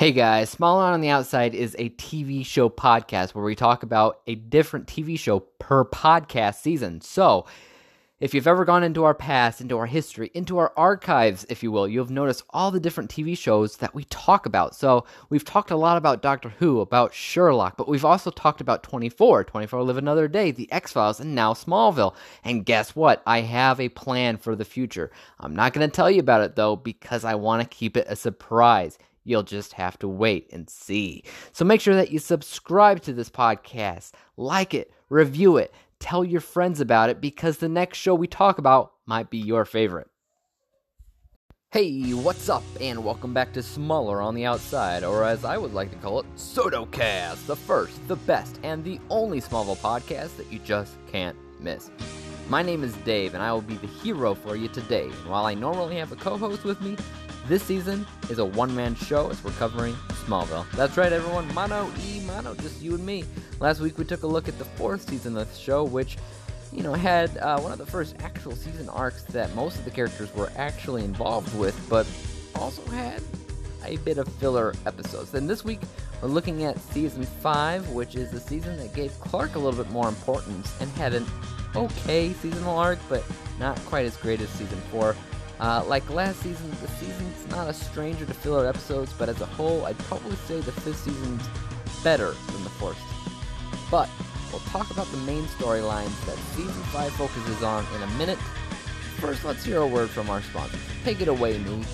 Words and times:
Hey 0.00 0.12
guys, 0.12 0.48
Smaller 0.48 0.84
on 0.84 1.02
the 1.02 1.10
Outside 1.10 1.54
is 1.54 1.76
a 1.78 1.90
TV 1.90 2.42
show 2.42 2.70
podcast 2.70 3.34
where 3.34 3.44
we 3.44 3.54
talk 3.54 3.82
about 3.82 4.22
a 4.26 4.34
different 4.34 4.86
TV 4.86 5.18
show 5.18 5.40
per 5.40 5.84
podcast 5.84 6.62
season. 6.62 7.02
So, 7.02 7.44
if 8.18 8.32
you've 8.32 8.46
ever 8.46 8.64
gone 8.64 8.82
into 8.82 9.04
our 9.04 9.12
past, 9.12 9.60
into 9.60 9.76
our 9.76 9.84
history, 9.84 10.30
into 10.32 10.56
our 10.56 10.72
archives, 10.74 11.44
if 11.50 11.62
you 11.62 11.70
will, 11.70 11.86
you'll 11.86 12.04
have 12.04 12.10
noticed 12.10 12.44
all 12.48 12.70
the 12.70 12.80
different 12.80 13.10
TV 13.10 13.36
shows 13.36 13.76
that 13.76 13.94
we 13.94 14.04
talk 14.04 14.46
about. 14.46 14.74
So, 14.74 15.04
we've 15.28 15.44
talked 15.44 15.70
a 15.70 15.76
lot 15.76 15.98
about 15.98 16.22
Doctor 16.22 16.48
Who, 16.48 16.80
about 16.80 17.12
Sherlock, 17.12 17.76
but 17.76 17.86
we've 17.86 18.06
also 18.06 18.30
talked 18.30 18.62
about 18.62 18.82
24, 18.82 19.44
24 19.44 19.82
Live 19.82 19.98
Another 19.98 20.28
Day, 20.28 20.50
The 20.50 20.72
X 20.72 20.94
Files, 20.94 21.20
and 21.20 21.34
now 21.34 21.52
Smallville. 21.52 22.14
And 22.42 22.64
guess 22.64 22.96
what? 22.96 23.22
I 23.26 23.42
have 23.42 23.78
a 23.78 23.90
plan 23.90 24.38
for 24.38 24.56
the 24.56 24.64
future. 24.64 25.10
I'm 25.38 25.54
not 25.54 25.74
going 25.74 25.86
to 25.86 25.94
tell 25.94 26.10
you 26.10 26.20
about 26.20 26.40
it 26.40 26.56
though, 26.56 26.76
because 26.76 27.22
I 27.22 27.34
want 27.34 27.60
to 27.60 27.76
keep 27.76 27.98
it 27.98 28.06
a 28.08 28.16
surprise. 28.16 28.96
You'll 29.24 29.42
just 29.42 29.74
have 29.74 29.98
to 29.98 30.08
wait 30.08 30.48
and 30.52 30.68
see. 30.68 31.24
So 31.52 31.64
make 31.64 31.80
sure 31.80 31.94
that 31.94 32.10
you 32.10 32.18
subscribe 32.18 33.02
to 33.02 33.12
this 33.12 33.28
podcast, 33.28 34.12
like 34.36 34.72
it, 34.72 34.92
review 35.08 35.56
it, 35.58 35.74
tell 35.98 36.24
your 36.24 36.40
friends 36.40 36.80
about 36.80 37.10
it 37.10 37.20
because 37.20 37.58
the 37.58 37.68
next 37.68 37.98
show 37.98 38.14
we 38.14 38.26
talk 38.26 38.58
about 38.58 38.92
might 39.06 39.28
be 39.28 39.38
your 39.38 39.64
favorite. 39.64 40.08
Hey, 41.72 42.10
what's 42.10 42.48
up? 42.48 42.64
And 42.80 43.04
welcome 43.04 43.32
back 43.32 43.52
to 43.52 43.62
Smaller 43.62 44.20
on 44.20 44.34
the 44.34 44.44
Outside, 44.44 45.04
or 45.04 45.22
as 45.22 45.44
I 45.44 45.56
would 45.56 45.72
like 45.72 45.92
to 45.92 45.96
call 45.98 46.18
it, 46.18 46.26
Sodocast, 46.34 47.46
the 47.46 47.54
first, 47.54 48.08
the 48.08 48.16
best, 48.16 48.58
and 48.64 48.82
the 48.82 48.98
only 49.08 49.40
Smallville 49.40 49.76
podcast 49.76 50.36
that 50.36 50.50
you 50.50 50.58
just 50.60 50.96
can't 51.12 51.36
miss. 51.60 51.90
My 52.48 52.62
name 52.62 52.82
is 52.82 52.92
Dave, 53.04 53.34
and 53.34 53.42
I 53.42 53.52
will 53.52 53.60
be 53.60 53.76
the 53.76 53.86
hero 53.86 54.34
for 54.34 54.56
you 54.56 54.66
today. 54.66 55.04
And 55.04 55.26
while 55.26 55.46
I 55.46 55.54
normally 55.54 55.94
have 55.98 56.10
a 56.10 56.16
co 56.16 56.36
host 56.36 56.64
with 56.64 56.80
me, 56.80 56.96
this 57.50 57.64
season 57.64 58.06
is 58.28 58.38
a 58.38 58.44
one 58.44 58.72
man 58.76 58.94
show 58.94 59.28
as 59.28 59.42
we're 59.42 59.50
covering 59.52 59.92
Smallville. 60.24 60.70
That's 60.70 60.96
right, 60.96 61.12
everyone. 61.12 61.52
Mono 61.52 61.90
e 62.06 62.20
mono, 62.20 62.54
just 62.54 62.80
you 62.80 62.94
and 62.94 63.04
me. 63.04 63.24
Last 63.58 63.80
week 63.80 63.98
we 63.98 64.04
took 64.04 64.22
a 64.22 64.26
look 64.28 64.46
at 64.48 64.56
the 64.56 64.64
fourth 64.64 65.08
season 65.10 65.36
of 65.36 65.52
the 65.52 65.58
show, 65.58 65.82
which, 65.82 66.16
you 66.72 66.84
know, 66.84 66.94
had 66.94 67.36
uh, 67.38 67.58
one 67.58 67.72
of 67.72 67.78
the 67.78 67.86
first 67.86 68.14
actual 68.20 68.54
season 68.54 68.88
arcs 68.88 69.24
that 69.24 69.52
most 69.56 69.80
of 69.80 69.84
the 69.84 69.90
characters 69.90 70.32
were 70.32 70.52
actually 70.54 71.02
involved 71.02 71.52
with, 71.58 71.76
but 71.90 72.06
also 72.54 72.84
had 72.92 73.20
a 73.84 73.96
bit 73.98 74.18
of 74.18 74.28
filler 74.34 74.72
episodes. 74.86 75.32
Then 75.32 75.48
this 75.48 75.64
week 75.64 75.80
we're 76.22 76.28
looking 76.28 76.62
at 76.62 76.78
season 76.78 77.24
5, 77.24 77.88
which 77.88 78.14
is 78.14 78.30
the 78.30 78.38
season 78.38 78.76
that 78.76 78.94
gave 78.94 79.18
Clark 79.18 79.56
a 79.56 79.58
little 79.58 79.82
bit 79.82 79.92
more 79.92 80.08
importance 80.08 80.72
and 80.80 80.88
had 80.90 81.14
an 81.14 81.26
okay 81.74 82.32
seasonal 82.32 82.78
arc, 82.78 83.00
but 83.08 83.24
not 83.58 83.76
quite 83.86 84.06
as 84.06 84.16
great 84.16 84.40
as 84.40 84.48
season 84.50 84.80
4. 84.92 85.16
Uh, 85.60 85.84
like 85.86 86.08
last 86.08 86.40
season, 86.40 86.70
the 86.80 86.88
season's 86.88 87.46
not 87.48 87.68
a 87.68 87.74
stranger 87.74 88.24
to 88.24 88.32
filler 88.32 88.66
episodes, 88.66 89.12
but 89.12 89.28
as 89.28 89.42
a 89.42 89.46
whole, 89.46 89.84
I'd 89.84 89.98
probably 89.98 90.36
say 90.36 90.58
the 90.60 90.72
fifth 90.72 91.04
season's 91.04 91.46
better 92.02 92.30
than 92.30 92.64
the 92.64 92.70
first. 92.70 92.98
But 93.90 94.08
we'll 94.50 94.62
talk 94.62 94.90
about 94.90 95.06
the 95.08 95.18
main 95.18 95.44
storylines 95.44 96.18
that 96.24 96.38
season 96.56 96.82
5 96.84 97.12
focuses 97.12 97.62
on 97.62 97.84
in 97.94 98.02
a 98.02 98.06
minute. 98.12 98.38
First, 99.18 99.44
let's 99.44 99.62
hear 99.62 99.80
a 99.80 99.86
word 99.86 100.08
from 100.08 100.30
our 100.30 100.40
sponsor. 100.40 100.78
Take 101.04 101.20
it 101.20 101.28
away, 101.28 101.58
me. 101.58 101.84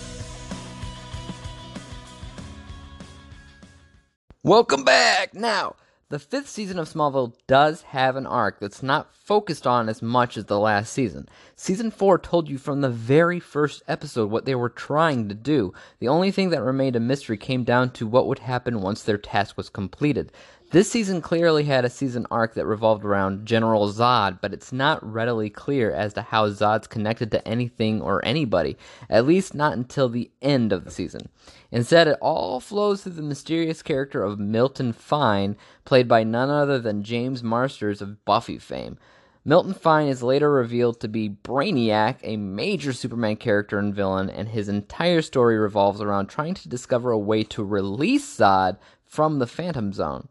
Welcome 4.44 4.84
back! 4.84 5.34
Now, 5.34 5.75
the 6.09 6.19
fifth 6.21 6.49
season 6.49 6.79
of 6.79 6.89
Smallville 6.89 7.35
does 7.49 7.83
have 7.83 8.15
an 8.15 8.29
arc 8.29 8.61
that's 8.61 8.81
not 8.81 9.12
focused 9.12 9.67
on 9.67 9.89
as 9.89 10.01
much 10.01 10.37
as 10.37 10.45
the 10.45 10.59
last 10.59 10.93
season. 10.93 11.29
Season 11.57 11.91
4 11.91 12.19
told 12.19 12.49
you 12.49 12.59
from 12.59 12.81
the 12.81 12.89
very 12.89 13.41
first 13.41 13.83
episode 13.89 14.31
what 14.31 14.45
they 14.45 14.55
were 14.55 14.69
trying 14.69 15.29
to 15.29 15.34
do. 15.34 15.73
The 15.99 16.07
only 16.07 16.31
thing 16.31 16.51
that 16.51 16.62
remained 16.62 16.95
a 16.95 17.01
mystery 17.01 17.37
came 17.37 17.65
down 17.65 17.91
to 17.95 18.07
what 18.07 18.29
would 18.29 18.39
happen 18.39 18.83
once 18.83 19.03
their 19.03 19.19
task 19.19 19.57
was 19.57 19.69
completed. 19.69 20.31
This 20.71 20.89
season 20.91 21.21
clearly 21.21 21.65
had 21.65 21.84
a 21.84 21.91
season 21.91 22.27
arc 22.31 22.55
that 22.55 22.67
revolved 22.67 23.05
around 23.05 23.47
General 23.47 23.89
Zod, 23.89 24.41
but 24.41 24.53
it's 24.53 24.73
not 24.73 25.05
readily 25.05 25.51
clear 25.51 25.93
as 25.93 26.12
to 26.15 26.22
how 26.22 26.49
Zod's 26.50 26.87
connected 26.87 27.33
to 27.33 27.49
anything 27.49 28.00
or 28.00 28.25
anybody, 28.25 28.77
at 29.11 29.27
least 29.27 29.55
not 29.55 29.72
until 29.72 30.09
the 30.09 30.31
end 30.41 30.72
of 30.72 30.84
the 30.84 30.91
season. 30.91 31.28
Instead, 31.76 32.09
it 32.09 32.16
all 32.22 32.59
flows 32.59 33.03
through 33.03 33.12
the 33.12 33.20
mysterious 33.20 33.82
character 33.82 34.22
of 34.22 34.41
Milton 34.41 34.94
Fine, 34.94 35.59
played 35.84 36.09
by 36.09 36.25
none 36.25 36.48
other 36.48 36.78
than 36.78 37.03
James 37.03 37.42
Marsters 37.42 38.00
of 38.00 38.25
Buffy 38.25 38.56
fame. 38.56 38.97
Milton 39.44 39.75
Fine 39.75 40.09
is 40.09 40.22
later 40.22 40.50
revealed 40.50 41.00
to 41.00 41.06
be 41.06 41.28
Brainiac, 41.28 42.16
a 42.22 42.38
major 42.38 42.94
Superman 42.94 43.36
character 43.36 43.78
and 43.78 43.94
villain, 43.94 44.31
and 44.31 44.48
his 44.48 44.70
entire 44.70 45.20
story 45.20 45.59
revolves 45.59 46.00
around 46.00 46.28
trying 46.28 46.54
to 46.54 46.69
discover 46.70 47.10
a 47.10 47.19
way 47.19 47.44
to 47.44 47.62
release 47.62 48.38
Zod 48.38 48.78
from 49.04 49.38
the 49.38 49.47
Phantom 49.47 49.92
Zone. 49.92 50.28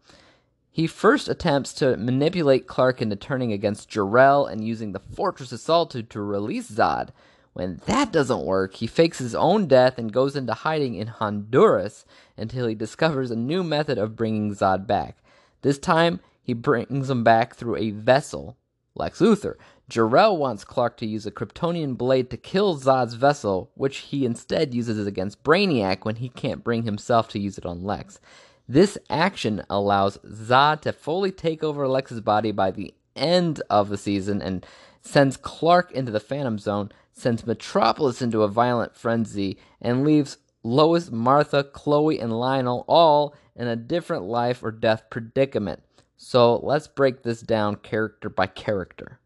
He 0.72 0.88
first 0.88 1.30
attempts 1.30 1.74
to 1.74 1.96
manipulate 1.96 2.66
Clark 2.66 3.04
into 3.04 3.18
turning 3.18 3.54
against 3.54 3.88
Jor-El 3.88 4.48
and 4.48 4.66
using 4.66 4.94
the 4.94 5.00
Fortress 5.00 5.62
Solitude 5.62 6.10
to 6.10 6.22
release 6.22 6.72
Zod. 6.72 7.10
When 7.56 7.80
that 7.86 8.12
doesn't 8.12 8.44
work, 8.44 8.74
he 8.76 8.86
fakes 8.86 9.20
his 9.20 9.34
own 9.34 9.68
death 9.68 9.98
and 9.98 10.12
goes 10.12 10.36
into 10.36 10.54
hiding 10.54 10.96
in 10.96 11.08
Honduras 11.08 12.06
until 12.36 12.68
he 12.68 12.76
discovers 12.76 13.32
a 13.32 13.36
new 13.38 13.64
method 13.64 13.98
of 13.98 14.18
bringing 14.18 14.54
Zod 14.54 14.86
back. 14.86 15.20
This 15.62 15.80
time, 15.80 16.20
he 16.44 16.52
brings 16.52 17.10
him 17.10 17.24
back 17.24 17.56
through 17.56 17.78
a 17.78 17.92
vessel, 17.92 18.58
Lex 18.94 19.20
Luthor. 19.20 19.56
Jor-El 19.88 20.36
wants 20.36 20.66
Clark 20.66 20.98
to 20.98 21.06
use 21.06 21.26
a 21.26 21.32
Kryptonian 21.32 21.98
blade 21.98 22.30
to 22.32 22.36
kill 22.36 22.78
Zod's 22.78 23.14
vessel, 23.14 23.72
which 23.76 24.00
he 24.00 24.26
instead 24.26 24.74
uses 24.74 25.08
against 25.08 25.42
Brainiac 25.42 26.04
when 26.04 26.18
he 26.18 26.28
can't 26.28 26.62
bring 26.62 26.84
himself 26.84 27.30
to 27.30 27.40
use 27.40 27.58
it 27.58 27.66
on 27.66 27.86
Lex. 27.86 28.20
This 28.68 28.98
action 29.10 29.64
allows 29.70 30.18
Zod 30.18 30.82
to 30.82 30.92
fully 30.92 31.32
take 31.32 31.64
over 31.64 31.88
Lex's 31.88 32.20
body 32.20 32.52
by 32.52 32.72
the 32.72 32.94
end 33.16 33.62
of 33.70 33.88
the 33.88 33.98
season 33.98 34.42
and 34.42 34.66
sends 35.02 35.38
Clark 35.38 35.94
into 35.94 36.12
the 36.12 36.20
Phantom 36.20 36.60
Zone, 36.60 36.92
sends 37.16 37.48
Metropolis 37.48 38.22
into 38.22 38.44
a 38.44 38.48
violent 38.48 38.96
frenzy, 38.96 39.58
and 39.82 40.04
leaves 40.04 40.38
Lois, 40.64 41.12
Martha, 41.12 41.64
Chloe, 41.64 42.20
and 42.20 42.38
Lionel 42.38 42.86
all 42.88 43.36
in 43.56 43.68
a 43.68 43.76
different 43.76 44.24
life 44.24 44.62
or 44.62 44.72
death 44.72 45.04
predicament. 45.10 45.82
So 46.18 46.58
let's 46.58 46.88
break 46.88 47.24
this 47.24 47.42
down 47.42 47.78
character 47.78 48.30
by 48.30 48.48
character. 48.48 49.20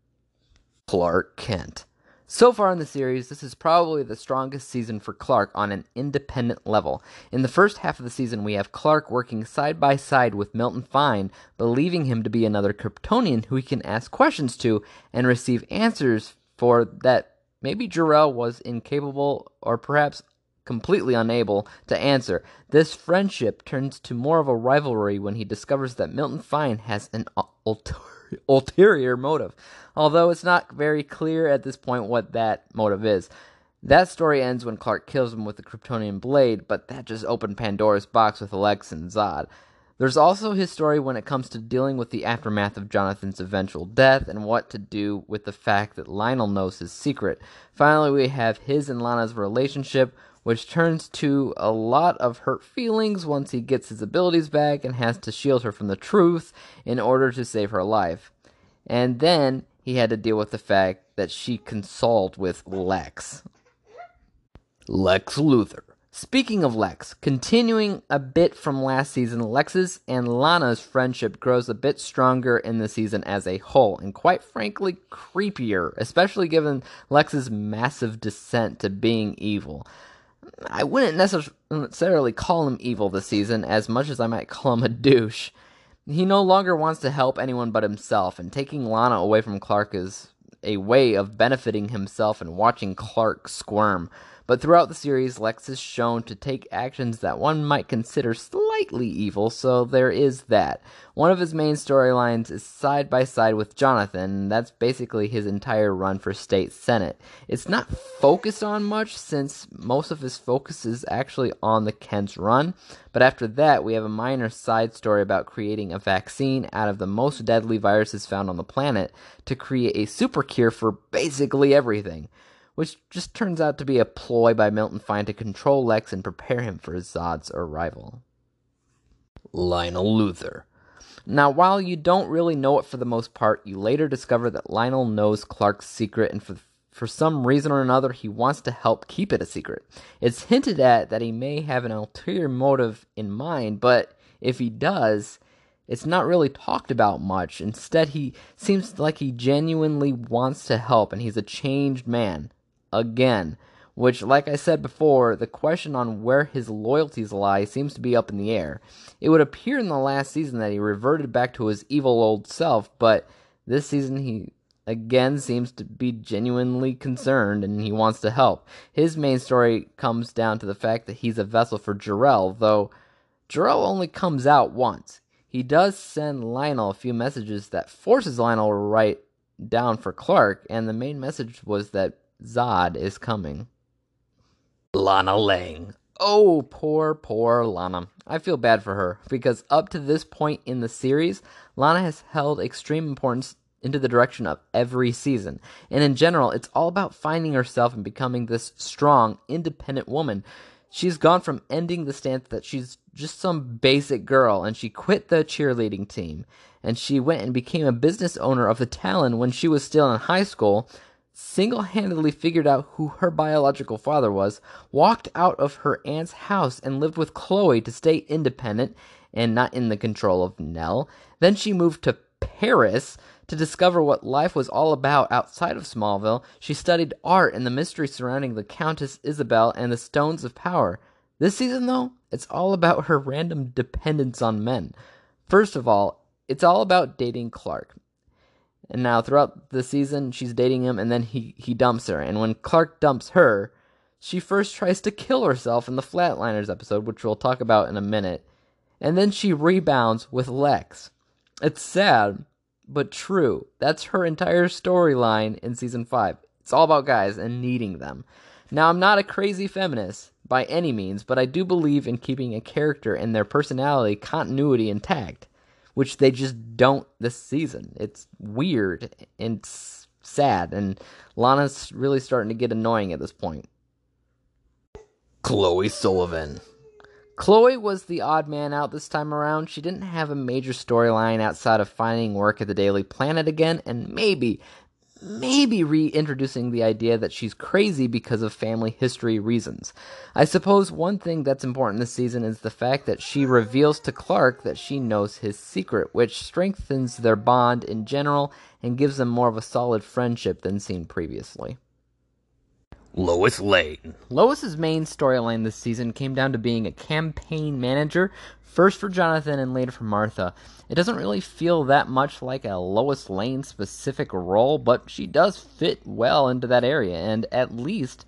Clark 0.88 1.38
Kent. 1.38 1.86
So 2.32 2.54
far 2.54 2.72
in 2.72 2.78
the 2.78 2.86
series, 2.86 3.30
this 3.30 3.42
is 3.42 3.56
probably 3.56 4.04
the 4.04 4.16
strongest 4.16 4.70
season 4.70 5.00
for 5.00 5.14
Clark 5.14 5.50
on 5.56 5.72
an 5.72 5.86
independent 5.96 6.68
level. 6.68 7.02
In 7.32 7.42
the 7.42 7.48
first 7.48 7.80
half 7.80 7.98
of 7.98 8.04
the 8.06 8.12
season, 8.12 8.44
we 8.44 8.54
have 8.54 8.72
Clark 8.72 9.10
working 9.10 9.46
side 9.46 9.80
by 9.80 9.96
side 9.96 10.36
with 10.36 10.54
Milton 10.54 10.84
Fine, 10.84 11.32
believing 11.58 12.06
him 12.06 12.22
to 12.22 12.30
be 12.30 12.46
another 12.46 12.72
Kryptonian 12.72 13.46
who 13.46 13.56
he 13.56 13.64
can 13.64 13.82
ask 13.82 14.12
questions 14.12 14.58
to 14.58 14.84
and 15.12 15.26
receive 15.26 15.66
answers 15.72 16.36
for 16.56 16.86
that 17.02 17.39
maybe 17.62 17.88
Jor-El 17.88 18.34
was 18.34 18.62
incapable 18.62 19.52
or 19.62 19.78
perhaps 19.78 20.22
completely 20.66 21.14
unable 21.14 21.68
to 21.88 21.98
answer. 21.98 22.44
This 22.70 22.94
friendship 22.94 23.66
turns 23.66 24.00
to 24.02 24.14
more 24.14 24.40
of 24.40 24.48
a 24.48 24.56
rivalry 24.56 25.18
when 25.18 25.36
he 25.36 25.44
discovers 25.44 25.96
that 25.96 26.14
Milton 26.14 26.40
Fine 26.40 26.80
has 26.80 27.10
an 27.14 27.26
ulterior 27.66 28.04
ulterior 28.50 29.18
motive, 29.18 29.56
although 29.96 30.30
it's 30.30 30.44
not 30.44 30.72
very 30.72 31.04
clear 31.04 31.48
at 31.48 31.64
this 31.64 31.78
point 31.78 32.06
what 32.06 32.34
that 32.34 32.66
motive 32.74 33.06
is. 33.06 33.30
That 33.82 34.10
story 34.10 34.42
ends 34.42 34.66
when 34.66 34.78
Clark 34.78 35.08
kills 35.08 35.34
him 35.34 35.46
with 35.46 35.56
the 35.56 35.64
Kryptonian 35.64 36.20
blade, 36.20 36.68
but 36.68 36.90
that 36.90 37.06
just 37.06 37.24
opened 37.26 37.58
Pandora's 37.58 38.06
box 38.06 38.42
with 38.42 38.52
Lex 38.52 38.92
and 38.92 39.10
Zod. 39.10 39.48
There's 40.00 40.18
also 40.18 40.54
his 40.54 40.72
story 40.72 40.98
when 40.98 41.18
it 41.18 41.26
comes 41.26 41.50
to 41.50 41.60
dealing 41.60 41.98
with 41.98 42.10
the 42.10 42.24
aftermath 42.24 42.78
of 42.78 42.88
Jonathan's 42.88 43.42
eventual 43.42 43.84
death 43.84 44.30
and 44.30 44.46
what 44.46 44.70
to 44.70 44.78
do 44.78 45.26
with 45.28 45.44
the 45.44 45.52
fact 45.52 45.98
that 45.98 46.08
Lionel 46.08 46.48
knows 46.48 46.80
his 46.80 46.94
secret. 46.94 47.42
Finally, 47.74 48.12
we 48.12 48.30
have 48.30 48.60
his 48.60 48.90
and 48.90 49.02
Lana's 49.02 49.34
relationship, 49.34 50.16
which 50.44 50.70
turns 50.70 51.10
to 51.10 51.54
a 51.58 51.70
lot 51.70 52.18
of 52.20 52.40
hurt 52.40 52.64
feelings 52.64 53.26
once 53.26 53.52
he 53.52 53.60
gets 53.60 53.90
his 53.90 54.02
abilities 54.02 54.48
back 54.48 54.86
and 54.86 54.96
has 54.96 55.18
to 55.18 55.34
shield 55.34 55.64
her 55.64 55.74
from 55.74 55.88
the 55.88 55.98
truth 55.98 56.54
in 56.86 56.98
order 56.98 57.30
to 57.34 57.44
save 57.44 57.72
her 57.72 57.84
life. 57.84 58.32
And 58.88 59.20
then 59.20 59.66
he 59.82 59.96
had 59.96 60.10
to 60.12 60.18
deal 60.18 60.38
with 60.38 60.52
the 60.52 60.58
fact 60.58 61.04
that 61.18 61.30
she 61.30 61.58
consoled 61.58 62.38
with 62.38 62.64
Lex. 62.66 63.44
Lex 64.88 65.36
Luthor. 65.36 65.89
Speaking 66.22 66.66
of 66.66 66.76
Lex, 66.76 67.14
continuing 67.14 68.02
a 68.10 68.20
bit 68.20 68.54
from 68.54 68.84
last 68.84 69.14
season, 69.14 69.40
Lex's 69.40 70.02
and 70.06 70.28
Lana's 70.28 70.82
friendship 70.82 71.40
grows 71.40 71.70
a 71.70 71.74
bit 71.74 71.98
stronger 71.98 72.58
in 72.58 72.78
the 72.78 72.90
season 72.90 73.24
as 73.24 73.48
a 73.48 73.60
whole, 73.60 73.98
and 74.00 74.14
quite 74.14 74.44
frankly, 74.44 74.98
creepier, 75.10 75.94
especially 75.96 76.50
given 76.50 76.84
Lex's 77.10 77.50
massive 77.50 78.20
descent 78.20 78.80
to 78.80 78.90
being 78.90 79.34
evil. 79.38 79.88
I 80.68 80.84
wouldn't 80.84 81.16
necessarily 81.16 82.34
call 82.34 82.68
him 82.68 82.76
evil 82.82 83.10
this 83.10 83.28
season 83.28 83.64
as 83.64 83.88
much 83.88 84.10
as 84.10 84.20
I 84.20 84.28
might 84.28 84.50
call 84.50 84.74
him 84.74 84.84
a 84.84 84.90
douche. 84.90 85.52
He 86.06 86.26
no 86.26 86.42
longer 86.42 86.76
wants 86.76 87.00
to 87.00 87.12
help 87.12 87.40
anyone 87.40 87.72
but 87.72 87.84
himself, 87.84 88.40
and 88.40 88.52
taking 88.52 88.86
Lana 88.86 89.16
away 89.16 89.40
from 89.40 89.62
Clark 89.62 89.96
is 89.96 90.28
a 90.66 90.76
way 90.76 91.14
of 91.14 91.38
benefiting 91.38 91.88
himself 91.88 92.42
and 92.42 92.58
watching 92.58 92.94
Clark 92.94 93.48
squirm. 93.48 94.10
But 94.50 94.62
throughout 94.62 94.90
the 94.90 94.96
series, 94.96 95.38
Lex 95.38 95.70
is 95.70 95.80
shown 95.80 96.24
to 96.24 96.34
take 96.34 96.68
actions 96.72 97.20
that 97.20 97.38
one 97.38 97.64
might 97.64 97.88
consider 97.88 98.34
slightly 98.34 99.08
evil, 99.08 99.52
so 99.52 99.86
there 99.86 100.10
is 100.10 100.42
that. 100.46 100.82
One 101.14 101.30
of 101.30 101.38
his 101.38 101.54
main 101.54 101.76
storylines 101.76 102.50
is 102.50 102.64
side 102.64 103.12
by 103.12 103.26
side 103.26 103.54
with 103.54 103.76
Jonathan, 103.76 104.50
that's 104.50 104.72
basically 104.72 105.28
his 105.28 105.46
entire 105.46 105.94
run 105.94 106.18
for 106.18 106.34
state 106.34 106.74
senate. 106.74 107.22
It's 107.48 107.70
not 107.70 107.96
focused 107.96 108.64
on 108.64 108.86
much 108.86 109.16
since 109.16 109.68
most 109.72 110.10
of 110.10 110.22
his 110.22 110.40
focus 110.40 110.84
is 110.84 111.06
actually 111.12 111.54
on 111.62 111.86
the 111.86 111.92
Kent's 111.92 112.36
run, 112.36 112.74
but 113.14 113.22
after 113.22 113.46
that, 113.50 113.84
we 113.84 113.94
have 113.94 114.04
a 114.04 114.10
minor 114.10 114.50
side 114.50 114.96
story 114.96 115.22
about 115.22 115.46
creating 115.46 115.94
a 115.94 116.00
vaccine 116.00 116.68
out 116.74 116.90
of 116.90 116.98
the 116.98 117.06
most 117.06 117.46
deadly 117.46 117.78
viruses 117.78 118.26
found 118.26 118.50
on 118.50 118.58
the 118.58 118.64
planet 118.64 119.14
to 119.46 119.56
create 119.56 119.96
a 119.96 120.08
super 120.08 120.42
cure 120.42 120.72
for 120.72 120.94
basically 121.12 121.76
everything 121.76 122.30
which 122.80 122.98
just 123.10 123.34
turns 123.34 123.60
out 123.60 123.78
to 123.78 123.84
be 123.84 124.00
a 124.00 124.06
ploy 124.06 124.54
by 124.54 124.70
Milton 124.70 125.00
Fine 125.00 125.26
to 125.26 125.34
control 125.34 125.84
Lex 125.84 126.14
and 126.14 126.24
prepare 126.24 126.62
him 126.62 126.78
for 126.78 126.94
Zod's 127.02 127.52
arrival. 127.54 128.22
Lionel 129.52 130.18
Luthor. 130.18 130.64
Now, 131.26 131.50
while 131.50 131.82
you 131.82 131.98
don't 131.98 132.30
really 132.30 132.56
know 132.56 132.80
it 132.80 132.86
for 132.86 132.96
the 132.96 133.04
most 133.04 133.34
part, 133.34 133.68
you 133.68 133.78
later 133.78 134.08
discover 134.08 134.50
that 134.52 134.70
Lionel 134.70 135.04
knows 135.04 135.44
Clark's 135.44 135.90
secret, 135.90 136.32
and 136.32 136.42
for 136.42 136.56
for 136.90 137.06
some 137.06 137.46
reason 137.46 137.70
or 137.70 137.82
another, 137.82 138.14
he 138.14 138.30
wants 138.30 138.62
to 138.62 138.72
help 138.72 139.10
keep 139.10 139.34
it 139.34 139.42
a 139.42 139.46
secret. 139.46 139.84
It's 140.22 140.46
hinted 140.46 140.80
at 140.80 141.10
that 141.10 141.22
he 141.22 141.34
may 141.34 141.60
have 141.60 141.84
an 141.84 141.92
ulterior 141.92 142.48
motive 142.48 143.06
in 143.18 143.30
mind, 143.30 143.82
but 143.82 144.18
if 144.40 144.60
he 144.60 144.70
does, 144.70 145.38
it's 145.90 146.06
not 146.06 146.26
really 146.26 146.48
talked 146.48 146.92
about 146.92 147.20
much. 147.20 147.60
Instead, 147.60 148.10
he 148.10 148.34
seems 148.56 149.00
like 149.00 149.18
he 149.18 149.34
genuinely 149.34 150.14
wants 150.14 150.64
to 150.68 150.78
help, 150.78 151.12
and 151.12 151.22
he's 151.22 151.36
a 151.36 151.42
changed 151.42 152.08
man 152.08 152.54
again. 152.92 153.58
Which, 153.96 154.22
like 154.22 154.48
I 154.48 154.56
said 154.56 154.82
before, 154.82 155.36
the 155.36 155.48
question 155.48 155.94
on 155.94 156.24
where 156.24 156.46
his 156.46 156.70
loyalties 156.70 157.34
lie 157.34 157.66
seems 157.66 157.94
to 157.96 158.02
be 158.02 158.16
up 158.16 158.30
in 158.30 158.38
the 158.38 158.52
air. 158.52 158.80
It 159.20 159.28
would 159.28 159.42
appear 159.42 159.78
in 159.78 159.90
the 159.90 159.98
last 159.98 160.32
season 160.32 160.60
that 160.60 160.72
he 160.72 160.80
reverted 160.80 161.34
back 161.34 161.54
to 161.56 161.66
his 161.66 161.86
evil 161.90 162.24
old 162.24 162.48
self, 162.48 162.90
but 162.98 163.30
this 163.68 163.88
season 163.88 164.18
he 164.18 164.54
again 164.88 165.38
seems 165.38 165.72
to 165.74 165.84
be 165.84 166.12
genuinely 166.12 166.96
concerned 166.96 167.64
and 167.64 167.82
he 167.82 167.92
wants 167.92 168.22
to 168.22 168.32
help. 168.32 168.68
His 168.92 169.18
main 169.18 169.38
story 169.38 169.90
comes 169.98 170.34
down 170.34 170.60
to 170.60 170.66
the 170.66 170.74
fact 170.74 171.06
that 171.06 171.18
he's 171.18 171.38
a 171.38 171.44
vessel 171.44 171.78
for 171.78 171.94
Jor-El, 171.94 172.54
though 172.54 172.90
Jor-El 173.50 173.86
only 173.86 174.08
comes 174.08 174.48
out 174.48 174.72
once. 174.72 175.22
He 175.46 175.62
does 175.62 175.98
send 175.98 176.44
Lionel 176.54 176.92
a 176.92 176.96
few 176.96 177.14
messages 177.14 177.70
that 177.70 177.90
forces 177.90 178.40
Lionel 178.40 178.70
to 178.70 178.74
write 178.74 179.20
down 179.68 179.98
for 179.98 180.14
Clark, 180.14 180.66
and 180.70 180.88
the 180.88 180.94
main 180.94 181.20
message 181.20 181.62
was 181.66 181.90
that 181.90 182.20
Zod 182.44 182.96
is 182.96 183.18
coming. 183.18 183.68
Lana 184.94 185.38
Lang. 185.38 185.94
Oh, 186.20 186.64
poor, 186.70 187.16
poor 187.16 187.66
Lana. 187.66 188.08
I 188.28 188.40
feel 188.40 188.58
bad 188.58 188.84
for 188.84 188.96
her 188.96 189.20
because 189.30 189.64
up 189.70 189.90
to 189.90 190.00
this 190.00 190.24
point 190.24 190.62
in 190.66 190.82
the 190.82 190.90
series, 190.90 191.42
Lana 191.76 192.02
has 192.02 192.24
held 192.32 192.60
extreme 192.60 193.08
importance 193.08 193.56
into 193.82 194.00
the 194.00 194.10
direction 194.10 194.46
of 194.46 194.60
every 194.74 195.12
season. 195.12 195.60
And 195.90 196.04
in 196.04 196.16
general, 196.16 196.52
it's 196.52 196.70
all 196.74 196.88
about 196.88 197.16
finding 197.16 197.54
herself 197.54 197.94
and 197.94 198.04
becoming 198.04 198.46
this 198.46 198.74
strong, 198.76 199.38
independent 199.48 200.10
woman. 200.10 200.44
She's 200.90 201.18
gone 201.18 201.42
from 201.42 201.62
ending 201.70 202.06
the 202.06 202.14
stance 202.14 202.48
that 202.50 202.66
she's 202.66 202.98
just 203.14 203.40
some 203.40 203.78
basic 203.78 204.26
girl 204.26 204.64
and 204.64 204.76
she 204.76 204.90
quit 204.90 205.28
the 205.28 205.44
cheerleading 205.44 206.08
team 206.08 206.46
and 206.82 206.98
she 206.98 207.20
went 207.20 207.42
and 207.42 207.54
became 207.54 207.86
a 207.86 207.92
business 207.92 208.38
owner 208.38 208.68
of 208.68 208.78
the 208.78 208.86
Talon 208.86 209.38
when 209.38 209.52
she 209.52 209.68
was 209.68 209.84
still 209.84 210.12
in 210.12 210.20
high 210.20 210.44
school 210.44 210.90
single 211.34 211.84
handedly 211.84 212.32
figured 212.32 212.68
out 212.68 212.88
who 212.94 213.08
her 213.08 213.32
biological 213.32 213.98
father 213.98 214.32
was, 214.32 214.62
walked 214.92 215.30
out 215.36 215.60
of 215.60 215.76
her 215.76 216.02
aunt's 216.06 216.34
house 216.34 216.80
and 216.80 217.00
lived 217.00 217.18
with 217.18 217.34
Chloe 217.34 217.82
to 217.82 217.92
stay 217.92 218.18
independent 218.28 218.96
and 219.34 219.54
not 219.54 219.74
in 219.74 219.90
the 219.90 219.98
control 219.98 220.44
of 220.44 220.60
Nell. 220.60 221.10
Then 221.40 221.56
she 221.56 221.74
moved 221.74 222.04
to 222.04 222.18
Paris 222.40 223.18
to 223.48 223.56
discover 223.56 224.02
what 224.02 224.26
life 224.26 224.56
was 224.56 224.70
all 224.70 224.94
about 224.94 225.32
outside 225.32 225.76
of 225.76 225.84
Smallville. 225.84 226.44
She 226.60 226.74
studied 226.74 227.14
art 227.24 227.54
and 227.54 227.66
the 227.66 227.72
mystery 227.72 228.08
surrounding 228.08 228.56
the 228.56 228.64
Countess 228.64 229.20
Isobel 229.24 229.74
and 229.76 229.92
the 229.92 229.98
Stones 229.98 230.44
of 230.44 230.56
Power. 230.56 231.00
This 231.40 231.56
season, 231.56 231.86
though, 231.86 232.12
it's 232.32 232.48
all 232.48 232.74
about 232.74 233.06
her 233.06 233.18
random 233.18 233.72
dependence 233.74 234.42
on 234.42 234.64
men. 234.64 234.94
First 235.48 235.76
of 235.76 235.88
all, 235.88 236.26
it's 236.48 236.64
all 236.64 236.82
about 236.82 237.18
dating 237.18 237.52
Clark. 237.52 237.96
And 238.90 239.04
now 239.04 239.22
throughout 239.22 239.70
the 239.70 239.84
season, 239.84 240.32
she's 240.32 240.54
dating 240.54 240.84
him, 240.84 240.98
and 240.98 241.12
then 241.12 241.24
he, 241.24 241.54
he 241.58 241.74
dumps 241.74 242.08
her. 242.08 242.20
And 242.20 242.40
when 242.40 242.56
Clark 242.56 243.00
dumps 243.00 243.30
her, 243.30 243.72
she 244.20 244.40
first 244.40 244.76
tries 244.76 245.00
to 245.02 245.12
kill 245.12 245.46
herself 245.46 245.88
in 245.88 245.96
the 245.96 246.02
Flatliners 246.02 246.70
episode, 246.70 247.06
which 247.06 247.24
we'll 247.24 247.36
talk 247.36 247.62
about 247.62 247.88
in 247.88 247.98
a 247.98 248.02
minute. 248.02 248.46
And 249.00 249.18
then 249.18 249.32
she 249.32 249.54
rebounds 249.54 250.32
with 250.32 250.48
Lex. 250.48 251.12
It's 251.62 251.82
sad, 251.82 252.46
but 252.88 253.12
true. 253.12 253.68
That's 253.78 254.06
her 254.06 254.26
entire 254.26 254.68
storyline 254.68 255.58
in 255.60 255.76
season 255.76 256.04
5. 256.06 256.38
It's 256.62 256.74
all 256.74 256.84
about 256.84 257.06
guys 257.06 257.38
and 257.38 257.62
needing 257.62 258.00
them. 258.00 258.26
Now, 258.72 258.90
I'm 258.90 259.00
not 259.00 259.20
a 259.20 259.24
crazy 259.24 259.68
feminist 259.68 260.32
by 260.48 260.64
any 260.66 260.92
means, 260.92 261.24
but 261.24 261.40
I 261.40 261.46
do 261.46 261.64
believe 261.64 262.08
in 262.08 262.18
keeping 262.18 262.54
a 262.56 262.62
character 262.62 263.16
and 263.16 263.36
their 263.36 263.46
personality 263.46 264.16
continuity 264.16 264.90
intact 264.90 265.48
which 266.00 266.16
they 266.16 266.32
just 266.32 266.56
don't 266.78 267.06
this 267.20 267.36
season. 267.36 267.92
It's 267.98 268.26
weird 268.38 269.14
and 269.38 269.60
sad, 270.22 270.74
and 270.74 270.98
Lana's 271.36 271.92
really 271.92 272.22
starting 272.22 272.48
to 272.48 272.56
get 272.56 272.72
annoying 272.72 273.12
at 273.12 273.20
this 273.20 273.34
point. 273.34 273.68
Chloe 275.42 275.90
Sullivan. 275.90 276.62
Chloe 277.36 277.76
was 277.76 278.04
the 278.04 278.22
odd 278.22 278.48
man 278.48 278.72
out 278.72 278.92
this 278.92 279.10
time 279.10 279.34
around. 279.34 279.70
She 279.70 279.82
didn't 279.82 280.04
have 280.04 280.30
a 280.30 280.36
major 280.36 280.72
storyline 280.72 281.42
outside 281.42 281.82
of 281.82 281.90
finding 281.90 282.34
work 282.34 282.62
at 282.62 282.68
the 282.68 282.74
Daily 282.74 283.04
Planet 283.04 283.50
again, 283.50 283.82
and 283.86 284.08
maybe, 284.08 284.62
maybe 285.22 285.84
reintroducing 285.84 286.72
the 286.72 286.84
idea 286.84 287.18
that 287.18 287.34
she's 287.34 287.54
crazy 287.54 288.08
because 288.08 288.42
of 288.42 288.54
family 288.54 288.92
history 288.92 289.40
reasons. 289.40 289.94
I 290.36 290.46
suppose 290.46 290.92
one 290.92 291.20
thing 291.20 291.44
that's 291.44 291.64
important 291.64 292.00
this 292.00 292.12
season 292.12 292.44
is 292.44 292.60
the 292.60 292.70
fact 292.70 293.06
that 293.06 293.22
she 293.22 293.46
reveals 293.46 294.00
to 294.02 294.12
Clark 294.12 294.64
that 294.64 294.78
she 294.78 295.00
knows 295.00 295.38
his 295.38 295.58
secret, 295.60 296.10
which 296.14 296.42
strengthens 296.42 297.18
their 297.18 297.36
bond 297.36 297.84
in 297.84 298.06
general 298.06 298.54
and 298.82 298.98
gives 298.98 299.18
them 299.18 299.30
more 299.30 299.50
of 299.50 299.58
a 299.58 299.62
solid 299.62 300.04
friendship 300.04 300.62
than 300.62 300.80
seen 300.80 301.06
previously. 301.06 301.78
Lois 303.20 303.60
Lane. 303.60 304.16
Lois's 304.30 304.78
main 304.78 305.04
storyline 305.04 305.66
this 305.66 305.76
season 305.76 306.14
came 306.14 306.34
down 306.34 306.54
to 306.54 306.58
being 306.58 306.88
a 306.88 306.92
campaign 306.94 307.82
manager, 307.82 308.32
first 308.62 308.98
for 308.98 309.10
Jonathan 309.10 309.60
and 309.60 309.74
later 309.74 309.92
for 309.92 310.06
Martha. 310.06 310.54
It 310.88 310.96
doesn't 310.96 311.18
really 311.18 311.42
feel 311.42 311.84
that 311.84 312.08
much 312.08 312.42
like 312.42 312.64
a 312.64 312.78
Lois 312.78 313.30
Lane 313.30 313.64
specific 313.64 314.32
role, 314.32 314.78
but 314.78 315.10
she 315.10 315.28
does 315.28 315.60
fit 315.60 316.00
well 316.06 316.48
into 316.48 316.66
that 316.68 316.86
area, 316.86 317.18
and 317.18 317.46
at 317.52 317.76
least 317.76 318.26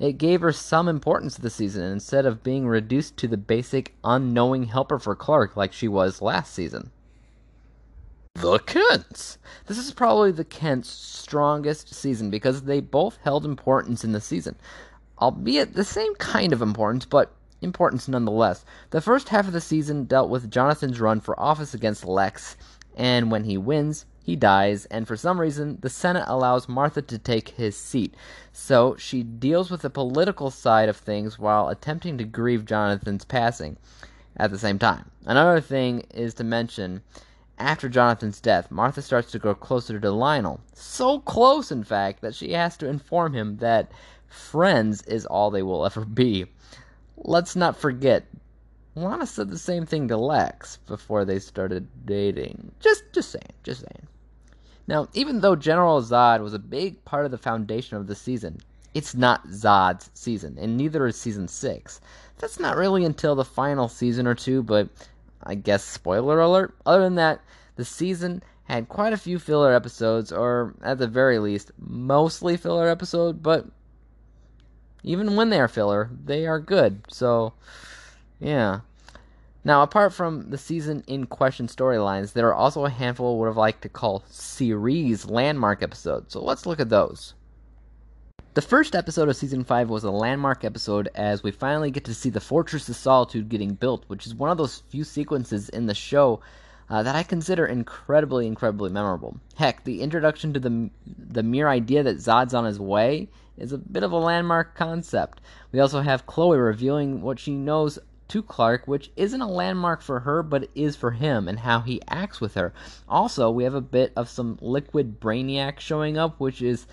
it 0.00 0.18
gave 0.18 0.40
her 0.40 0.50
some 0.50 0.88
importance 0.88 1.36
this 1.36 1.54
season 1.54 1.84
instead 1.84 2.26
of 2.26 2.42
being 2.42 2.66
reduced 2.66 3.16
to 3.18 3.28
the 3.28 3.36
basic 3.36 3.94
unknowing 4.02 4.64
helper 4.64 4.98
for 4.98 5.14
Clark 5.14 5.56
like 5.56 5.72
she 5.72 5.86
was 5.86 6.20
last 6.20 6.52
season. 6.52 6.90
The 8.42 8.58
Kents. 8.58 9.38
This 9.66 9.78
is 9.78 9.92
probably 9.92 10.32
the 10.32 10.44
Kents' 10.44 10.88
strongest 10.88 11.94
season 11.94 12.28
because 12.28 12.62
they 12.62 12.80
both 12.80 13.18
held 13.22 13.44
importance 13.44 14.02
in 14.02 14.10
the 14.10 14.20
season, 14.20 14.56
albeit 15.20 15.74
the 15.74 15.84
same 15.84 16.14
kind 16.16 16.52
of 16.52 16.60
importance, 16.60 17.04
but 17.04 17.32
importance 17.60 18.08
nonetheless. 18.08 18.64
The 18.90 19.00
first 19.00 19.28
half 19.28 19.46
of 19.46 19.52
the 19.52 19.60
season 19.60 20.06
dealt 20.06 20.28
with 20.28 20.50
Jonathan's 20.50 21.00
run 21.00 21.20
for 21.20 21.38
office 21.38 21.72
against 21.72 22.04
Lex, 22.04 22.56
and 22.96 23.30
when 23.30 23.44
he 23.44 23.56
wins, 23.56 24.06
he 24.24 24.34
dies, 24.34 24.86
and 24.86 25.06
for 25.06 25.16
some 25.16 25.40
reason, 25.40 25.78
the 25.80 25.88
Senate 25.88 26.24
allows 26.26 26.68
Martha 26.68 27.00
to 27.00 27.18
take 27.18 27.50
his 27.50 27.76
seat. 27.76 28.16
So 28.50 28.96
she 28.96 29.22
deals 29.22 29.70
with 29.70 29.82
the 29.82 29.90
political 29.90 30.50
side 30.50 30.88
of 30.88 30.96
things 30.96 31.38
while 31.38 31.68
attempting 31.68 32.18
to 32.18 32.24
grieve 32.24 32.64
Jonathan's 32.64 33.24
passing 33.24 33.76
at 34.36 34.50
the 34.50 34.58
same 34.58 34.80
time. 34.80 35.10
Another 35.26 35.60
thing 35.60 36.00
is 36.12 36.34
to 36.34 36.44
mention 36.44 37.02
after 37.58 37.88
Jonathan's 37.88 38.40
death, 38.40 38.70
Martha 38.70 39.02
starts 39.02 39.30
to 39.32 39.38
grow 39.38 39.54
closer 39.54 40.00
to 40.00 40.10
Lionel. 40.10 40.60
So 40.74 41.20
close, 41.20 41.70
in 41.70 41.84
fact, 41.84 42.20
that 42.22 42.34
she 42.34 42.52
has 42.52 42.76
to 42.78 42.88
inform 42.88 43.34
him 43.34 43.58
that 43.58 43.92
friends 44.26 45.02
is 45.02 45.26
all 45.26 45.50
they 45.50 45.62
will 45.62 45.84
ever 45.86 46.04
be. 46.04 46.46
Let's 47.16 47.54
not 47.54 47.76
forget, 47.76 48.26
Lana 48.94 49.26
said 49.26 49.50
the 49.50 49.58
same 49.58 49.86
thing 49.86 50.08
to 50.08 50.16
Lex 50.16 50.78
before 50.86 51.24
they 51.24 51.38
started 51.38 51.88
dating. 52.04 52.72
Just, 52.80 53.04
just 53.12 53.30
saying, 53.30 53.52
just 53.62 53.80
saying. 53.80 54.06
Now, 54.88 55.08
even 55.14 55.40
though 55.40 55.54
General 55.54 56.02
Zod 56.02 56.42
was 56.42 56.54
a 56.54 56.58
big 56.58 57.04
part 57.04 57.24
of 57.24 57.30
the 57.30 57.38
foundation 57.38 57.96
of 57.96 58.06
the 58.06 58.14
season, 58.14 58.58
it's 58.94 59.14
not 59.14 59.46
Zod's 59.48 60.10
season, 60.14 60.58
and 60.58 60.76
neither 60.76 61.06
is 61.06 61.16
season 61.16 61.48
6. 61.48 62.00
That's 62.38 62.58
not 62.58 62.76
really 62.76 63.04
until 63.04 63.34
the 63.34 63.44
final 63.44 63.88
season 63.88 64.26
or 64.26 64.34
two, 64.34 64.62
but 64.62 64.88
I 65.44 65.54
guess 65.54 65.84
spoiler 65.84 66.40
alert. 66.40 66.74
Other 66.86 67.04
than 67.04 67.16
that, 67.16 67.40
the 67.76 67.84
season 67.84 68.42
had 68.64 68.88
quite 68.88 69.12
a 69.12 69.18
few 69.18 69.38
filler 69.38 69.74
episodes, 69.74 70.32
or 70.32 70.74
at 70.82 70.98
the 70.98 71.06
very 71.06 71.38
least, 71.38 71.72
mostly 71.78 72.56
filler 72.56 72.88
episode, 72.88 73.42
but 73.42 73.66
even 75.02 75.36
when 75.36 75.50
they 75.50 75.60
are 75.60 75.68
filler, 75.68 76.10
they 76.24 76.46
are 76.46 76.60
good. 76.60 77.04
So, 77.08 77.54
yeah. 78.38 78.80
Now, 79.64 79.82
apart 79.82 80.12
from 80.12 80.50
the 80.50 80.58
season 80.58 81.04
in 81.06 81.26
question 81.26 81.66
storylines, 81.66 82.32
there 82.32 82.48
are 82.48 82.54
also 82.54 82.84
a 82.84 82.90
handful 82.90 83.32
of 83.32 83.38
what 83.38 83.48
I 83.48 83.60
like 83.60 83.80
to 83.82 83.88
call 83.88 84.24
series 84.28 85.26
landmark 85.26 85.82
episodes. 85.82 86.32
So 86.32 86.42
let's 86.42 86.66
look 86.66 86.80
at 86.80 86.88
those. 86.88 87.34
The 88.54 88.60
first 88.60 88.94
episode 88.94 89.30
of 89.30 89.36
season 89.36 89.64
5 89.64 89.88
was 89.88 90.04
a 90.04 90.10
landmark 90.10 90.62
episode 90.62 91.08
as 91.14 91.42
we 91.42 91.50
finally 91.50 91.90
get 91.90 92.04
to 92.04 92.12
see 92.12 92.28
the 92.28 92.38
Fortress 92.38 92.86
of 92.86 92.96
Solitude 92.96 93.48
getting 93.48 93.72
built, 93.72 94.04
which 94.08 94.26
is 94.26 94.34
one 94.34 94.50
of 94.50 94.58
those 94.58 94.82
few 94.90 95.04
sequences 95.04 95.70
in 95.70 95.86
the 95.86 95.94
show 95.94 96.42
uh, 96.90 97.02
that 97.02 97.16
I 97.16 97.22
consider 97.22 97.64
incredibly, 97.64 98.46
incredibly 98.46 98.90
memorable. 98.90 99.38
Heck, 99.54 99.84
the 99.84 100.02
introduction 100.02 100.52
to 100.52 100.60
the 100.60 100.90
the 101.06 101.42
mere 101.42 101.66
idea 101.66 102.02
that 102.02 102.18
Zod's 102.18 102.52
on 102.52 102.66
his 102.66 102.78
way 102.78 103.30
is 103.56 103.72
a 103.72 103.78
bit 103.78 104.02
of 104.02 104.12
a 104.12 104.18
landmark 104.18 104.74
concept. 104.74 105.40
We 105.72 105.80
also 105.80 106.02
have 106.02 106.26
Chloe 106.26 106.58
revealing 106.58 107.22
what 107.22 107.38
she 107.38 107.52
knows 107.52 107.98
to 108.32 108.42
Clark, 108.42 108.88
which 108.88 109.10
isn't 109.14 109.42
a 109.42 109.46
landmark 109.46 110.00
for 110.00 110.20
her, 110.20 110.42
but 110.42 110.70
is 110.74 110.96
for 110.96 111.10
him 111.10 111.48
and 111.48 111.58
how 111.58 111.80
he 111.80 112.00
acts 112.08 112.40
with 112.40 112.54
her. 112.54 112.72
Also, 113.06 113.50
we 113.50 113.64
have 113.64 113.74
a 113.74 113.80
bit 113.82 114.10
of 114.16 114.28
some 114.28 114.58
liquid 114.62 115.20
Brainiac 115.20 115.80
showing 115.80 116.16
up, 116.16 116.40
which 116.40 116.62
is 116.62 116.86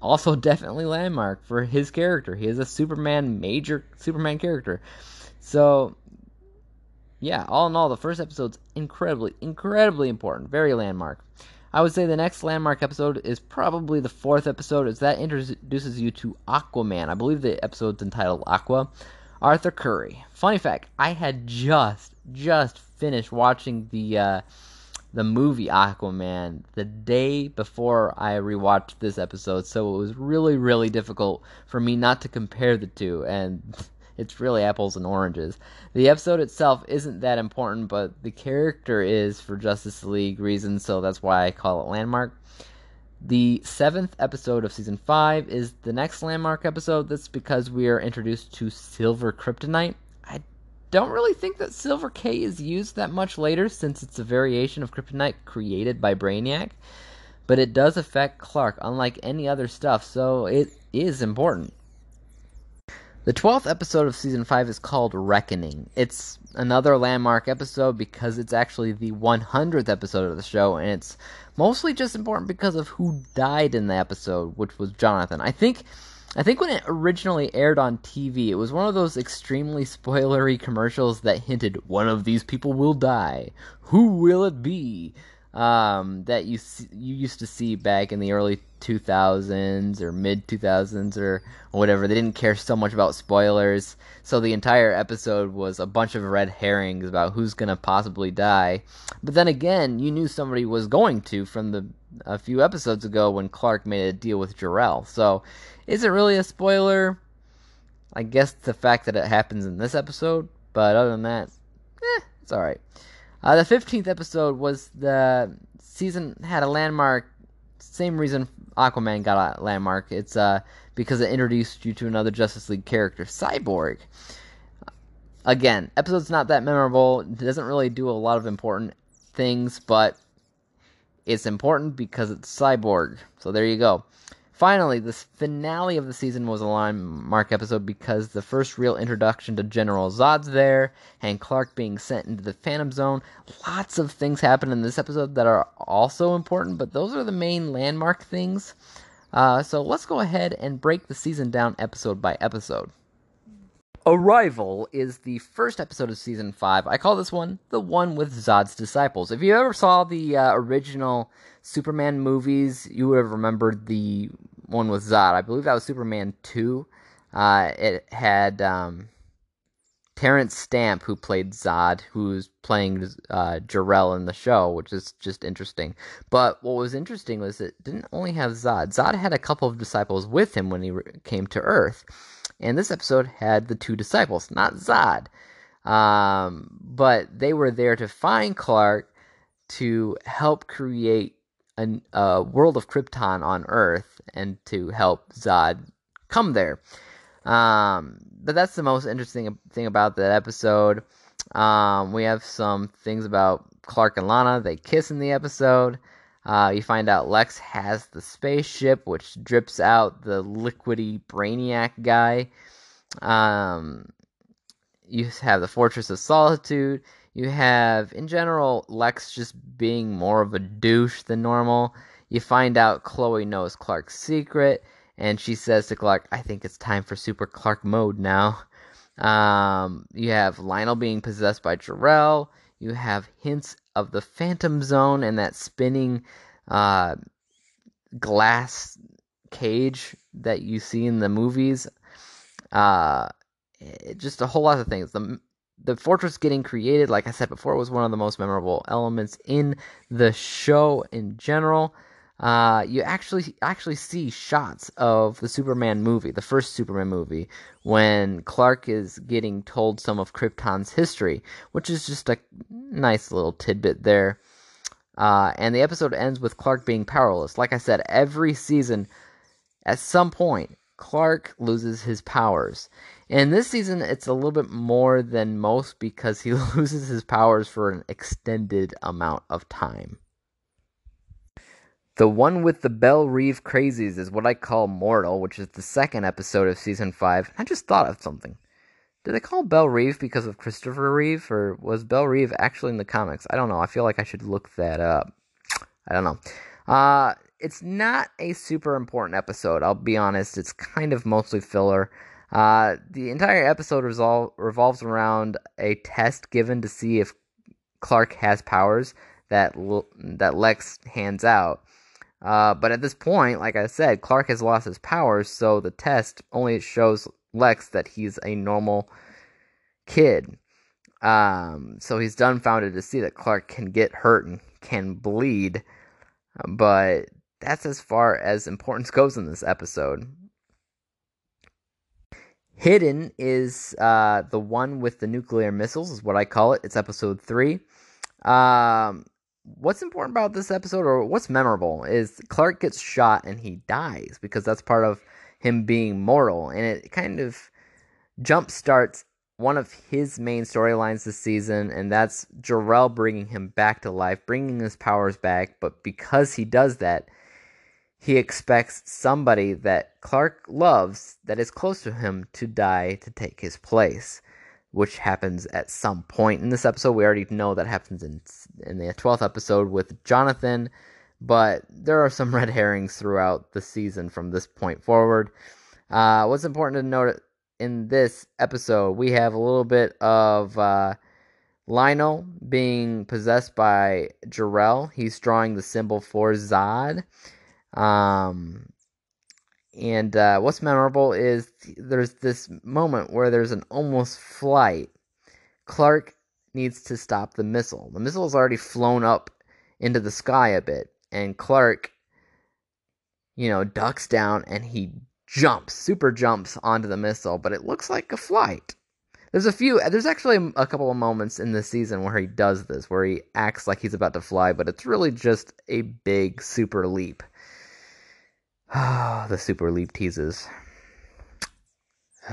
also 0.00 0.34
definitely 0.50 0.84
landmark 0.84 1.44
for 1.46 1.62
his 1.64 1.90
character. 1.90 2.34
He 2.34 2.46
is 2.46 2.58
a 2.58 2.64
Superman 2.64 3.40
major 3.40 3.84
Superman 3.96 4.38
character. 4.38 4.80
So 5.40 5.96
yeah, 7.20 7.44
all 7.48 7.68
in 7.68 7.76
all, 7.76 7.88
the 7.88 7.96
first 7.96 8.20
episode's 8.20 8.58
incredibly, 8.74 9.34
incredibly 9.40 10.08
important, 10.08 10.50
very 10.50 10.74
landmark. 10.74 11.24
I 11.72 11.80
would 11.80 11.92
say 11.92 12.04
the 12.04 12.16
next 12.16 12.42
landmark 12.42 12.82
episode 12.82 13.20
is 13.24 13.38
probably 13.38 14.00
the 14.00 14.08
fourth 14.08 14.46
episode, 14.46 14.88
as 14.88 14.98
that 14.98 15.18
introduces 15.18 16.00
you 16.00 16.10
to 16.10 16.36
Aquaman. 16.46 17.08
I 17.08 17.14
believe 17.14 17.40
the 17.40 17.62
episode's 17.64 18.02
entitled 18.02 18.42
Aqua. 18.46 18.90
Arthur 19.40 19.70
Curry. 19.70 20.24
Funny 20.30 20.58
fact: 20.58 20.88
I 20.98 21.12
had 21.12 21.46
just 21.46 22.12
just 22.32 22.78
finished 22.78 23.32
watching 23.32 23.88
the 23.90 24.18
uh, 24.18 24.40
the 25.14 25.24
movie 25.24 25.66
Aquaman 25.66 26.62
the 26.74 26.84
day 26.84 27.48
before 27.48 28.14
I 28.16 28.32
rewatched 28.34 28.94
this 28.98 29.18
episode, 29.18 29.66
so 29.66 29.94
it 29.94 29.98
was 29.98 30.16
really, 30.16 30.56
really 30.56 30.88
difficult 30.88 31.42
for 31.66 31.80
me 31.80 31.96
not 31.96 32.20
to 32.22 32.28
compare 32.28 32.76
the 32.76 32.86
two, 32.86 33.24
and 33.26 33.62
it's 34.16 34.40
really 34.40 34.62
apples 34.62 34.96
and 34.96 35.06
oranges. 35.06 35.58
The 35.92 36.08
episode 36.08 36.40
itself 36.40 36.84
isn't 36.88 37.20
that 37.20 37.38
important, 37.38 37.88
but 37.88 38.22
the 38.22 38.30
character 38.30 39.02
is 39.02 39.40
for 39.40 39.56
Justice 39.56 40.04
League 40.04 40.40
reasons, 40.40 40.84
so 40.84 41.00
that's 41.00 41.22
why 41.22 41.46
I 41.46 41.50
call 41.50 41.82
it 41.82 41.90
Landmark. 41.90 42.34
The 43.24 43.62
seventh 43.64 44.16
episode 44.18 44.64
of 44.64 44.72
season 44.72 44.96
five 44.96 45.48
is 45.48 45.74
the 45.82 45.92
next 45.92 46.24
landmark 46.24 46.64
episode. 46.64 47.08
That's 47.08 47.28
because 47.28 47.70
we 47.70 47.86
are 47.86 48.00
introduced 48.00 48.52
to 48.54 48.68
Silver 48.68 49.32
Kryptonite, 49.32 49.94
don't 50.92 51.10
really 51.10 51.32
think 51.32 51.56
that 51.56 51.72
Silver 51.72 52.10
K 52.10 52.42
is 52.42 52.60
used 52.60 52.96
that 52.96 53.10
much 53.10 53.38
later 53.38 53.68
since 53.68 54.02
it's 54.02 54.18
a 54.18 54.24
variation 54.24 54.82
of 54.82 54.92
Kryptonite 54.92 55.34
created 55.46 56.00
by 56.00 56.14
Brainiac. 56.14 56.70
But 57.46 57.58
it 57.58 57.72
does 57.72 57.96
affect 57.96 58.38
Clark, 58.38 58.78
unlike 58.82 59.18
any 59.22 59.48
other 59.48 59.66
stuff, 59.66 60.04
so 60.04 60.46
it 60.46 60.68
is 60.92 61.22
important. 61.22 61.72
The 63.24 63.32
12th 63.32 63.70
episode 63.70 64.06
of 64.06 64.14
season 64.14 64.44
5 64.44 64.68
is 64.68 64.78
called 64.78 65.14
Reckoning. 65.14 65.88
It's 65.96 66.38
another 66.54 66.98
landmark 66.98 67.48
episode 67.48 67.96
because 67.96 68.36
it's 68.36 68.52
actually 68.52 68.92
the 68.92 69.12
100th 69.12 69.88
episode 69.88 70.30
of 70.30 70.36
the 70.36 70.42
show, 70.42 70.76
and 70.76 70.90
it's 70.90 71.16
mostly 71.56 71.94
just 71.94 72.14
important 72.14 72.48
because 72.48 72.74
of 72.74 72.88
who 72.88 73.22
died 73.34 73.74
in 73.74 73.86
the 73.86 73.94
episode, 73.94 74.56
which 74.56 74.78
was 74.78 74.92
Jonathan. 74.92 75.40
I 75.40 75.52
think 75.52 75.84
I 76.34 76.42
think 76.42 76.60
when 76.60 76.70
it 76.70 76.82
originally 76.86 77.54
aired 77.54 77.78
on 77.78 77.98
TV, 77.98 78.48
it 78.48 78.54
was 78.54 78.72
one 78.72 78.88
of 78.88 78.94
those 78.94 79.18
extremely 79.18 79.84
spoilery 79.86 80.58
commercials 80.58 81.20
that 81.20 81.40
hinted 81.44 81.86
one 81.86 82.08
of 82.08 82.24
these 82.24 82.42
people 82.42 82.72
will 82.72 82.94
die. 82.94 83.50
Who 83.82 84.14
will 84.14 84.44
it 84.44 84.62
be? 84.62 85.12
Um, 85.54 86.24
that 86.24 86.46
you 86.46 86.58
you 86.92 87.14
used 87.14 87.38
to 87.40 87.46
see 87.46 87.76
back 87.76 88.10
in 88.10 88.20
the 88.20 88.32
early 88.32 88.60
2000s 88.80 90.00
or 90.00 90.10
mid 90.10 90.46
2000s 90.48 91.16
or 91.18 91.42
whatever. 91.72 92.08
They 92.08 92.14
didn't 92.14 92.34
care 92.34 92.56
so 92.56 92.74
much 92.74 92.94
about 92.94 93.14
spoilers, 93.14 93.96
so 94.22 94.40
the 94.40 94.54
entire 94.54 94.92
episode 94.92 95.52
was 95.52 95.78
a 95.78 95.86
bunch 95.86 96.14
of 96.14 96.22
red 96.22 96.48
herrings 96.48 97.08
about 97.08 97.34
who's 97.34 97.54
gonna 97.54 97.76
possibly 97.76 98.30
die. 98.30 98.82
But 99.22 99.34
then 99.34 99.46
again, 99.46 99.98
you 99.98 100.10
knew 100.10 100.26
somebody 100.26 100.64
was 100.64 100.86
going 100.86 101.20
to 101.22 101.44
from 101.44 101.70
the 101.70 101.86
a 102.26 102.38
few 102.38 102.62
episodes 102.62 103.04
ago 103.04 103.30
when 103.30 103.48
Clark 103.48 103.86
made 103.86 104.06
a 104.08 104.12
deal 104.12 104.38
with 104.38 104.56
Jor-El. 104.56 105.04
So 105.04 105.42
is 105.86 106.04
it 106.04 106.08
really 106.08 106.36
a 106.36 106.44
spoiler? 106.44 107.18
I 108.12 108.22
guess 108.22 108.52
the 108.52 108.74
fact 108.74 109.06
that 109.06 109.16
it 109.16 109.24
happens 109.24 109.64
in 109.64 109.78
this 109.78 109.94
episode, 109.94 110.48
but 110.72 110.96
other 110.96 111.10
than 111.10 111.22
that, 111.22 111.48
eh, 112.02 112.20
it's 112.42 112.52
alright. 112.52 112.80
Uh, 113.42 113.56
the 113.56 113.62
15th 113.62 114.06
episode 114.06 114.58
was 114.58 114.90
the 114.94 115.52
season 115.80 116.36
had 116.44 116.62
a 116.62 116.66
landmark, 116.66 117.26
same 117.78 118.18
reason 118.18 118.48
Aquaman 118.76 119.22
got 119.22 119.58
a 119.58 119.62
landmark. 119.62 120.10
It's 120.10 120.36
uh, 120.36 120.60
because 120.94 121.20
it 121.20 121.30
introduced 121.30 121.84
you 121.84 121.92
to 121.94 122.06
another 122.06 122.30
Justice 122.30 122.68
League 122.68 122.84
character, 122.84 123.24
Cyborg. 123.24 123.98
Again, 125.44 125.90
episode's 125.96 126.30
not 126.30 126.48
that 126.48 126.62
memorable. 126.62 127.20
It 127.22 127.38
doesn't 127.38 127.64
really 127.64 127.90
do 127.90 128.08
a 128.08 128.12
lot 128.12 128.38
of 128.38 128.46
important 128.46 128.94
things, 129.34 129.80
but 129.80 130.16
it's 131.26 131.46
important 131.46 131.96
because 131.96 132.30
it's 132.30 132.54
Cyborg. 132.54 133.18
So 133.38 133.50
there 133.50 133.66
you 133.66 133.76
go. 133.76 134.04
Finally, 134.62 135.00
the 135.00 135.12
finale 135.12 135.96
of 135.96 136.06
the 136.06 136.12
season 136.12 136.46
was 136.46 136.60
a 136.60 136.66
landmark 136.66 137.50
episode 137.50 137.84
because 137.84 138.28
the 138.28 138.40
first 138.40 138.78
real 138.78 138.96
introduction 138.96 139.56
to 139.56 139.64
General 139.64 140.08
Zod's 140.08 140.46
there, 140.46 140.92
and 141.20 141.40
Clark 141.40 141.74
being 141.74 141.98
sent 141.98 142.26
into 142.26 142.44
the 142.44 142.52
Phantom 142.52 142.92
Zone. 142.92 143.22
Lots 143.66 143.98
of 143.98 144.12
things 144.12 144.40
happen 144.40 144.70
in 144.70 144.82
this 144.82 145.00
episode 145.00 145.34
that 145.34 145.48
are 145.48 145.66
also 145.78 146.36
important, 146.36 146.78
but 146.78 146.92
those 146.92 147.12
are 147.12 147.24
the 147.24 147.32
main 147.32 147.72
landmark 147.72 148.22
things. 148.22 148.76
Uh, 149.32 149.64
so 149.64 149.82
let's 149.82 150.06
go 150.06 150.20
ahead 150.20 150.54
and 150.60 150.80
break 150.80 151.08
the 151.08 151.14
season 151.16 151.50
down 151.50 151.74
episode 151.80 152.22
by 152.22 152.36
episode. 152.40 152.88
Arrival 154.06 154.88
is 154.92 155.18
the 155.18 155.38
first 155.38 155.80
episode 155.80 156.10
of 156.10 156.18
season 156.18 156.52
5. 156.52 156.86
I 156.86 156.98
call 156.98 157.16
this 157.16 157.32
one 157.32 157.58
the 157.70 157.80
one 157.80 158.14
with 158.14 158.32
Zod's 158.32 158.76
disciples. 158.76 159.32
If 159.32 159.42
you 159.42 159.56
ever 159.56 159.72
saw 159.72 160.04
the 160.04 160.36
uh, 160.36 160.54
original 160.54 161.30
Superman 161.62 162.20
movies, 162.20 162.88
you 162.90 163.08
would 163.08 163.18
have 163.18 163.30
remembered 163.30 163.86
the 163.86 164.30
one 164.66 164.88
with 164.88 165.02
Zod. 165.02 165.34
I 165.34 165.42
believe 165.42 165.64
that 165.64 165.74
was 165.74 165.84
Superman 165.84 166.34
2. 166.42 166.86
Uh, 167.32 167.72
it 167.78 168.06
had 168.12 168.60
um, 168.60 169.08
Terence 170.16 170.56
Stamp, 170.56 171.02
who 171.02 171.16
played 171.16 171.52
Zod, 171.52 172.02
who's 172.12 172.48
playing 172.62 173.08
uh, 173.30 173.60
Jor-El 173.60 174.14
in 174.14 174.26
the 174.26 174.32
show, 174.32 174.70
which 174.70 174.92
is 174.92 175.12
just 175.20 175.42
interesting. 175.42 175.94
But 176.30 176.62
what 176.62 176.74
was 176.74 176.94
interesting 176.94 177.40
was 177.40 177.60
it 177.60 177.74
didn't 177.82 178.06
only 178.12 178.32
have 178.32 178.52
Zod. 178.52 178.94
Zod 178.94 179.14
had 179.14 179.32
a 179.32 179.38
couple 179.38 179.68
of 179.68 179.78
disciples 179.78 180.26
with 180.26 180.56
him 180.56 180.70
when 180.70 180.82
he 180.82 180.92
came 181.24 181.46
to 181.48 181.60
Earth. 181.60 182.04
And 182.60 182.78
this 182.78 182.90
episode 182.90 183.26
had 183.26 183.68
the 183.68 183.74
two 183.74 183.96
disciples, 183.96 184.50
not 184.50 184.74
Zod. 184.74 185.26
Um, 185.84 186.78
but 186.80 187.36
they 187.36 187.52
were 187.52 187.70
there 187.70 187.96
to 187.96 188.06
find 188.06 188.56
Clark 188.56 189.12
to 189.70 190.16
help 190.26 190.66
create 190.68 191.36
a, 191.78 191.88
a 192.12 192.42
world 192.42 192.76
of 192.76 192.88
Krypton 192.88 193.42
on 193.42 193.64
Earth 193.68 194.20
and 194.34 194.56
to 194.66 194.88
help 194.90 195.32
Zod 195.32 195.88
come 196.28 196.52
there. 196.52 196.80
Um, 197.44 198.18
but 198.42 198.54
that's 198.54 198.74
the 198.74 198.82
most 198.82 199.06
interesting 199.06 199.58
thing 199.70 199.86
about 199.86 200.16
that 200.16 200.32
episode. 200.32 201.02
Um, 201.54 202.12
we 202.12 202.24
have 202.24 202.44
some 202.44 202.88
things 202.88 203.24
about 203.24 203.66
Clark 203.82 204.16
and 204.16 204.28
Lana. 204.28 204.60
They 204.60 204.76
kiss 204.76 205.10
in 205.10 205.18
the 205.18 205.32
episode. 205.32 205.98
Uh, 206.44 206.72
you 206.74 206.82
find 206.82 207.08
out 207.08 207.28
Lex 207.28 207.58
has 207.58 208.06
the 208.08 208.20
spaceship, 208.20 209.06
which 209.06 209.42
drips 209.42 209.78
out 209.78 210.22
the 210.22 210.42
liquidy 210.42 211.20
Brainiac 211.28 211.90
guy. 212.02 212.48
Um, 213.20 214.08
you 215.06 215.28
have 215.40 215.60
the 215.60 215.68
Fortress 215.68 216.10
of 216.10 216.18
Solitude. 216.18 217.02
You 217.34 217.48
have, 217.48 218.12
in 218.12 218.28
general, 218.28 218.84
Lex 218.88 219.32
just 219.32 219.54
being 219.78 220.12
more 220.12 220.42
of 220.42 220.52
a 220.52 220.58
douche 220.58 221.22
than 221.22 221.40
normal. 221.42 221.94
You 222.28 222.40
find 222.40 222.76
out 222.76 223.04
Chloe 223.04 223.44
knows 223.44 223.74
Clark's 223.74 224.18
secret, 224.18 224.84
and 225.16 225.40
she 225.40 225.54
says 225.54 225.86
to 225.86 225.96
Clark, 225.96 226.28
I 226.30 226.38
think 226.38 226.64
it's 226.64 226.76
time 226.78 227.02
for 227.02 227.16
Super 227.16 227.46
Clark 227.46 227.84
mode 227.84 228.18
now. 228.18 228.58
Um, 229.18 230.06
you 230.12 230.30
have 230.30 230.58
Lionel 230.58 230.96
being 230.96 231.20
possessed 231.20 231.62
by 231.62 231.76
Jor-El. 231.76 232.50
You 232.80 232.92
have 232.94 233.28
hints 233.40 233.76
of 233.94 234.10
the 234.10 234.20
Phantom 234.20 234.82
Zone 234.82 235.22
and 235.22 235.38
that 235.38 235.54
spinning 235.54 236.24
uh, 236.68 237.16
glass 238.18 238.98
cage 239.50 240.16
that 240.34 240.62
you 240.62 240.80
see 240.80 241.06
in 241.06 241.18
the 241.18 241.28
movies. 241.28 241.86
Uh, 242.72 243.28
just 244.16 244.40
a 244.40 244.46
whole 244.46 244.62
lot 244.62 244.80
of 244.80 244.86
things. 244.86 245.12
The 245.12 245.38
the 245.84 245.96
fortress 245.96 246.38
getting 246.38 246.62
created, 246.62 247.10
like 247.10 247.26
I 247.26 247.32
said 247.32 247.48
before, 247.48 247.76
was 247.76 247.90
one 247.90 248.04
of 248.04 248.10
the 248.10 248.16
most 248.16 248.38
memorable 248.38 248.84
elements 248.88 249.38
in 249.44 249.76
the 250.10 250.32
show 250.32 251.04
in 251.12 251.36
general. 251.36 251.94
uh, 252.42 252.84
you 252.88 253.02
actually 253.02 253.54
actually 253.62 253.94
see 253.94 254.28
shots 254.28 254.88
of 254.96 255.38
the 255.40 255.48
Superman 255.48 256.02
movie, 256.02 256.32
the 256.32 256.42
first 256.42 256.72
Superman 256.72 257.06
movie, 257.08 257.48
when 257.84 258.42
Clark 258.42 258.88
is 258.88 259.20
getting 259.20 259.62
told 259.62 260.00
some 260.00 260.18
of 260.18 260.32
Krypton's 260.32 260.92
history, 260.92 261.42
which 261.70 261.88
is 261.88 262.04
just 262.04 262.28
a 262.28 262.36
nice 262.68 263.30
little 263.30 263.52
tidbit 263.52 264.02
there. 264.02 264.40
Uh, 265.16 265.52
and 265.56 265.74
the 265.74 265.82
episode 265.82 266.14
ends 266.14 266.40
with 266.40 266.56
Clark 266.56 266.84
being 266.84 267.04
powerless. 267.04 267.58
Like 267.58 267.72
I 267.72 267.78
said, 267.78 268.02
every 268.08 268.54
season, 268.54 269.06
at 269.86 270.00
some 270.00 270.30
point, 270.30 270.76
Clark 270.96 271.54
loses 271.58 272.02
his 272.02 272.20
powers. 272.20 272.88
And 273.28 273.52
this 273.52 273.68
season, 273.68 274.02
it's 274.02 274.26
a 274.26 274.32
little 274.32 274.52
bit 274.52 274.70
more 274.70 275.22
than 275.22 275.58
most 275.58 275.98
because 275.98 276.40
he 276.40 276.52
loses 276.76 277.08
his 277.08 277.24
powers 277.24 277.68
for 277.68 277.90
an 277.90 278.04
extended 278.08 278.94
amount 279.02 279.42
of 279.50 279.68
time. 279.68 280.18
The 282.16 282.28
one 282.28 282.62
with 282.62 282.82
the 282.82 282.90
Belle 282.90 283.26
Reve 283.26 283.64
crazies 283.64 284.18
is 284.18 284.30
what 284.30 284.46
I 284.46 284.52
call 284.52 284.86
Mortal, 284.86 285.40
which 285.40 285.58
is 285.58 285.68
the 285.68 285.82
second 285.82 286.24
episode 286.24 286.68
of 286.68 286.76
season 286.76 287.10
5. 287.10 287.52
I 287.56 287.64
just 287.64 287.86
thought 287.86 288.08
of 288.08 288.20
something. 288.20 288.58
Did 289.24 289.34
they 289.34 289.40
call 289.40 289.62
Belle 289.62 289.88
Reve 289.88 290.18
because 290.18 290.46
of 290.46 290.58
Christopher 290.58 291.14
Reeve, 291.14 291.50
or 291.50 291.78
was 291.80 292.04
Belle 292.04 292.26
Reve 292.26 292.52
actually 292.58 292.90
in 292.90 292.98
the 292.98 293.04
comics? 293.04 293.46
I 293.50 293.56
don't 293.56 293.68
know. 293.68 293.80
I 293.80 293.86
feel 293.86 294.04
like 294.04 294.18
I 294.18 294.24
should 294.24 294.42
look 294.42 294.74
that 294.76 295.00
up. 295.00 295.32
I 296.08 296.14
don't 296.14 296.24
know. 296.24 296.38
Uh, 296.92 297.34
it's 297.62 297.82
not 297.82 298.30
a 298.38 298.52
super 298.52 298.96
important 298.96 299.36
episode. 299.36 299.82
I'll 299.82 299.94
be 299.94 300.16
honest. 300.16 300.58
It's 300.58 300.72
kind 300.72 301.12
of 301.12 301.24
mostly 301.24 301.60
filler. 301.60 302.10
Uh, 302.50 302.96
the 303.08 303.30
entire 303.30 303.64
episode 303.64 304.04
resol- 304.04 304.52
revolves 304.58 305.02
around 305.02 305.56
a 305.78 305.94
test 306.04 306.50
given 306.50 306.82
to 306.82 306.88
see 306.88 307.20
if 307.20 307.32
Clark 308.00 308.34
has 308.34 308.60
powers 308.62 309.14
that 309.48 309.76
L- 309.76 310.06
that 310.16 310.56
Lex 310.56 310.98
hands 311.06 311.44
out. 311.44 311.82
Uh, 312.42 312.74
but 312.74 312.90
at 312.90 313.00
this 313.00 313.14
point, 313.14 313.60
like 313.60 313.76
I 313.76 313.86
said, 313.86 314.20
Clark 314.20 314.48
has 314.48 314.60
lost 314.60 314.84
his 314.84 314.98
powers, 314.98 315.48
so 315.48 315.80
the 315.80 315.92
test 315.92 316.42
only 316.52 316.80
shows 316.80 317.28
Lex 317.54 317.90
that 317.90 318.08
he's 318.08 318.38
a 318.44 318.56
normal 318.56 319.08
kid. 320.06 320.58
Um, 321.22 321.98
so 322.00 322.18
he's 322.18 322.34
dumbfounded 322.34 322.94
to 322.94 323.02
see 323.02 323.20
that 323.20 323.34
Clark 323.34 323.68
can 323.68 323.92
get 323.92 324.12
hurt 324.12 324.44
and 324.44 324.58
can 324.80 325.14
bleed, 325.14 325.84
but 326.66 327.26
that's 327.62 327.86
as 327.86 328.00
far 328.00 328.36
as 328.36 328.66
importance 328.66 329.10
goes 329.10 329.36
in 329.36 329.46
this 329.46 329.62
episode. 329.62 330.26
Hidden 332.74 333.30
is 333.38 333.94
uh, 334.00 334.42
the 334.50 334.58
one 334.58 335.00
with 335.00 335.20
the 335.20 335.26
nuclear 335.26 335.70
missiles, 335.70 336.10
is 336.10 336.22
what 336.22 336.36
I 336.36 336.44
call 336.44 336.72
it. 336.72 336.80
It's 336.82 336.96
episode 336.96 337.40
three. 337.40 337.78
Um, 338.44 339.24
what's 339.64 340.02
important 340.02 340.32
about 340.32 340.52
this 340.52 340.70
episode 340.70 341.06
or 341.06 341.24
what's 341.24 341.48
memorable 341.48 342.02
is 342.04 342.40
Clark 342.48 342.80
gets 342.80 343.00
shot 343.00 343.44
and 343.44 343.60
he 343.60 343.76
dies 343.86 344.38
because 344.40 344.64
that's 344.64 344.82
part 344.82 345.04
of 345.04 345.20
him 345.60 345.84
being 345.84 346.20
mortal 346.20 346.70
and 346.70 346.80
it 346.80 347.12
kind 347.12 347.38
of 347.38 347.70
jump 348.40 348.68
starts 348.70 349.24
one 349.58 349.76
of 349.76 349.92
his 350.10 350.40
main 350.40 350.64
storylines 350.64 351.22
this 351.22 351.38
season 351.38 351.90
and 351.92 352.10
that's 352.10 352.46
Jor-El 352.60 353.10
bringing 353.10 353.46
him 353.46 353.68
back 353.68 354.02
to 354.02 354.10
life, 354.10 354.40
bringing 354.44 354.80
his 354.80 354.96
powers 354.96 355.36
back, 355.36 355.76
but 355.78 356.02
because 356.02 356.54
he 356.54 356.64
does 356.64 356.96
that, 356.96 357.28
he 358.22 358.36
expects 358.36 359.02
somebody 359.04 359.72
that 359.72 360.20
Clark 360.20 360.64
loves 360.68 361.38
that 361.44 361.58
is 361.58 361.70
close 361.70 362.02
to 362.02 362.12
him 362.12 362.46
to 362.52 362.66
die 362.66 363.16
to 363.16 363.30
take 363.30 363.60
his 363.60 363.76
place 363.76 364.40
which 364.92 365.18
happens 365.18 365.66
at 365.66 365.90
some 365.90 366.22
point 366.24 366.62
in 366.62 366.68
this 366.68 366.84
episode. 366.84 367.12
We 367.12 367.24
already 367.24 367.46
know 367.50 367.74
that 367.74 367.86
happens 367.86 368.22
in 368.22 368.40
in 368.86 368.98
the 368.98 369.12
twelfth 369.14 369.42
episode 369.42 369.90
with 369.90 370.22
Jonathan, 370.24 370.88
but 371.40 371.82
there 371.90 372.20
are 372.24 372.30
some 372.30 372.54
red 372.60 372.70
herrings 372.70 373.16
throughout 373.16 373.72
the 373.72 373.80
season 373.80 374.28
from 374.28 374.50
this 374.50 374.66
point 374.66 375.02
forward. 375.02 375.50
Uh, 376.10 376.46
what's 376.46 376.64
important 376.64 377.02
to 377.02 377.08
note 377.08 377.40
in 377.80 378.08
this 378.08 378.46
episode, 378.58 379.12
we 379.12 379.32
have 379.32 379.54
a 379.54 379.58
little 379.58 379.84
bit 379.84 380.14
of 380.20 380.78
uh, 380.78 381.14
Lionel 381.86 382.46
being 382.68 383.24
possessed 383.24 383.74
by 383.74 384.28
Jor-El. 384.48 385.06
He's 385.06 385.40
drawing 385.40 385.74
the 385.74 385.82
symbol 385.82 386.20
for 386.20 386.52
Zod. 386.52 387.24
Um, 387.94 388.86
and 389.98 390.34
uh, 390.34 390.60
what's 390.60 390.82
memorable 390.82 391.32
is 391.32 391.70
there's 391.96 392.34
this 392.34 392.70
moment 392.82 393.32
where 393.32 393.50
there's 393.50 393.72
an 393.72 393.84
almost 393.90 394.40
flight. 394.40 395.10
Clark 395.84 396.34
needs 396.74 397.02
to 397.04 397.16
stop 397.16 397.54
the 397.54 397.64
missile. 397.64 398.10
The 398.12 398.20
missile 398.20 398.44
has 398.44 398.54
already 398.54 398.76
flown 398.76 399.24
up 399.24 399.50
into 400.00 400.20
the 400.20 400.30
sky 400.30 400.68
a 400.68 400.80
bit, 400.80 401.10
and 401.30 401.56
Clark, 401.56 402.10
you 403.56 403.68
know, 403.68 403.84
ducks 403.84 404.26
down 404.26 404.64
and 404.66 404.84
he 404.84 405.10
jumps, 405.46 405.92
super 405.92 406.32
jumps 406.32 406.78
onto 406.82 407.08
the 407.08 407.16
missile, 407.16 407.58
but 407.58 407.72
it 407.72 407.84
looks 407.84 408.08
like 408.08 408.32
a 408.32 408.38
flight. 408.38 408.94
There's 409.52 409.66
a 409.66 409.72
few, 409.72 410.00
there's 410.08 410.24
actually 410.24 410.72
a 410.76 410.86
couple 410.86 411.10
of 411.10 411.16
moments 411.18 411.60
in 411.60 411.72
this 411.72 411.86
season 411.86 412.22
where 412.22 412.38
he 412.38 412.46
does 412.46 412.86
this, 412.86 413.10
where 413.10 413.26
he 413.26 413.42
acts 413.54 413.86
like 413.86 414.00
he's 414.00 414.14
about 414.14 414.32
to 414.32 414.40
fly, 414.40 414.72
but 414.72 414.88
it's 414.88 415.04
really 415.04 415.30
just 415.30 415.74
a 415.88 416.00
big 416.00 416.62
super 416.62 417.06
leap. 417.06 417.42
The 419.48 419.56
super 419.56 419.90
leap 419.90 420.12
teases. 420.12 420.68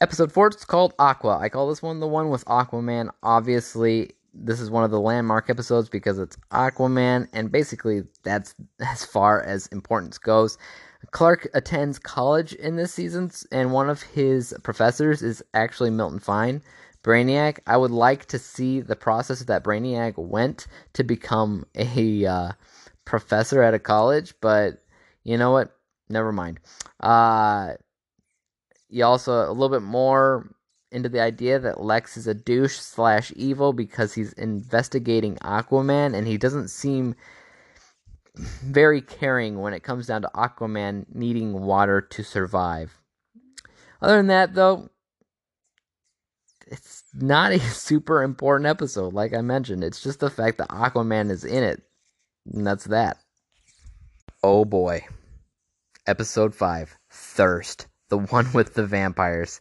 Episode 0.00 0.30
4 0.32 0.48
is 0.48 0.64
called 0.64 0.94
Aqua. 0.98 1.38
I 1.38 1.48
call 1.48 1.68
this 1.68 1.82
one 1.82 1.98
the 1.98 2.06
one 2.06 2.30
with 2.30 2.44
Aquaman. 2.44 3.10
Obviously, 3.22 4.12
this 4.32 4.60
is 4.60 4.70
one 4.70 4.84
of 4.84 4.92
the 4.92 5.00
landmark 5.00 5.50
episodes 5.50 5.88
because 5.88 6.20
it's 6.20 6.36
Aquaman, 6.52 7.26
and 7.32 7.50
basically, 7.50 8.04
that's 8.22 8.54
as 8.80 9.04
far 9.04 9.42
as 9.42 9.66
importance 9.68 10.18
goes. 10.18 10.56
Clark 11.10 11.48
attends 11.54 11.98
college 11.98 12.52
in 12.54 12.76
this 12.76 12.94
season, 12.94 13.30
and 13.50 13.72
one 13.72 13.90
of 13.90 14.02
his 14.02 14.54
professors 14.62 15.20
is 15.22 15.42
actually 15.52 15.90
Milton 15.90 16.20
Fine. 16.20 16.62
Brainiac. 17.02 17.58
I 17.66 17.76
would 17.76 17.90
like 17.90 18.26
to 18.26 18.38
see 18.38 18.80
the 18.80 18.96
process 18.96 19.40
that 19.40 19.62
Brainiac 19.62 20.16
went 20.16 20.66
to 20.94 21.04
become 21.04 21.66
a 21.74 22.24
uh, 22.24 22.52
professor 23.04 23.62
at 23.62 23.74
a 23.74 23.78
college, 23.78 24.34
but 24.40 24.82
you 25.22 25.38
know 25.38 25.50
what? 25.50 25.76
Never 26.08 26.32
mind. 26.32 26.60
Uh, 27.00 27.74
you 28.88 29.04
also 29.04 29.48
a 29.48 29.52
little 29.52 29.68
bit 29.68 29.82
more 29.82 30.54
into 30.92 31.08
the 31.08 31.20
idea 31.20 31.58
that 31.58 31.82
Lex 31.82 32.16
is 32.16 32.26
a 32.26 32.34
douche 32.34 32.76
slash 32.76 33.32
evil 33.34 33.72
because 33.72 34.14
he's 34.14 34.32
investigating 34.34 35.36
Aquaman, 35.36 36.14
and 36.14 36.26
he 36.26 36.38
doesn't 36.38 36.68
seem 36.68 37.14
very 38.36 39.00
caring 39.00 39.60
when 39.60 39.74
it 39.74 39.82
comes 39.82 40.06
down 40.06 40.22
to 40.22 40.30
Aquaman 40.34 41.06
needing 41.12 41.52
water 41.52 42.00
to 42.00 42.22
survive. 42.22 42.98
Other 44.00 44.16
than 44.18 44.26
that, 44.28 44.54
though, 44.54 44.90
it's 46.66 47.04
not 47.14 47.52
a 47.52 47.58
super 47.60 48.22
important 48.22 48.66
episode, 48.66 49.14
like 49.14 49.34
I 49.34 49.40
mentioned. 49.40 49.82
It's 49.82 50.02
just 50.02 50.20
the 50.20 50.30
fact 50.30 50.58
that 50.58 50.68
Aquaman 50.68 51.30
is 51.30 51.44
in 51.44 51.64
it 51.64 51.82
and 52.52 52.66
that's 52.66 52.84
that. 52.84 53.18
Oh 54.42 54.64
boy. 54.64 55.06
Episode 56.06 56.54
5 56.54 56.96
Thirst. 57.10 57.86
The 58.10 58.18
one 58.18 58.52
with 58.52 58.74
the 58.74 58.86
vampires. 58.86 59.60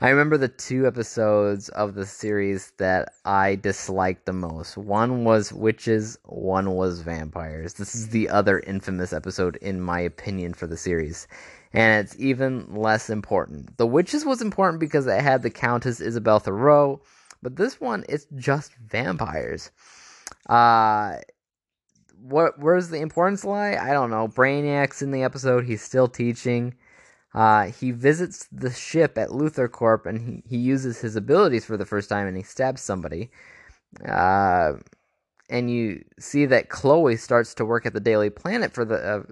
I 0.00 0.10
remember 0.10 0.36
the 0.36 0.48
two 0.48 0.86
episodes 0.86 1.70
of 1.70 1.94
the 1.94 2.04
series 2.04 2.72
that 2.76 3.14
I 3.24 3.54
disliked 3.54 4.26
the 4.26 4.32
most. 4.34 4.76
One 4.76 5.24
was 5.24 5.54
witches, 5.54 6.18
one 6.24 6.72
was 6.72 7.00
vampires. 7.00 7.74
This 7.74 7.94
is 7.94 8.08
the 8.08 8.28
other 8.28 8.60
infamous 8.60 9.14
episode, 9.14 9.56
in 9.56 9.80
my 9.80 10.00
opinion, 10.00 10.52
for 10.52 10.66
the 10.66 10.76
series. 10.76 11.26
And 11.72 12.04
it's 12.04 12.14
even 12.18 12.74
less 12.74 13.08
important. 13.08 13.78
The 13.78 13.86
witches 13.86 14.26
was 14.26 14.42
important 14.42 14.80
because 14.80 15.06
it 15.06 15.22
had 15.22 15.42
the 15.42 15.50
Countess 15.50 16.00
Isobel 16.00 16.42
Thoreaux, 16.42 17.00
but 17.42 17.56
this 17.56 17.80
one 17.80 18.04
is 18.04 18.26
just 18.36 18.74
vampires. 18.74 19.70
Uh, 20.46 21.16
what 22.28 22.58
where's 22.58 22.88
the 22.88 23.00
importance 23.00 23.44
lie? 23.44 23.76
I 23.76 23.92
don't 23.92 24.10
know. 24.10 24.28
Brainiac's 24.28 25.02
in 25.02 25.10
the 25.10 25.22
episode. 25.22 25.64
He's 25.64 25.82
still 25.82 26.08
teaching. 26.08 26.74
Uh, 27.34 27.66
he 27.66 27.90
visits 27.90 28.48
the 28.50 28.70
ship 28.70 29.18
at 29.18 29.28
LuthorCorp 29.28 30.06
and 30.06 30.42
he, 30.46 30.56
he 30.56 30.56
uses 30.56 31.00
his 31.00 31.16
abilities 31.16 31.66
for 31.66 31.76
the 31.76 31.84
first 31.84 32.08
time 32.08 32.26
and 32.26 32.36
he 32.36 32.42
stabs 32.42 32.80
somebody. 32.80 33.30
Uh, 34.08 34.74
and 35.50 35.70
you 35.70 36.02
see 36.18 36.46
that 36.46 36.70
Chloe 36.70 37.16
starts 37.16 37.54
to 37.54 37.64
work 37.64 37.86
at 37.86 37.92
the 37.92 38.00
Daily 38.00 38.30
Planet 38.30 38.72
for 38.72 38.84
the 38.84 38.96
uh, 38.96 39.22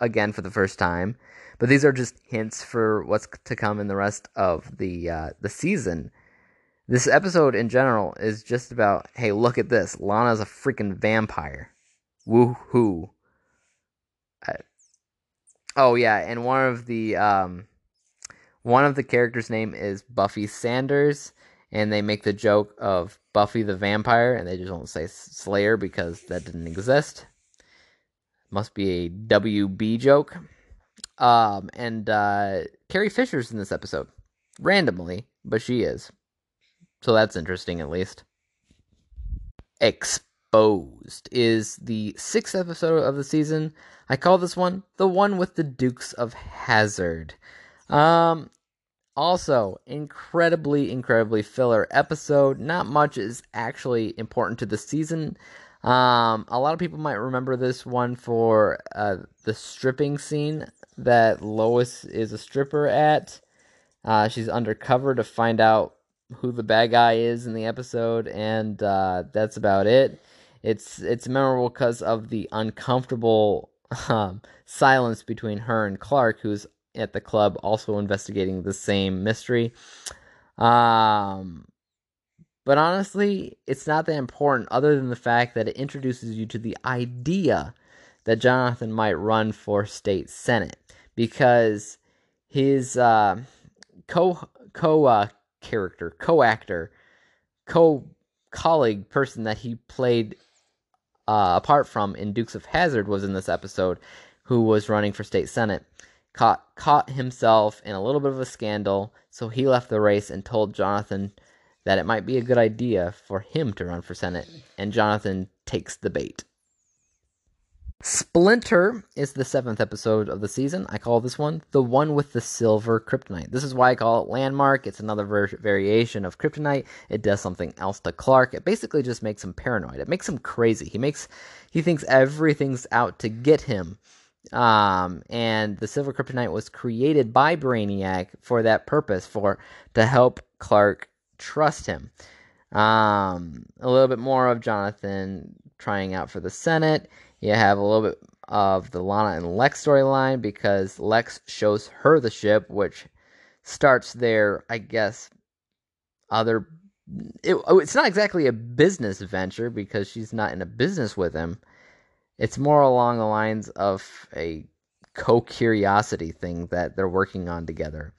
again 0.00 0.32
for 0.32 0.42
the 0.42 0.50
first 0.50 0.78
time. 0.78 1.16
But 1.58 1.68
these 1.68 1.84
are 1.84 1.92
just 1.92 2.16
hints 2.24 2.62
for 2.62 3.04
what's 3.04 3.28
to 3.44 3.56
come 3.56 3.80
in 3.80 3.88
the 3.88 3.96
rest 3.96 4.28
of 4.36 4.76
the 4.78 5.10
uh, 5.10 5.30
the 5.40 5.48
season. 5.48 6.10
This 6.88 7.06
episode 7.06 7.54
in 7.54 7.68
general 7.68 8.14
is 8.20 8.42
just 8.42 8.72
about, 8.72 9.06
hey, 9.14 9.32
look 9.32 9.56
at 9.56 9.68
this. 9.68 9.98
Lana's 10.00 10.40
a 10.40 10.44
freaking 10.44 10.94
vampire. 10.96 11.71
Woohoo! 12.26 13.10
Oh 15.76 15.94
yeah, 15.94 16.18
and 16.18 16.44
one 16.44 16.66
of 16.66 16.86
the 16.86 17.16
um, 17.16 17.66
one 18.62 18.84
of 18.84 18.94
the 18.94 19.02
characters' 19.02 19.50
name 19.50 19.74
is 19.74 20.02
Buffy 20.02 20.46
Sanders, 20.46 21.32
and 21.70 21.92
they 21.92 22.02
make 22.02 22.22
the 22.22 22.32
joke 22.32 22.74
of 22.78 23.18
Buffy 23.32 23.62
the 23.62 23.76
vampire, 23.76 24.34
and 24.34 24.46
they 24.46 24.58
just 24.58 24.70
won't 24.70 24.88
say 24.88 25.06
Slayer 25.06 25.76
because 25.76 26.22
that 26.22 26.44
didn't 26.44 26.66
exist. 26.66 27.26
Must 28.50 28.74
be 28.74 28.90
a 28.90 29.08
WB 29.08 29.98
joke. 29.98 30.36
Um, 31.16 31.70
and 31.72 32.10
uh, 32.10 32.62
Carrie 32.90 33.08
Fisher's 33.08 33.50
in 33.50 33.58
this 33.58 33.72
episode, 33.72 34.08
randomly, 34.60 35.26
but 35.44 35.62
she 35.62 35.82
is. 35.82 36.12
So 37.00 37.14
that's 37.14 37.36
interesting, 37.36 37.80
at 37.80 37.88
least. 37.88 38.24
Exposed 40.52 41.30
is 41.32 41.76
the 41.76 42.14
sixth 42.18 42.54
episode 42.54 42.98
of 42.98 43.16
the 43.16 43.24
season. 43.24 43.72
I 44.10 44.16
call 44.16 44.36
this 44.36 44.54
one 44.54 44.82
the 44.98 45.08
one 45.08 45.38
with 45.38 45.54
the 45.54 45.64
Dukes 45.64 46.12
of 46.12 46.34
Hazzard. 46.34 47.32
Um, 47.88 48.50
also, 49.16 49.80
incredibly, 49.86 50.92
incredibly 50.92 51.40
filler 51.40 51.88
episode. 51.90 52.60
Not 52.60 52.84
much 52.84 53.16
is 53.16 53.42
actually 53.54 54.12
important 54.18 54.58
to 54.58 54.66
the 54.66 54.76
season. 54.76 55.38
Um, 55.84 56.44
a 56.48 56.60
lot 56.60 56.74
of 56.74 56.78
people 56.78 56.98
might 56.98 57.14
remember 57.14 57.56
this 57.56 57.86
one 57.86 58.14
for 58.14 58.78
uh, 58.94 59.16
the 59.44 59.54
stripping 59.54 60.18
scene 60.18 60.66
that 60.98 61.40
Lois 61.40 62.04
is 62.04 62.34
a 62.34 62.38
stripper 62.38 62.88
at. 62.88 63.40
Uh, 64.04 64.28
she's 64.28 64.50
undercover 64.50 65.14
to 65.14 65.24
find 65.24 65.62
out 65.62 65.94
who 66.36 66.52
the 66.52 66.62
bad 66.62 66.90
guy 66.90 67.14
is 67.14 67.46
in 67.46 67.54
the 67.54 67.64
episode, 67.64 68.28
and 68.28 68.82
uh, 68.82 69.24
that's 69.32 69.56
about 69.56 69.86
it. 69.86 70.20
It's 70.62 71.00
it's 71.00 71.28
memorable 71.28 71.68
because 71.68 72.02
of 72.02 72.28
the 72.28 72.48
uncomfortable 72.52 73.70
um, 74.08 74.42
silence 74.64 75.22
between 75.22 75.58
her 75.58 75.86
and 75.86 75.98
Clark, 75.98 76.40
who's 76.40 76.66
at 76.94 77.12
the 77.12 77.20
club 77.20 77.58
also 77.62 77.98
investigating 77.98 78.62
the 78.62 78.72
same 78.72 79.24
mystery. 79.24 79.72
Um, 80.58 81.66
but 82.64 82.78
honestly, 82.78 83.58
it's 83.66 83.86
not 83.86 84.06
that 84.06 84.16
important 84.16 84.68
other 84.70 84.94
than 84.94 85.08
the 85.08 85.16
fact 85.16 85.54
that 85.54 85.68
it 85.68 85.76
introduces 85.76 86.36
you 86.36 86.46
to 86.46 86.58
the 86.58 86.76
idea 86.84 87.74
that 88.24 88.36
Jonathan 88.36 88.92
might 88.92 89.14
run 89.14 89.50
for 89.50 89.84
state 89.84 90.30
senate 90.30 90.76
because 91.16 91.98
his 92.46 92.96
uh, 92.96 93.40
co 94.06 94.38
co 94.72 95.04
uh, 95.06 95.28
character, 95.60 96.14
co 96.18 96.42
actor, 96.42 96.92
co 97.66 98.04
colleague 98.50 99.08
person 99.08 99.44
that 99.44 99.58
he 99.58 99.74
played 99.74 100.36
uh, 101.32 101.56
apart 101.56 101.88
from 101.88 102.14
in 102.16 102.32
Dukes 102.32 102.54
of 102.54 102.66
Hazzard 102.66 103.08
was 103.08 103.24
in 103.24 103.32
this 103.32 103.48
episode, 103.48 103.98
who 104.44 104.60
was 104.60 104.88
running 104.88 105.12
for 105.12 105.24
state 105.24 105.48
senate 105.48 105.84
caught 106.32 106.64
caught 106.74 107.10
himself 107.10 107.80
in 107.84 107.94
a 107.94 108.02
little 108.02 108.20
bit 108.20 108.32
of 108.32 108.40
a 108.40 108.44
scandal, 108.44 109.14
so 109.30 109.48
he 109.48 109.66
left 109.66 109.88
the 109.88 110.00
race 110.00 110.30
and 110.30 110.44
told 110.44 110.74
Jonathan 110.74 111.32
that 111.84 111.98
it 111.98 112.06
might 112.06 112.26
be 112.26 112.36
a 112.36 112.42
good 112.42 112.58
idea 112.58 113.14
for 113.26 113.40
him 113.40 113.72
to 113.74 113.84
run 113.84 114.02
for 114.02 114.14
Senate, 114.14 114.48
and 114.78 114.92
Jonathan 114.92 115.48
takes 115.66 115.96
the 115.96 116.10
bait. 116.10 116.44
Splinter 118.04 119.04
is 119.14 119.32
the 119.32 119.44
seventh 119.44 119.80
episode 119.80 120.28
of 120.28 120.40
the 120.40 120.48
season. 120.48 120.86
I 120.88 120.98
call 120.98 121.20
this 121.20 121.38
one 121.38 121.62
the 121.70 121.80
one 121.80 122.14
with 122.14 122.32
the 122.32 122.40
silver 122.40 122.98
kryptonite. 122.98 123.52
This 123.52 123.62
is 123.62 123.76
why 123.76 123.90
I 123.90 123.94
call 123.94 124.24
it 124.24 124.28
Landmark. 124.28 124.88
It's 124.88 124.98
another 124.98 125.24
ver- 125.24 125.46
variation 125.46 126.24
of 126.24 126.36
kryptonite. 126.36 126.84
It 127.08 127.22
does 127.22 127.40
something 127.40 127.72
else 127.78 128.00
to 128.00 128.10
Clark. 128.10 128.54
It 128.54 128.64
basically 128.64 129.04
just 129.04 129.22
makes 129.22 129.44
him 129.44 129.52
paranoid. 129.52 130.00
It 130.00 130.08
makes 130.08 130.28
him 130.28 130.38
crazy. 130.38 130.88
He 130.88 130.98
makes 130.98 131.28
he 131.70 131.80
thinks 131.80 132.02
everything's 132.08 132.88
out 132.90 133.20
to 133.20 133.28
get 133.28 133.60
him. 133.60 133.96
Um, 134.50 135.22
and 135.30 135.78
the 135.78 135.86
silver 135.86 136.12
kryptonite 136.12 136.50
was 136.50 136.68
created 136.68 137.32
by 137.32 137.54
Brainiac 137.54 138.30
for 138.40 138.64
that 138.64 138.88
purpose, 138.88 139.26
for 139.26 139.60
to 139.94 140.06
help 140.06 140.40
Clark 140.58 141.08
trust 141.38 141.86
him. 141.86 142.10
Um, 142.72 143.66
a 143.80 143.88
little 143.88 144.08
bit 144.08 144.18
more 144.18 144.48
of 144.48 144.60
Jonathan 144.60 145.54
trying 145.78 146.14
out 146.14 146.30
for 146.30 146.40
the 146.40 146.50
Senate. 146.50 147.08
You 147.42 147.52
have 147.52 147.76
a 147.76 147.82
little 147.82 148.10
bit 148.10 148.18
of 148.48 148.90
the 148.90 149.02
Lana 149.02 149.36
and 149.36 149.56
Lex 149.56 149.84
storyline 149.84 150.40
because 150.40 150.98
Lex 150.98 151.40
shows 151.46 151.88
her 151.88 152.20
the 152.20 152.30
ship, 152.30 152.70
which 152.70 153.06
starts 153.64 154.14
their, 154.14 154.64
I 154.70 154.78
guess, 154.78 155.28
other. 156.30 156.68
It, 157.44 157.56
oh, 157.66 157.80
it's 157.80 157.94
not 157.94 158.06
exactly 158.06 158.46
a 158.46 158.52
business 158.52 159.20
venture 159.20 159.68
because 159.68 160.08
she's 160.08 160.32
not 160.32 160.52
in 160.52 160.62
a 160.62 160.66
business 160.66 161.16
with 161.18 161.34
him 161.34 161.58
it's 162.38 162.58
more 162.58 162.82
along 162.82 163.18
the 163.18 163.24
lines 163.26 163.68
of 163.70 164.28
a 164.36 164.64
co-curiosity 165.14 166.32
thing 166.32 166.66
that 166.66 166.96
they're 166.96 167.08
working 167.08 167.48
on 167.48 167.66
together. 167.66 168.12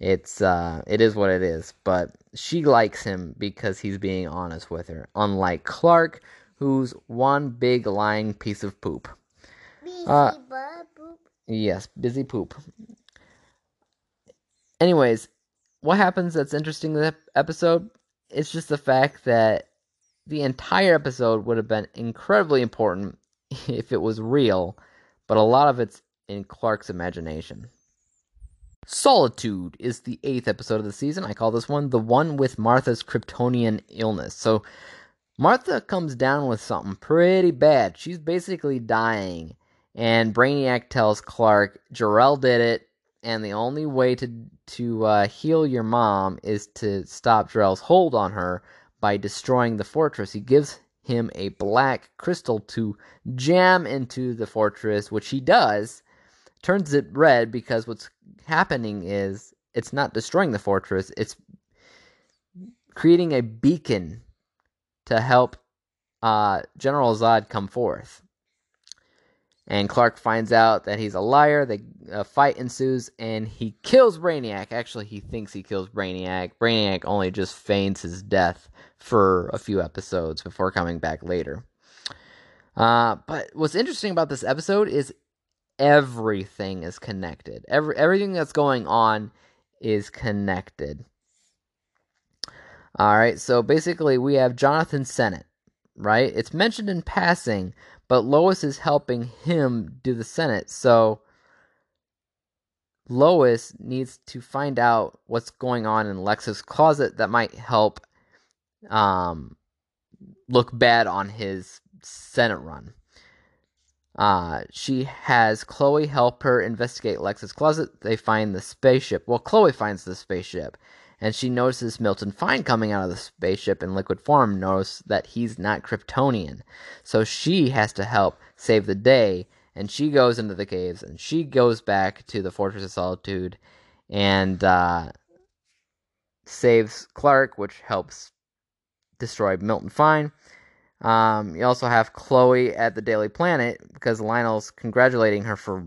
It's 0.00 0.42
uh 0.42 0.82
it 0.86 1.00
is 1.00 1.14
what 1.14 1.30
it 1.30 1.42
is, 1.42 1.74
but 1.84 2.16
she 2.34 2.64
likes 2.64 3.02
him 3.04 3.34
because 3.38 3.78
he's 3.78 3.98
being 3.98 4.28
honest 4.28 4.70
with 4.70 4.88
her, 4.88 5.08
unlike 5.14 5.64
Clark, 5.64 6.22
who's 6.62 6.94
one 7.08 7.50
big 7.50 7.86
lying 7.86 8.34
piece 8.34 8.62
of 8.62 8.80
poop. 8.80 9.08
Busy 9.82 10.04
uh, 10.06 10.30
poop. 10.94 11.18
Yes, 11.48 11.88
busy 12.00 12.22
poop. 12.22 12.54
Anyways, 14.80 15.28
what 15.80 15.96
happens 15.96 16.34
that's 16.34 16.54
interesting 16.54 16.94
in 16.94 17.00
the 17.00 17.14
episode? 17.34 17.90
It's 18.30 18.52
just 18.52 18.68
the 18.68 18.78
fact 18.78 19.24
that 19.24 19.70
the 20.26 20.42
entire 20.42 20.94
episode 20.94 21.46
would 21.46 21.56
have 21.56 21.66
been 21.66 21.88
incredibly 21.94 22.62
important 22.62 23.18
if 23.68 23.90
it 23.90 24.00
was 24.00 24.20
real, 24.20 24.78
but 25.26 25.36
a 25.36 25.42
lot 25.42 25.68
of 25.68 25.80
it's 25.80 26.00
in 26.28 26.44
Clark's 26.44 26.90
imagination. 26.90 27.66
Solitude 28.86 29.76
is 29.80 30.00
the 30.00 30.20
eighth 30.22 30.46
episode 30.46 30.76
of 30.76 30.84
the 30.84 30.92
season. 30.92 31.24
I 31.24 31.34
call 31.34 31.50
this 31.50 31.68
one 31.68 31.90
the 31.90 31.98
one 31.98 32.36
with 32.36 32.58
Martha's 32.58 33.02
Kryptonian 33.02 33.80
illness. 33.88 34.34
So, 34.34 34.62
Martha 35.38 35.80
comes 35.80 36.14
down 36.14 36.46
with 36.46 36.60
something 36.60 36.94
pretty 36.96 37.50
bad. 37.50 37.96
She's 37.96 38.18
basically 38.18 38.78
dying, 38.78 39.56
and 39.94 40.34
Brainiac 40.34 40.90
tells 40.90 41.20
Clark 41.22 41.80
Jor-El 41.90 42.36
did 42.36 42.60
it, 42.60 42.88
and 43.22 43.42
the 43.42 43.52
only 43.54 43.86
way 43.86 44.14
to 44.16 44.30
to 44.66 45.04
uh, 45.04 45.28
heal 45.28 45.66
your 45.66 45.82
mom 45.82 46.38
is 46.42 46.66
to 46.74 47.06
stop 47.06 47.50
Jor-El's 47.50 47.80
hold 47.80 48.14
on 48.14 48.32
her 48.32 48.62
by 49.00 49.16
destroying 49.16 49.76
the 49.76 49.84
fortress. 49.84 50.32
He 50.32 50.40
gives 50.40 50.80
him 51.02 51.30
a 51.34 51.48
black 51.50 52.10
crystal 52.18 52.60
to 52.60 52.96
jam 53.34 53.86
into 53.86 54.34
the 54.34 54.46
fortress, 54.46 55.10
which 55.10 55.28
he 55.28 55.40
does, 55.40 56.02
turns 56.62 56.94
it 56.94 57.06
red 57.12 57.50
because 57.50 57.86
what's 57.86 58.10
happening 58.44 59.02
is 59.02 59.54
it's 59.74 59.92
not 59.92 60.14
destroying 60.14 60.52
the 60.52 60.58
fortress, 60.58 61.10
it's 61.16 61.36
creating 62.94 63.32
a 63.32 63.40
beacon 63.40 64.22
to 65.06 65.20
help 65.20 65.56
uh, 66.22 66.62
General 66.78 67.14
Zod 67.16 67.48
come 67.48 67.68
forth. 67.68 68.22
And 69.68 69.88
Clark 69.88 70.18
finds 70.18 70.52
out 70.52 70.84
that 70.84 70.98
he's 70.98 71.14
a 71.14 71.20
liar. 71.20 71.64
The 71.64 72.24
fight 72.24 72.56
ensues, 72.56 73.10
and 73.18 73.46
he 73.46 73.76
kills 73.82 74.18
Brainiac. 74.18 74.72
Actually, 74.72 75.04
he 75.04 75.20
thinks 75.20 75.52
he 75.52 75.62
kills 75.62 75.88
Brainiac. 75.88 76.52
Brainiac 76.60 77.04
only 77.04 77.30
just 77.30 77.54
feigns 77.54 78.02
his 78.02 78.22
death 78.22 78.68
for 78.98 79.48
a 79.52 79.58
few 79.58 79.80
episodes 79.80 80.42
before 80.42 80.72
coming 80.72 80.98
back 80.98 81.22
later. 81.22 81.64
Uh, 82.76 83.16
but 83.26 83.50
what's 83.54 83.74
interesting 83.74 84.10
about 84.10 84.28
this 84.28 84.42
episode 84.42 84.88
is 84.88 85.14
everything 85.78 86.82
is 86.82 86.98
connected. 86.98 87.64
Every 87.68 87.96
everything 87.96 88.32
that's 88.32 88.52
going 88.52 88.86
on 88.86 89.30
is 89.80 90.10
connected. 90.10 91.04
All 92.96 93.16
right, 93.16 93.40
so 93.40 93.62
basically 93.62 94.18
we 94.18 94.34
have 94.34 94.54
Jonathan 94.54 95.04
Senate, 95.04 95.46
right? 95.96 96.32
It's 96.34 96.52
mentioned 96.52 96.90
in 96.90 97.02
passing, 97.02 97.74
but 98.06 98.20
Lois 98.20 98.62
is 98.62 98.78
helping 98.78 99.30
him 99.44 99.98
do 100.02 100.12
the 100.14 100.24
Senate. 100.24 100.68
So 100.68 101.22
Lois 103.08 103.74
needs 103.78 104.18
to 104.26 104.40
find 104.40 104.78
out 104.78 105.18
what's 105.26 105.50
going 105.50 105.86
on 105.86 106.06
in 106.06 106.22
Lex's 106.22 106.60
closet 106.60 107.16
that 107.16 107.30
might 107.30 107.54
help 107.54 108.00
um, 108.90 109.56
look 110.48 110.70
bad 110.72 111.06
on 111.06 111.28
his 111.30 111.80
Senate 112.02 112.58
run. 112.58 112.92
Uh, 114.16 114.64
she 114.70 115.04
has 115.04 115.64
Chloe 115.64 116.06
help 116.06 116.42
her 116.42 116.60
investigate 116.60 117.20
Lex's 117.20 117.52
closet. 117.52 118.02
They 118.02 118.16
find 118.16 118.54
the 118.54 118.60
spaceship. 118.60 119.24
Well, 119.26 119.38
Chloe 119.38 119.72
finds 119.72 120.04
the 120.04 120.14
spaceship, 120.14 120.76
and 121.22 121.36
she 121.36 121.48
notices 121.48 122.00
Milton 122.00 122.32
Fine 122.32 122.64
coming 122.64 122.90
out 122.90 123.04
of 123.04 123.08
the 123.08 123.16
spaceship 123.16 123.80
in 123.80 123.94
liquid 123.94 124.20
form. 124.20 124.58
Knows 124.58 125.04
that 125.06 125.28
he's 125.28 125.56
not 125.56 125.84
Kryptonian, 125.84 126.62
so 127.04 127.22
she 127.22 127.70
has 127.70 127.92
to 127.92 128.04
help 128.04 128.40
save 128.56 128.86
the 128.86 128.96
day. 128.96 129.46
And 129.76 129.88
she 129.88 130.10
goes 130.10 130.40
into 130.40 130.56
the 130.56 130.66
caves, 130.66 131.00
and 131.00 131.20
she 131.20 131.44
goes 131.44 131.80
back 131.80 132.26
to 132.26 132.42
the 132.42 132.50
Fortress 132.50 132.82
of 132.82 132.90
Solitude, 132.90 133.56
and 134.10 134.62
uh, 134.64 135.12
saves 136.44 137.06
Clark, 137.14 137.56
which 137.56 137.80
helps 137.86 138.32
destroy 139.20 139.56
Milton 139.56 139.90
Fine. 139.90 140.32
Um, 141.02 141.54
you 141.54 141.64
also 141.64 141.86
have 141.86 142.14
Chloe 142.14 142.74
at 142.74 142.96
the 142.96 143.00
Daily 143.00 143.28
Planet 143.28 143.80
because 143.94 144.20
Lionel's 144.20 144.72
congratulating 144.72 145.44
her 145.44 145.56
for 145.56 145.86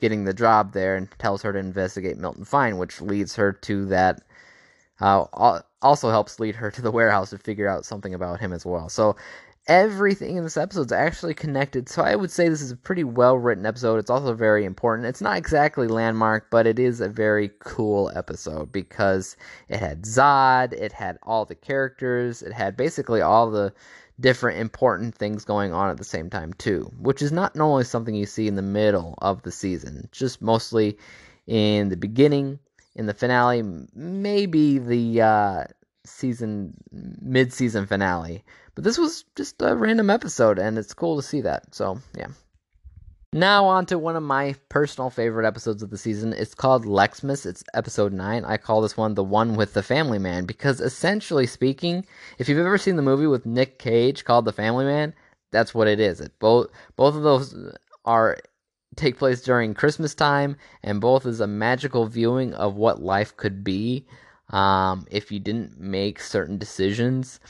getting 0.00 0.24
the 0.24 0.34
job 0.34 0.74
there 0.74 0.96
and 0.96 1.10
tells 1.18 1.40
her 1.40 1.52
to 1.54 1.58
investigate 1.58 2.18
Milton 2.18 2.44
Fine, 2.44 2.76
which 2.76 3.00
leads 3.00 3.34
her 3.36 3.52
to 3.52 3.86
that 3.86 4.20
uh, 5.00 5.60
also 5.82 6.10
helps 6.10 6.40
lead 6.40 6.56
her 6.56 6.70
to 6.70 6.82
the 6.82 6.90
warehouse 6.90 7.30
to 7.30 7.38
figure 7.38 7.68
out 7.68 7.84
something 7.84 8.14
about 8.14 8.40
him 8.40 8.52
as 8.52 8.64
well. 8.64 8.88
So 8.88 9.16
everything 9.66 10.36
in 10.36 10.44
this 10.44 10.56
episode 10.56 10.86
is 10.86 10.92
actually 10.92 11.34
connected. 11.34 11.88
So 11.88 12.02
I 12.02 12.14
would 12.14 12.30
say 12.30 12.48
this 12.48 12.62
is 12.62 12.70
a 12.70 12.76
pretty 12.76 13.04
well 13.04 13.36
written 13.36 13.66
episode. 13.66 13.98
It's 13.98 14.10
also 14.10 14.32
very 14.34 14.64
important. 14.64 15.08
It's 15.08 15.20
not 15.20 15.36
exactly 15.36 15.88
landmark, 15.88 16.50
but 16.50 16.66
it 16.66 16.78
is 16.78 17.00
a 17.00 17.08
very 17.08 17.50
cool 17.58 18.10
episode 18.14 18.72
because 18.72 19.36
it 19.68 19.78
had 19.78 20.02
Zod, 20.02 20.72
it 20.72 20.92
had 20.92 21.18
all 21.22 21.44
the 21.44 21.54
characters, 21.54 22.42
it 22.42 22.52
had 22.52 22.76
basically 22.76 23.20
all 23.20 23.50
the 23.50 23.72
different 24.18 24.58
important 24.58 25.14
things 25.14 25.44
going 25.44 25.72
on 25.72 25.90
at 25.90 25.98
the 25.98 26.04
same 26.04 26.30
time 26.30 26.52
too, 26.54 26.90
which 26.98 27.20
is 27.20 27.32
not 27.32 27.54
normally 27.54 27.84
something 27.84 28.14
you 28.14 28.24
see 28.26 28.48
in 28.48 28.56
the 28.56 28.62
middle 28.62 29.14
of 29.18 29.42
the 29.42 29.52
season. 29.52 30.08
Just 30.12 30.40
mostly 30.40 30.96
in 31.46 31.90
the 31.90 31.96
beginning, 31.96 32.58
in 32.96 33.06
the 33.06 33.14
finale, 33.14 33.62
maybe 33.94 34.78
the 34.78 35.20
uh, 35.20 35.64
season 36.04 36.74
mid-season 36.90 37.86
finale. 37.86 38.42
But 38.74 38.84
this 38.84 38.98
was 38.98 39.24
just 39.36 39.60
a 39.62 39.76
random 39.76 40.10
episode, 40.10 40.58
and 40.58 40.76
it's 40.76 40.94
cool 40.94 41.16
to 41.16 41.22
see 41.22 41.42
that. 41.42 41.74
So 41.74 42.00
yeah. 42.16 42.28
Now 43.32 43.66
on 43.66 43.84
to 43.86 43.98
one 43.98 44.16
of 44.16 44.22
my 44.22 44.54
personal 44.70 45.10
favorite 45.10 45.46
episodes 45.46 45.82
of 45.82 45.90
the 45.90 45.98
season. 45.98 46.32
It's 46.32 46.54
called 46.54 46.86
Lexmas. 46.86 47.44
It's 47.44 47.62
episode 47.74 48.14
9. 48.14 48.44
I 48.46 48.56
call 48.56 48.80
this 48.80 48.96
one 48.96 49.14
the 49.14 49.24
one 49.24 49.56
with 49.56 49.74
the 49.74 49.82
family 49.82 50.18
man 50.18 50.46
because 50.46 50.80
essentially 50.80 51.46
speaking, 51.46 52.06
if 52.38 52.48
you've 52.48 52.58
ever 52.58 52.78
seen 52.78 52.96
the 52.96 53.02
movie 53.02 53.26
with 53.26 53.44
Nick 53.44 53.78
Cage 53.78 54.24
called 54.24 54.46
The 54.46 54.52
Family 54.52 54.86
Man, 54.86 55.12
that's 55.50 55.74
what 55.74 55.86
it 55.86 56.00
is. 56.00 56.20
It 56.20 56.32
both 56.38 56.68
both 56.96 57.14
of 57.14 57.22
those 57.22 57.54
are 58.06 58.38
take 58.96 59.18
place 59.18 59.42
during 59.42 59.74
Christmas 59.74 60.14
time 60.14 60.56
and 60.82 61.00
both 61.00 61.26
is 61.26 61.40
a 61.40 61.46
magical 61.46 62.06
viewing 62.06 62.54
of 62.54 62.74
what 62.76 63.02
life 63.02 63.36
could 63.36 63.62
be 63.62 64.06
um, 64.50 65.06
if 65.10 65.30
you 65.30 65.38
didn't 65.38 65.78
make 65.78 66.20
certain 66.20 66.58
decisions. 66.58 67.40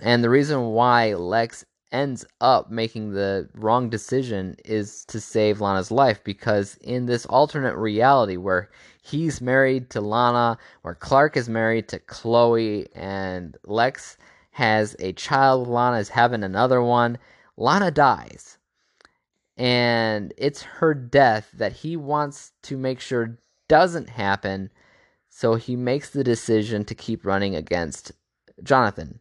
And 0.00 0.22
the 0.22 0.30
reason 0.30 0.66
why 0.66 1.14
Lex 1.14 1.64
ends 1.92 2.26
up 2.40 2.70
making 2.70 3.12
the 3.12 3.48
wrong 3.54 3.88
decision 3.88 4.56
is 4.64 5.04
to 5.06 5.20
save 5.20 5.60
Lana's 5.60 5.90
life 5.90 6.22
because 6.24 6.76
in 6.82 7.06
this 7.06 7.24
alternate 7.26 7.76
reality 7.76 8.36
where 8.36 8.68
he's 9.02 9.40
married 9.40 9.88
to 9.90 10.00
Lana, 10.00 10.58
where 10.82 10.94
Clark 10.94 11.36
is 11.36 11.48
married 11.48 11.88
to 11.88 11.98
Chloe, 12.00 12.88
and 12.94 13.56
Lex 13.64 14.18
has 14.50 14.96
a 14.98 15.12
child 15.12 15.68
Lana, 15.68 15.98
is 15.98 16.08
having 16.08 16.42
another 16.42 16.82
one, 16.82 17.18
Lana 17.56 17.90
dies. 17.90 18.55
And 19.56 20.34
it's 20.36 20.62
her 20.62 20.92
death 20.94 21.50
that 21.54 21.72
he 21.72 21.96
wants 21.96 22.52
to 22.64 22.76
make 22.76 23.00
sure 23.00 23.38
doesn't 23.68 24.10
happen, 24.10 24.70
so 25.30 25.54
he 25.54 25.76
makes 25.76 26.10
the 26.10 26.24
decision 26.24 26.84
to 26.84 26.94
keep 26.94 27.24
running 27.24 27.56
against 27.56 28.12
Jonathan 28.62 29.20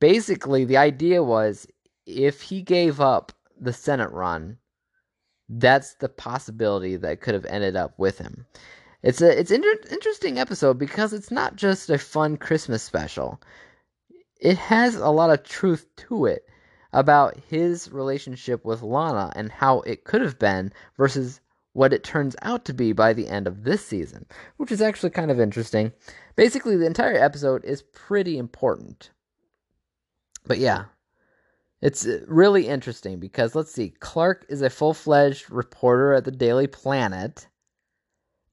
basically 0.00 0.64
the 0.64 0.76
idea 0.76 1.22
was 1.22 1.66
if 2.06 2.42
he 2.42 2.62
gave 2.62 3.00
up 3.00 3.32
the 3.60 3.72
Senate 3.72 4.10
run, 4.12 4.58
that's 5.48 5.94
the 5.94 6.08
possibility 6.08 6.96
that 6.96 7.20
could 7.20 7.34
have 7.34 7.46
ended 7.46 7.76
up 7.76 7.98
with 7.98 8.18
him. 8.18 8.46
It's 9.02 9.20
a 9.20 9.38
it's 9.38 9.50
inter- 9.50 9.80
interesting 9.90 10.38
episode 10.38 10.78
because 10.78 11.12
it's 11.12 11.30
not 11.30 11.56
just 11.56 11.90
a 11.90 11.98
fun 11.98 12.36
Christmas 12.36 12.82
special. 12.82 13.40
It 14.40 14.58
has 14.58 14.96
a 14.96 15.08
lot 15.08 15.30
of 15.30 15.44
truth 15.44 15.86
to 15.96 16.26
it 16.26 16.46
about 16.96 17.36
his 17.50 17.92
relationship 17.92 18.64
with 18.64 18.80
Lana 18.80 19.30
and 19.36 19.52
how 19.52 19.80
it 19.82 20.04
could 20.04 20.22
have 20.22 20.38
been 20.38 20.72
versus 20.96 21.42
what 21.74 21.92
it 21.92 22.02
turns 22.02 22.34
out 22.40 22.64
to 22.64 22.72
be 22.72 22.92
by 22.92 23.12
the 23.12 23.28
end 23.28 23.46
of 23.46 23.64
this 23.64 23.84
season, 23.84 24.24
which 24.56 24.72
is 24.72 24.80
actually 24.80 25.10
kind 25.10 25.30
of 25.30 25.38
interesting. 25.38 25.92
Basically, 26.36 26.74
the 26.74 26.86
entire 26.86 27.14
episode 27.14 27.62
is 27.66 27.82
pretty 27.82 28.38
important. 28.38 29.10
But 30.46 30.56
yeah, 30.56 30.86
it's 31.82 32.06
uh, 32.06 32.20
really 32.26 32.66
interesting 32.66 33.20
because 33.20 33.54
let's 33.54 33.72
see. 33.72 33.90
Clark 34.00 34.46
is 34.48 34.62
a 34.62 34.70
full 34.70 34.94
fledged 34.94 35.50
reporter 35.50 36.14
at 36.14 36.24
the 36.24 36.30
Daily 36.30 36.66
Planet. 36.66 37.46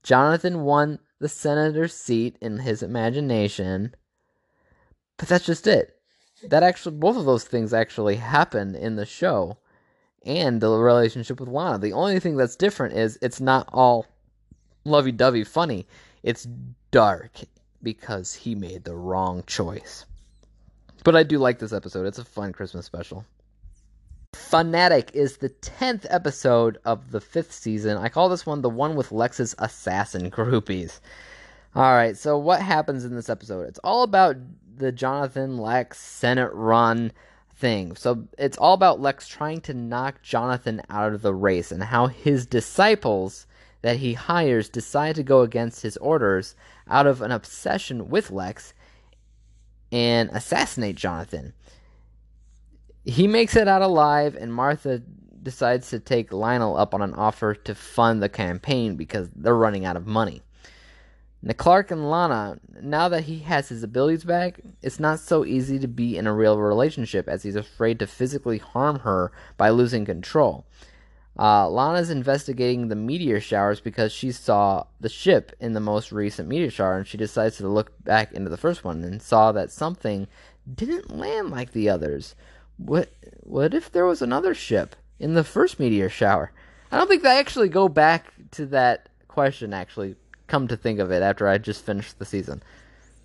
Jonathan 0.02 0.64
won 0.64 0.98
the 1.18 1.30
senator's 1.30 1.94
seat 1.94 2.36
in 2.42 2.58
his 2.58 2.82
imagination. 2.82 3.94
But 5.16 5.28
that's 5.28 5.46
just 5.46 5.66
it. 5.66 5.93
That 6.48 6.62
actually, 6.62 6.96
both 6.96 7.16
of 7.16 7.24
those 7.24 7.44
things 7.44 7.72
actually 7.72 8.16
happen 8.16 8.74
in 8.74 8.96
the 8.96 9.06
show 9.06 9.58
and 10.24 10.60
the 10.60 10.70
relationship 10.70 11.40
with 11.40 11.48
Lana. 11.48 11.78
The 11.78 11.92
only 11.92 12.20
thing 12.20 12.36
that's 12.36 12.56
different 12.56 12.96
is 12.96 13.18
it's 13.20 13.40
not 13.40 13.68
all 13.72 14.06
lovey 14.84 15.12
dovey 15.12 15.44
funny, 15.44 15.86
it's 16.22 16.46
dark 16.90 17.32
because 17.82 18.34
he 18.34 18.54
made 18.54 18.84
the 18.84 18.94
wrong 18.94 19.42
choice. 19.46 20.06
But 21.04 21.16
I 21.16 21.22
do 21.22 21.38
like 21.38 21.58
this 21.58 21.72
episode. 21.72 22.06
It's 22.06 22.18
a 22.18 22.24
fun 22.24 22.52
Christmas 22.52 22.86
special. 22.86 23.26
Fanatic 24.34 25.10
is 25.14 25.36
the 25.36 25.50
10th 25.50 26.06
episode 26.10 26.78
of 26.84 27.10
the 27.10 27.20
fifth 27.20 27.52
season. 27.52 27.98
I 27.98 28.08
call 28.08 28.28
this 28.28 28.46
one 28.46 28.62
the 28.62 28.70
one 28.70 28.96
with 28.96 29.12
Lex's 29.12 29.54
assassin 29.58 30.30
groupies. 30.30 31.00
Alright, 31.76 32.16
so 32.16 32.38
what 32.38 32.62
happens 32.62 33.04
in 33.04 33.14
this 33.14 33.28
episode? 33.28 33.68
It's 33.68 33.80
all 33.84 34.02
about 34.02 34.36
the 34.76 34.92
Jonathan 34.92 35.58
Lex 35.58 35.98
Senate 35.98 36.50
run 36.52 37.12
thing. 37.54 37.96
So 37.96 38.26
it's 38.38 38.58
all 38.58 38.74
about 38.74 39.00
Lex 39.00 39.28
trying 39.28 39.60
to 39.62 39.74
knock 39.74 40.22
Jonathan 40.22 40.82
out 40.90 41.12
of 41.12 41.22
the 41.22 41.34
race 41.34 41.72
and 41.72 41.82
how 41.82 42.06
his 42.06 42.46
disciples 42.46 43.46
that 43.82 43.98
he 43.98 44.14
hires 44.14 44.68
decide 44.68 45.14
to 45.16 45.22
go 45.22 45.42
against 45.42 45.82
his 45.82 45.96
orders 45.98 46.54
out 46.88 47.06
of 47.06 47.20
an 47.20 47.30
obsession 47.30 48.08
with 48.08 48.30
Lex 48.30 48.72
and 49.92 50.30
assassinate 50.32 50.96
Jonathan. 50.96 51.52
He 53.04 53.28
makes 53.28 53.54
it 53.56 53.68
out 53.68 53.82
alive, 53.82 54.34
and 54.34 54.52
Martha 54.52 55.02
decides 55.42 55.90
to 55.90 56.00
take 56.00 56.32
Lionel 56.32 56.76
up 56.76 56.94
on 56.94 57.02
an 57.02 57.12
offer 57.14 57.54
to 57.54 57.74
fund 57.74 58.22
the 58.22 58.28
campaign 58.30 58.96
because 58.96 59.28
they're 59.36 59.54
running 59.54 59.84
out 59.84 59.96
of 59.96 60.06
money. 60.06 60.42
Now, 61.46 61.52
Clark 61.52 61.90
and 61.90 62.10
Lana, 62.10 62.58
now 62.80 63.10
that 63.10 63.24
he 63.24 63.40
has 63.40 63.68
his 63.68 63.82
abilities 63.82 64.24
back, 64.24 64.60
it's 64.80 64.98
not 64.98 65.20
so 65.20 65.44
easy 65.44 65.78
to 65.78 65.86
be 65.86 66.16
in 66.16 66.26
a 66.26 66.32
real 66.32 66.58
relationship 66.58 67.28
as 67.28 67.42
he's 67.42 67.54
afraid 67.54 67.98
to 67.98 68.06
physically 68.06 68.56
harm 68.56 69.00
her 69.00 69.30
by 69.58 69.68
losing 69.68 70.06
control. 70.06 70.64
Uh, 71.38 71.68
Lana's 71.68 72.08
investigating 72.08 72.88
the 72.88 72.96
meteor 72.96 73.40
showers 73.40 73.78
because 73.78 74.10
she 74.10 74.32
saw 74.32 74.84
the 75.00 75.10
ship 75.10 75.54
in 75.60 75.74
the 75.74 75.80
most 75.80 76.12
recent 76.12 76.48
meteor 76.48 76.70
shower, 76.70 76.96
and 76.96 77.06
she 77.06 77.18
decides 77.18 77.58
to 77.58 77.68
look 77.68 77.92
back 78.02 78.32
into 78.32 78.48
the 78.48 78.56
first 78.56 78.82
one 78.82 79.04
and 79.04 79.20
saw 79.20 79.52
that 79.52 79.70
something 79.70 80.26
didn't 80.72 81.14
land 81.14 81.50
like 81.50 81.72
the 81.72 81.90
others. 81.90 82.34
What? 82.78 83.10
What 83.40 83.74
if 83.74 83.92
there 83.92 84.06
was 84.06 84.22
another 84.22 84.54
ship 84.54 84.96
in 85.18 85.34
the 85.34 85.44
first 85.44 85.78
meteor 85.78 86.08
shower? 86.08 86.52
I 86.90 86.96
don't 86.96 87.08
think 87.08 87.22
they 87.22 87.38
actually 87.38 87.68
go 87.68 87.90
back 87.90 88.32
to 88.52 88.64
that 88.66 89.10
question. 89.28 89.74
Actually, 89.74 90.16
come 90.46 90.68
to 90.68 90.76
think 90.76 90.98
of 90.98 91.10
it, 91.10 91.22
after 91.22 91.48
I 91.48 91.58
just 91.58 91.84
finished 91.84 92.18
the 92.18 92.24
season. 92.24 92.62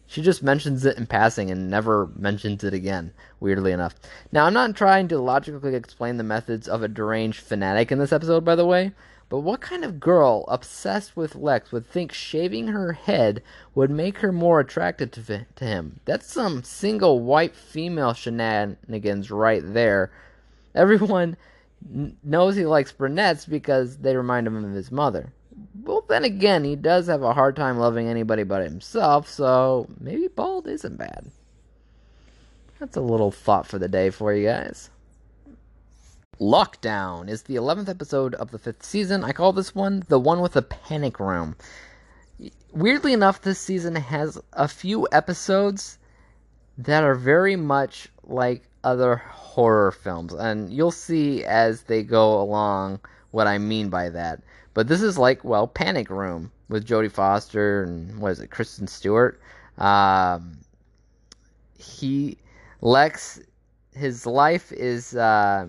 She 0.08 0.24
just 0.24 0.42
mentions 0.42 0.86
it 0.86 0.98
in 0.98 1.06
passing 1.06 1.52
and 1.52 1.70
never 1.70 2.10
mentions 2.16 2.64
it 2.64 2.74
again, 2.74 3.14
weirdly 3.40 3.72
enough. 3.72 3.96
Now, 4.32 4.46
I'm 4.46 4.54
not 4.54 4.76
trying 4.76 5.08
to 5.10 5.20
logically 5.20 5.76
explain 5.76 6.18
the 6.18 6.24
methods 6.24 6.68
of 6.68 6.82
a 6.82 6.88
deranged 6.88 7.42
fanatic 7.42 7.92
in 7.92 8.00
this 8.00 8.12
episode, 8.12 8.44
by 8.44 8.56
the 8.56 8.66
way, 8.66 8.94
but 9.30 9.42
what 9.42 9.62
kind 9.62 9.86
of 9.86 10.00
girl 10.00 10.46
obsessed 10.48 11.16
with 11.16 11.36
Lex 11.36 11.72
would 11.72 11.86
think 11.86 12.12
shaving 12.12 12.70
her 12.70 12.94
head 12.94 13.44
would 13.76 13.92
make 13.92 14.18
her 14.18 14.32
more 14.32 14.60
attracted 14.60 15.12
to, 15.12 15.46
to 15.56 15.66
him? 15.66 16.00
That's 16.06 16.34
some 16.34 16.64
single 16.64 17.20
white 17.20 17.56
female 17.56 18.14
shenanigans 18.14 19.30
right 19.30 19.62
there. 19.64 20.12
Everyone 20.74 21.38
knows 22.24 22.56
he 22.56 22.66
likes 22.66 22.92
brunettes 22.92 23.46
because 23.46 23.98
they 23.98 24.16
remind 24.16 24.48
him 24.48 24.66
of 24.66 24.72
his 24.72 24.92
mother. 24.92 25.32
Well, 25.84 26.06
then 26.08 26.24
again, 26.24 26.64
he 26.64 26.76
does 26.76 27.08
have 27.08 27.24
a 27.24 27.34
hard 27.34 27.56
time 27.56 27.78
loving 27.78 28.08
anybody 28.08 28.44
but 28.44 28.64
himself, 28.64 29.28
so 29.28 29.88
maybe 30.00 30.28
bald 30.28 30.68
isn't 30.68 30.98
bad. 30.98 31.32
That's 32.80 32.98
a 32.98 33.02
little 33.02 33.32
thought 33.32 33.68
for 33.68 33.78
the 33.78 33.88
day 33.88 34.10
for 34.10 34.34
you 34.34 34.48
guys. 34.48 34.90
Lockdown 36.40 37.28
is 37.28 37.44
the 37.44 37.56
11th 37.56 37.90
episode 37.90 38.34
of 38.36 38.52
the 38.52 38.60
fifth 38.60 38.84
season. 38.84 39.26
I 39.26 39.34
call 39.34 39.52
this 39.52 39.76
one 39.76 40.04
the 40.08 40.20
one 40.20 40.40
with 40.40 40.54
the 40.54 40.62
panic 40.62 41.20
room. 41.20 41.56
Weirdly 42.72 43.12
enough, 43.12 43.42
this 43.42 43.60
season 43.60 43.96
has 43.96 44.40
a 44.54 44.68
few 44.68 45.08
episodes 45.12 45.98
that 46.78 47.04
are 47.04 47.16
very 47.16 47.58
much 47.58 48.08
like 48.24 48.64
other 48.86 49.18
horror 49.18 49.92
films, 49.92 50.34
and 50.34 50.72
you'll 50.72 50.92
see 50.92 51.44
as 51.44 51.84
they 51.84 52.04
go 52.04 52.42
along 52.42 53.02
what 53.32 53.48
I 53.48 53.58
mean 53.58 53.90
by 53.90 54.10
that. 54.10 54.42
But 54.80 54.88
this 54.88 55.02
is 55.02 55.18
like, 55.18 55.44
well, 55.44 55.68
Panic 55.68 56.10
Room 56.10 56.54
with 56.70 56.88
Jodie 56.88 57.12
Foster 57.12 57.84
and 57.84 58.18
what 58.18 58.32
is 58.32 58.40
it, 58.40 58.50
Kristen 58.50 58.88
Stewart. 58.88 59.38
Um, 59.78 60.58
he, 61.78 62.38
Lex, 62.80 63.42
his 63.94 64.26
life 64.26 64.72
is 64.72 65.18
uh, 65.18 65.68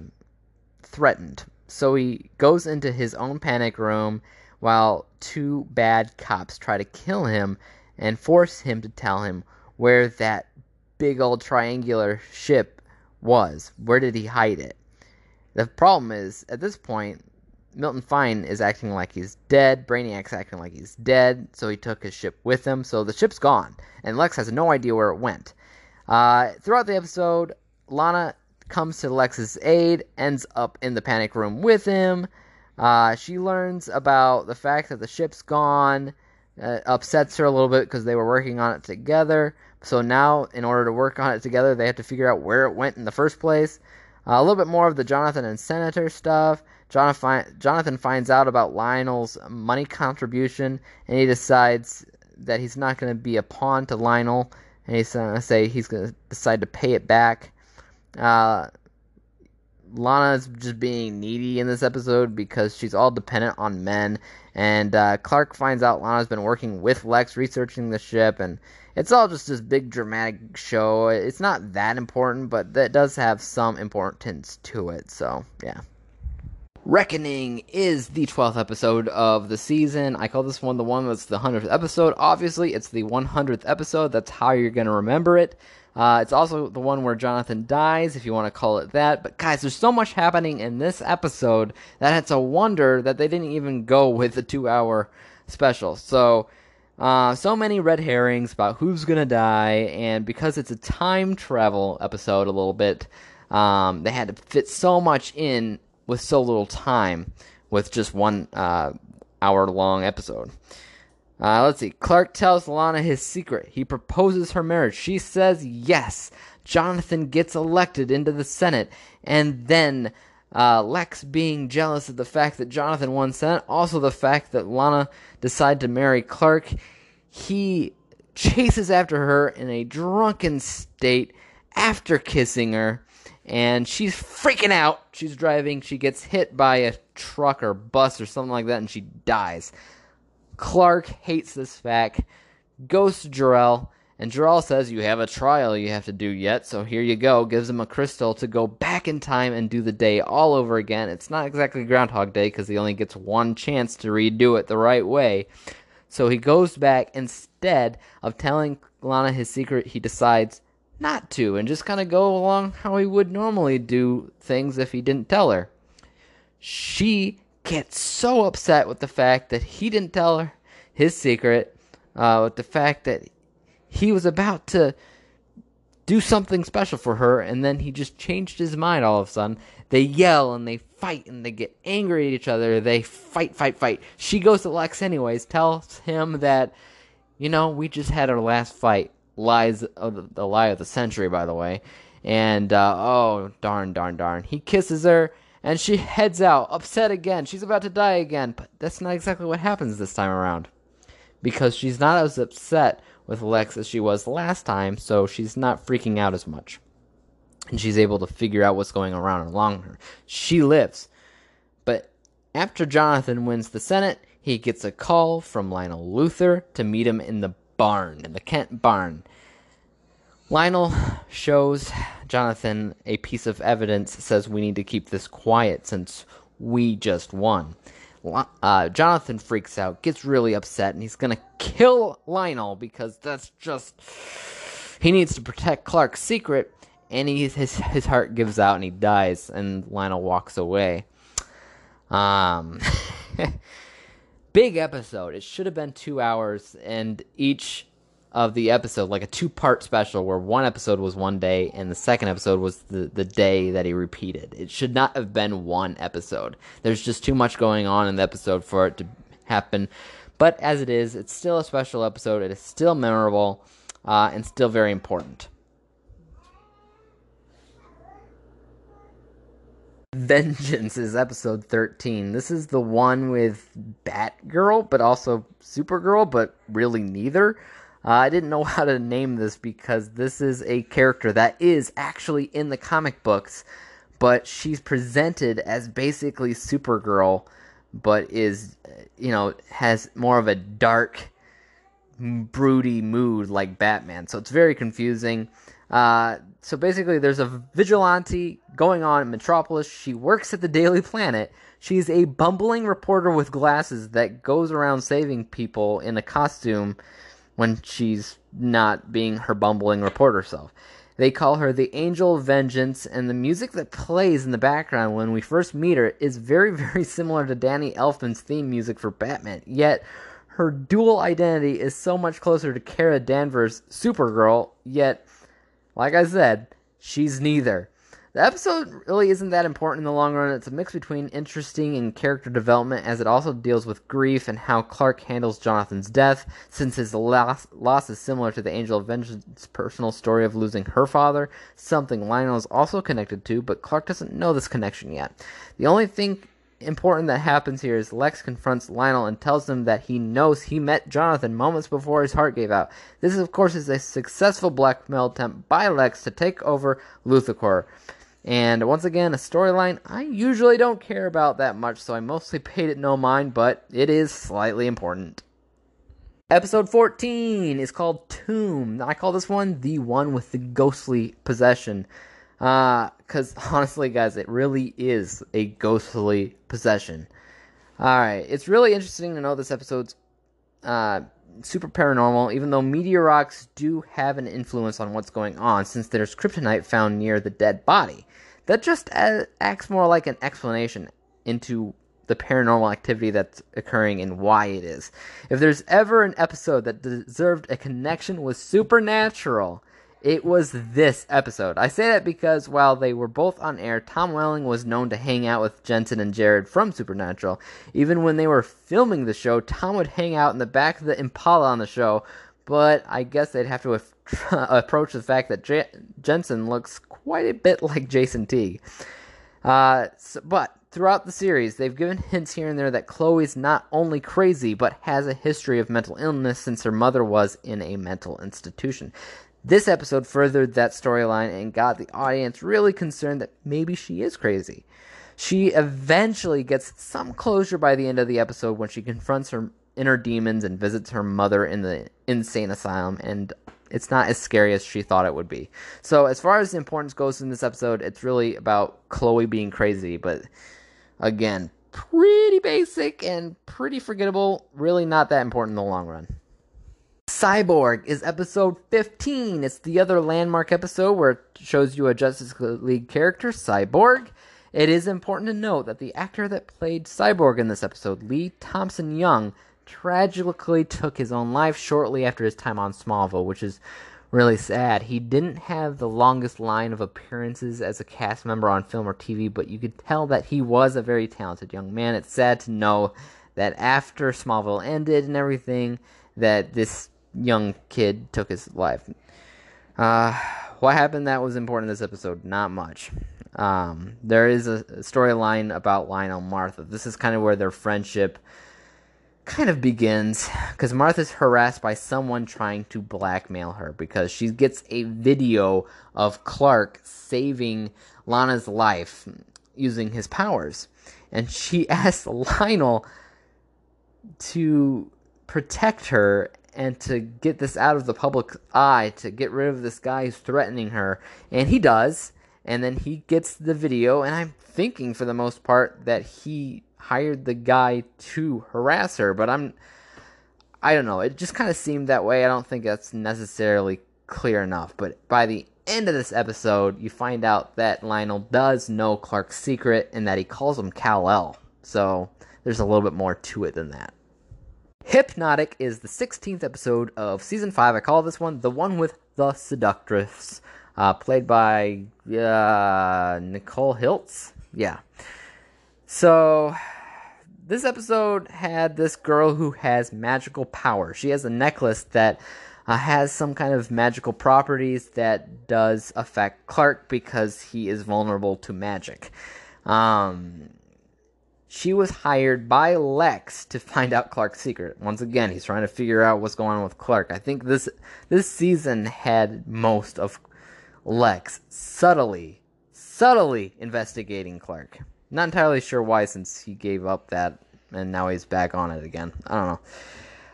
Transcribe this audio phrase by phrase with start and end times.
[0.85, 1.42] threatened.
[1.66, 4.23] So he goes into his own panic room
[4.61, 7.59] while two bad cops try to kill him
[7.99, 9.42] and force him to tell him
[9.77, 10.46] where that
[10.99, 12.81] big old triangular ship
[13.23, 13.73] was.
[13.85, 14.77] Where did he hide it?
[15.55, 17.25] The problem is, at this point,
[17.74, 19.87] Milton Fine is acting like he's dead.
[19.87, 22.85] Brainiac's acting like he's dead, so he took his ship with him.
[22.85, 25.54] So the ship's gone, and Lex has no idea where it went.
[26.09, 27.52] Uh, throughout the episode,
[27.88, 28.35] Lana
[28.68, 32.26] comes to Lex's aid, ends up in the panic room with him.
[32.78, 36.14] Uh, she learns about the fact that the ship's gone,
[36.61, 39.54] uh, upsets her a little bit because they were working on it together.
[39.83, 42.66] So now, in order to work on it together, they have to figure out where
[42.66, 43.80] it went in the first place.
[44.26, 46.62] Uh, a little bit more of the Jonathan and Senator stuff.
[46.90, 52.05] Jonathan, finds out about Lionel's money contribution, and he decides
[52.37, 54.50] that he's not going to be a pawn to Lionel,
[54.87, 57.53] and he's going to say he's going to decide to pay it back.
[58.18, 58.66] Uh,
[59.94, 64.18] Lana's just being needy in this episode because she's all dependent on men,
[64.55, 68.59] and uh, Clark finds out Lana's been working with Lex researching the ship, and
[68.96, 71.09] it's all just this big dramatic show.
[71.09, 75.81] It's not that important, but that does have some importance to it, so yeah.
[76.87, 80.16] Reckoning is the 12th episode of the season.
[80.16, 82.14] I call this one the one that's the 100th episode.
[82.16, 84.12] Obviously, it's the 100th episode.
[84.12, 85.61] That's how you're going to remember it.
[85.95, 89.23] Uh, it's also the one where Jonathan dies, if you want to call it that.
[89.23, 93.29] But guys, there's so much happening in this episode that it's a wonder that they
[93.29, 95.11] didn't even go with the two hour
[95.49, 95.97] special.
[95.97, 96.49] So,
[96.99, 99.90] uh, so many red herrings about who's going to die.
[99.93, 103.07] And because it's a time travel episode a little bit,
[103.51, 105.79] um, they had to fit so much in
[106.11, 107.33] with so little time
[107.70, 108.92] with just one uh,
[109.40, 110.51] hour long episode.
[111.40, 111.90] Uh, let's see.
[111.90, 113.68] Clark tells Lana his secret.
[113.70, 114.96] He proposes her marriage.
[114.96, 116.33] She says yes.
[116.64, 118.90] Jonathan gets elected into the Senate.
[119.23, 120.12] And then
[120.53, 124.66] uh, Lex being jealous of the fact that Jonathan won Senate, also the fact that
[124.66, 125.09] Lana
[125.40, 126.73] decided to marry Clark,
[127.31, 127.94] he
[128.35, 131.33] chases after her in a drunken state
[131.77, 133.07] after kissing her
[133.44, 135.03] and she's freaking out.
[135.12, 138.90] She's driving, she gets hit by a truck or bus or something like that, and
[138.90, 139.72] she dies.
[140.57, 142.20] Clark hates this fact,
[142.87, 146.66] goes to Jor-El, and Jor-El says, You have a trial you have to do yet,
[146.66, 147.46] so here you go.
[147.46, 150.76] Gives him a crystal to go back in time and do the day all over
[150.76, 151.09] again.
[151.09, 154.76] It's not exactly Groundhog Day because he only gets one chance to redo it the
[154.76, 155.46] right way.
[156.11, 160.61] So he goes back instead of telling Lana his secret, he decides
[161.00, 164.92] not to and just kind of go along how he would normally do things if
[164.92, 165.70] he didn't tell her.
[166.58, 170.52] She gets so upset with the fact that he didn't tell her
[170.92, 171.76] his secret,
[172.14, 173.28] uh, with the fact that
[173.88, 174.94] he was about to
[176.06, 179.30] do something special for her, and then he just changed his mind all of a
[179.30, 179.58] sudden.
[179.90, 182.80] They yell and they fight and they get angry at each other.
[182.80, 184.02] They fight, fight, fight.
[184.16, 186.74] She goes to Lex anyways, tells him that,
[187.38, 191.29] you know, we just had our last fight lies of the, lie of the century,
[191.29, 191.81] by the way.
[192.22, 197.46] And uh, oh darn, darn, darn, he kisses her, and she heads out, upset again.
[197.46, 200.68] She's about to die again, but that's not exactly what happens this time around,
[201.42, 205.87] because she's not as upset with Lex as she was last time, so she's not
[205.87, 206.79] freaking out as much,
[207.70, 209.98] and she's able to figure out what's going around along her.
[210.26, 211.09] She lives,
[211.87, 212.12] but
[212.55, 217.20] after Jonathan wins the Senate, he gets a call from Lionel Luthor to meet him
[217.20, 219.23] in the barn, in the Kent barn.
[220.51, 220.93] Lionel
[221.31, 221.90] shows
[222.29, 226.27] Jonathan a piece of evidence says we need to keep this quiet since
[226.59, 227.75] we just won.
[228.62, 233.95] Uh, Jonathan freaks out, gets really upset, and he's gonna kill Lionel because that's just
[235.01, 236.75] he needs to protect Clark's secret.
[237.11, 241.07] And he, his his heart gives out and he dies, and Lionel walks away.
[242.11, 242.79] Um,
[244.52, 245.34] big episode.
[245.34, 247.86] It should have been two hours, and each
[248.32, 251.90] of the episode, like a two part special where one episode was one day and
[251.90, 254.54] the second episode was the, the day that he repeated.
[254.56, 256.56] It should not have been one episode.
[256.82, 259.06] There's just too much going on in the episode for it to
[259.44, 259.88] happen.
[260.38, 262.42] But as it is, it's still a special episode.
[262.42, 263.64] It is still memorable
[264.04, 265.48] uh, and still very important.
[270.16, 272.33] Vengeance is episode 13.
[272.33, 273.70] This is the one with
[274.05, 277.57] Batgirl, but also Supergirl, but really neither.
[278.05, 281.93] Uh, I didn't know how to name this because this is a character that is
[281.97, 283.62] actually in the comic books,
[284.18, 287.47] but she's presented as basically Supergirl,
[287.95, 288.74] but is,
[289.16, 291.30] you know, has more of a dark,
[292.18, 294.26] broody mood like Batman.
[294.26, 295.49] So it's very confusing.
[295.89, 299.90] Uh, so basically, there's a vigilante going on in Metropolis.
[299.90, 301.52] She works at the Daily Planet.
[301.78, 306.96] She's a bumbling reporter with glasses that goes around saving people in a costume
[307.56, 310.74] when she's not being her bumbling reporter self.
[311.16, 315.14] They call her the Angel of Vengeance, and the music that plays in the background
[315.14, 319.11] when we first meet her is very, very similar to Danny Elfman's theme music for
[319.11, 319.62] Batman.
[319.66, 320.02] Yet,
[320.46, 325.26] her dual identity is so much closer to Kara Danvers' Supergirl, yet,
[326.01, 327.90] like I said, she's neither.
[328.32, 330.51] The episode really isn't that important in the long run.
[330.51, 334.59] It's a mix between interesting and character development as it also deals with grief and
[334.59, 339.09] how Clark handles Jonathan's death, since his loss, loss is similar to the Angel of
[339.09, 344.07] Vengeance's personal story of losing her father, something Lionel is also connected to, but Clark
[344.07, 345.44] doesn't know this connection yet.
[345.76, 346.42] The only thing
[346.81, 350.78] important that happens here is Lex confronts Lionel and tells him that he knows he
[350.78, 352.91] met Jonathan moments before his heart gave out.
[353.20, 357.85] This, of course, is a successful blackmail attempt by Lex to take over LuthorCorp.
[358.45, 362.59] And once again, a storyline I usually don't care about that much, so I mostly
[362.59, 365.43] paid it no mind, but it is slightly important.
[366.51, 369.01] Episode 14 is called Tomb.
[369.01, 372.07] I call this one the one with the ghostly possession.
[372.59, 377.28] Uh, Because honestly, guys, it really is a ghostly possession.
[378.01, 380.16] Alright, it's really interesting to know this episode's
[380.83, 381.20] uh,
[381.62, 386.09] super paranormal, even though meteor rocks do have an influence on what's going on, since
[386.09, 388.26] there's kryptonite found near the dead body.
[388.66, 391.09] That just uh, acts more like an explanation
[391.45, 391.95] into
[392.26, 395.12] the paranormal activity that's occurring and why it is.
[395.51, 399.85] If there's ever an episode that deserved a connection with supernatural,
[400.23, 401.79] it was this episode.
[401.79, 405.16] I say that because while they were both on air, Tom Welling was known to
[405.16, 407.61] hang out with Jensen and Jared from Supernatural.
[407.95, 411.07] Even when they were filming the show, Tom would hang out in the back of
[411.07, 412.23] the Impala on the show,
[412.66, 413.95] but I guess they'd have to
[414.53, 415.89] approach the fact that J-
[416.21, 418.83] Jensen looks quite a bit like Jason Teague.
[419.64, 423.87] Uh, so, but throughout the series, they've given hints here and there that Chloe's not
[423.93, 427.97] only crazy, but has a history of mental illness since her mother was in a
[427.97, 429.12] mental institution.
[429.64, 434.36] This episode furthered that storyline and got the audience really concerned that maybe she is
[434.36, 434.84] crazy.
[435.36, 439.70] She eventually gets some closure by the end of the episode when she confronts her
[439.96, 443.52] inner demons and visits her mother in the insane asylum, and
[443.90, 445.68] it's not as scary as she thought it would be.
[446.02, 449.70] So, as far as the importance goes in this episode, it's really about Chloe being
[449.70, 450.42] crazy, but
[451.18, 456.28] again, pretty basic and pretty forgettable, really not that important in the long run.
[457.31, 459.62] Cyborg is episode 15.
[459.62, 464.31] It's the other landmark episode where it shows you a Justice League character, Cyborg.
[464.72, 468.51] It is important to note that the actor that played Cyborg in this episode, Lee
[468.59, 469.55] Thompson Young,
[469.87, 473.81] tragically took his own life shortly after his time on Smallville, which is
[474.33, 475.03] really sad.
[475.03, 479.14] He didn't have the longest line of appearances as a cast member on film or
[479.14, 482.16] TV, but you could tell that he was a very talented young man.
[482.16, 483.14] It's sad to know
[483.55, 486.01] that after Smallville ended and everything,
[486.37, 489.09] that this young kid took his life.
[489.97, 490.33] Uh,
[490.81, 492.45] what happened that was important in this episode?
[492.45, 493.11] Not much.
[493.57, 496.83] Um, there is a storyline about Lionel Martha.
[496.83, 498.39] This is kind of where their friendship
[499.45, 504.85] kind of begins because Martha's harassed by someone trying to blackmail her because she gets
[504.91, 507.91] a video of Clark saving
[508.26, 509.28] Lana's life
[509.74, 510.89] using his powers.
[511.33, 513.05] And she asks Lionel
[514.39, 515.11] to
[515.47, 519.83] protect her and to get this out of the public eye, to get rid of
[519.83, 521.21] this guy who's threatening her.
[521.51, 522.33] And he does.
[522.64, 526.83] And then he gets the video, and I'm thinking for the most part that he
[526.99, 529.75] hired the guy to harass her, but I'm.
[530.83, 531.21] I don't know.
[531.21, 532.45] It just kind of seemed that way.
[532.45, 534.95] I don't think that's necessarily clear enough.
[534.97, 539.59] But by the end of this episode, you find out that Lionel does know Clark's
[539.59, 541.59] secret and that he calls him Kal El.
[541.83, 542.31] So
[542.64, 544.14] there's a little bit more to it than that.
[545.11, 547.96] Hypnotic is the 16th episode of season 5.
[547.96, 550.62] I call this one the one with the seductress,
[550.96, 554.52] uh, played by uh, Nichole Hiltz.
[554.72, 555.00] Yeah.
[556.06, 556.76] So,
[557.66, 561.12] this episode had this girl who has magical power.
[561.12, 562.40] She has a necklace that
[562.86, 568.54] uh, has some kind of magical properties that does affect Clark because he is vulnerable
[568.58, 569.32] to magic.
[569.84, 570.70] Um,
[571.73, 575.01] she was hired by Lex to find out Clark's secret.
[575.01, 577.31] Once again, he's trying to figure out what's going on with Clark.
[577.31, 577.89] I think this
[578.29, 580.41] this season had most of
[581.05, 582.61] Lex subtly,
[582.93, 584.99] subtly investigating Clark.
[585.31, 587.61] Not entirely sure why, since he gave up that
[587.93, 589.33] and now he's back on it again.
[589.47, 589.81] I don't know.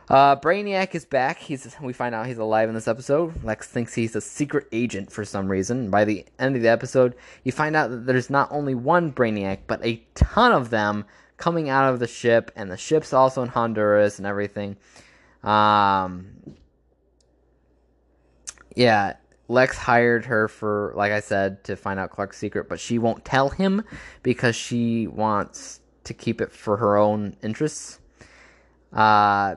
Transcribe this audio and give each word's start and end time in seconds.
Uh, 0.09 0.37
Brainiac 0.37 0.95
is 0.95 1.05
back. 1.05 1.39
He's 1.39 1.77
we 1.81 1.93
find 1.93 2.15
out 2.15 2.27
he's 2.27 2.39
alive 2.39 2.69
in 2.69 2.75
this 2.75 2.87
episode. 2.87 3.43
Lex 3.43 3.67
thinks 3.67 3.95
he's 3.95 4.15
a 4.15 4.21
secret 4.21 4.69
agent 4.71 5.11
for 5.11 5.25
some 5.25 5.49
reason. 5.49 5.91
By 5.91 6.05
the 6.05 6.25
end 6.39 6.55
of 6.55 6.63
the 6.63 6.69
episode, 6.69 7.17
you 7.43 7.51
find 7.51 7.75
out 7.75 7.91
that 7.91 8.07
there's 8.07 8.31
not 8.31 8.49
only 8.53 8.75
one 8.75 9.13
Brainiac, 9.13 9.61
but 9.67 9.85
a 9.85 10.03
ton 10.15 10.53
of 10.53 10.71
them 10.71 11.05
coming 11.39 11.69
out 11.69 11.93
of 11.93 11.99
the 11.99 12.07
ship, 12.07 12.53
and 12.55 12.71
the 12.71 12.77
ship's 12.77 13.13
also 13.13 13.43
in 13.43 13.49
Honduras 13.49 14.19
and 14.19 14.27
everything. 14.27 14.77
Um, 15.43 16.29
Yeah, 18.77 19.15
Lex 19.49 19.77
hired 19.77 20.27
her 20.27 20.49
for, 20.49 20.93
like 20.97 21.11
I 21.13 21.21
said, 21.21 21.65
to 21.65 21.77
find 21.77 21.99
out 21.99 22.11
Clark's 22.11 22.39
secret, 22.39 22.69
but 22.69 22.79
she 22.79 22.99
won't 22.99 23.25
tell 23.25 23.49
him 23.49 23.83
because 24.23 24.55
she 24.55 25.07
wants 25.07 25.81
to 26.05 26.15
keep 26.15 26.41
it 26.41 26.53
for 26.53 26.77
her 26.77 26.97
own 26.97 27.37
interests. 27.43 27.99
Uh, 28.93 29.57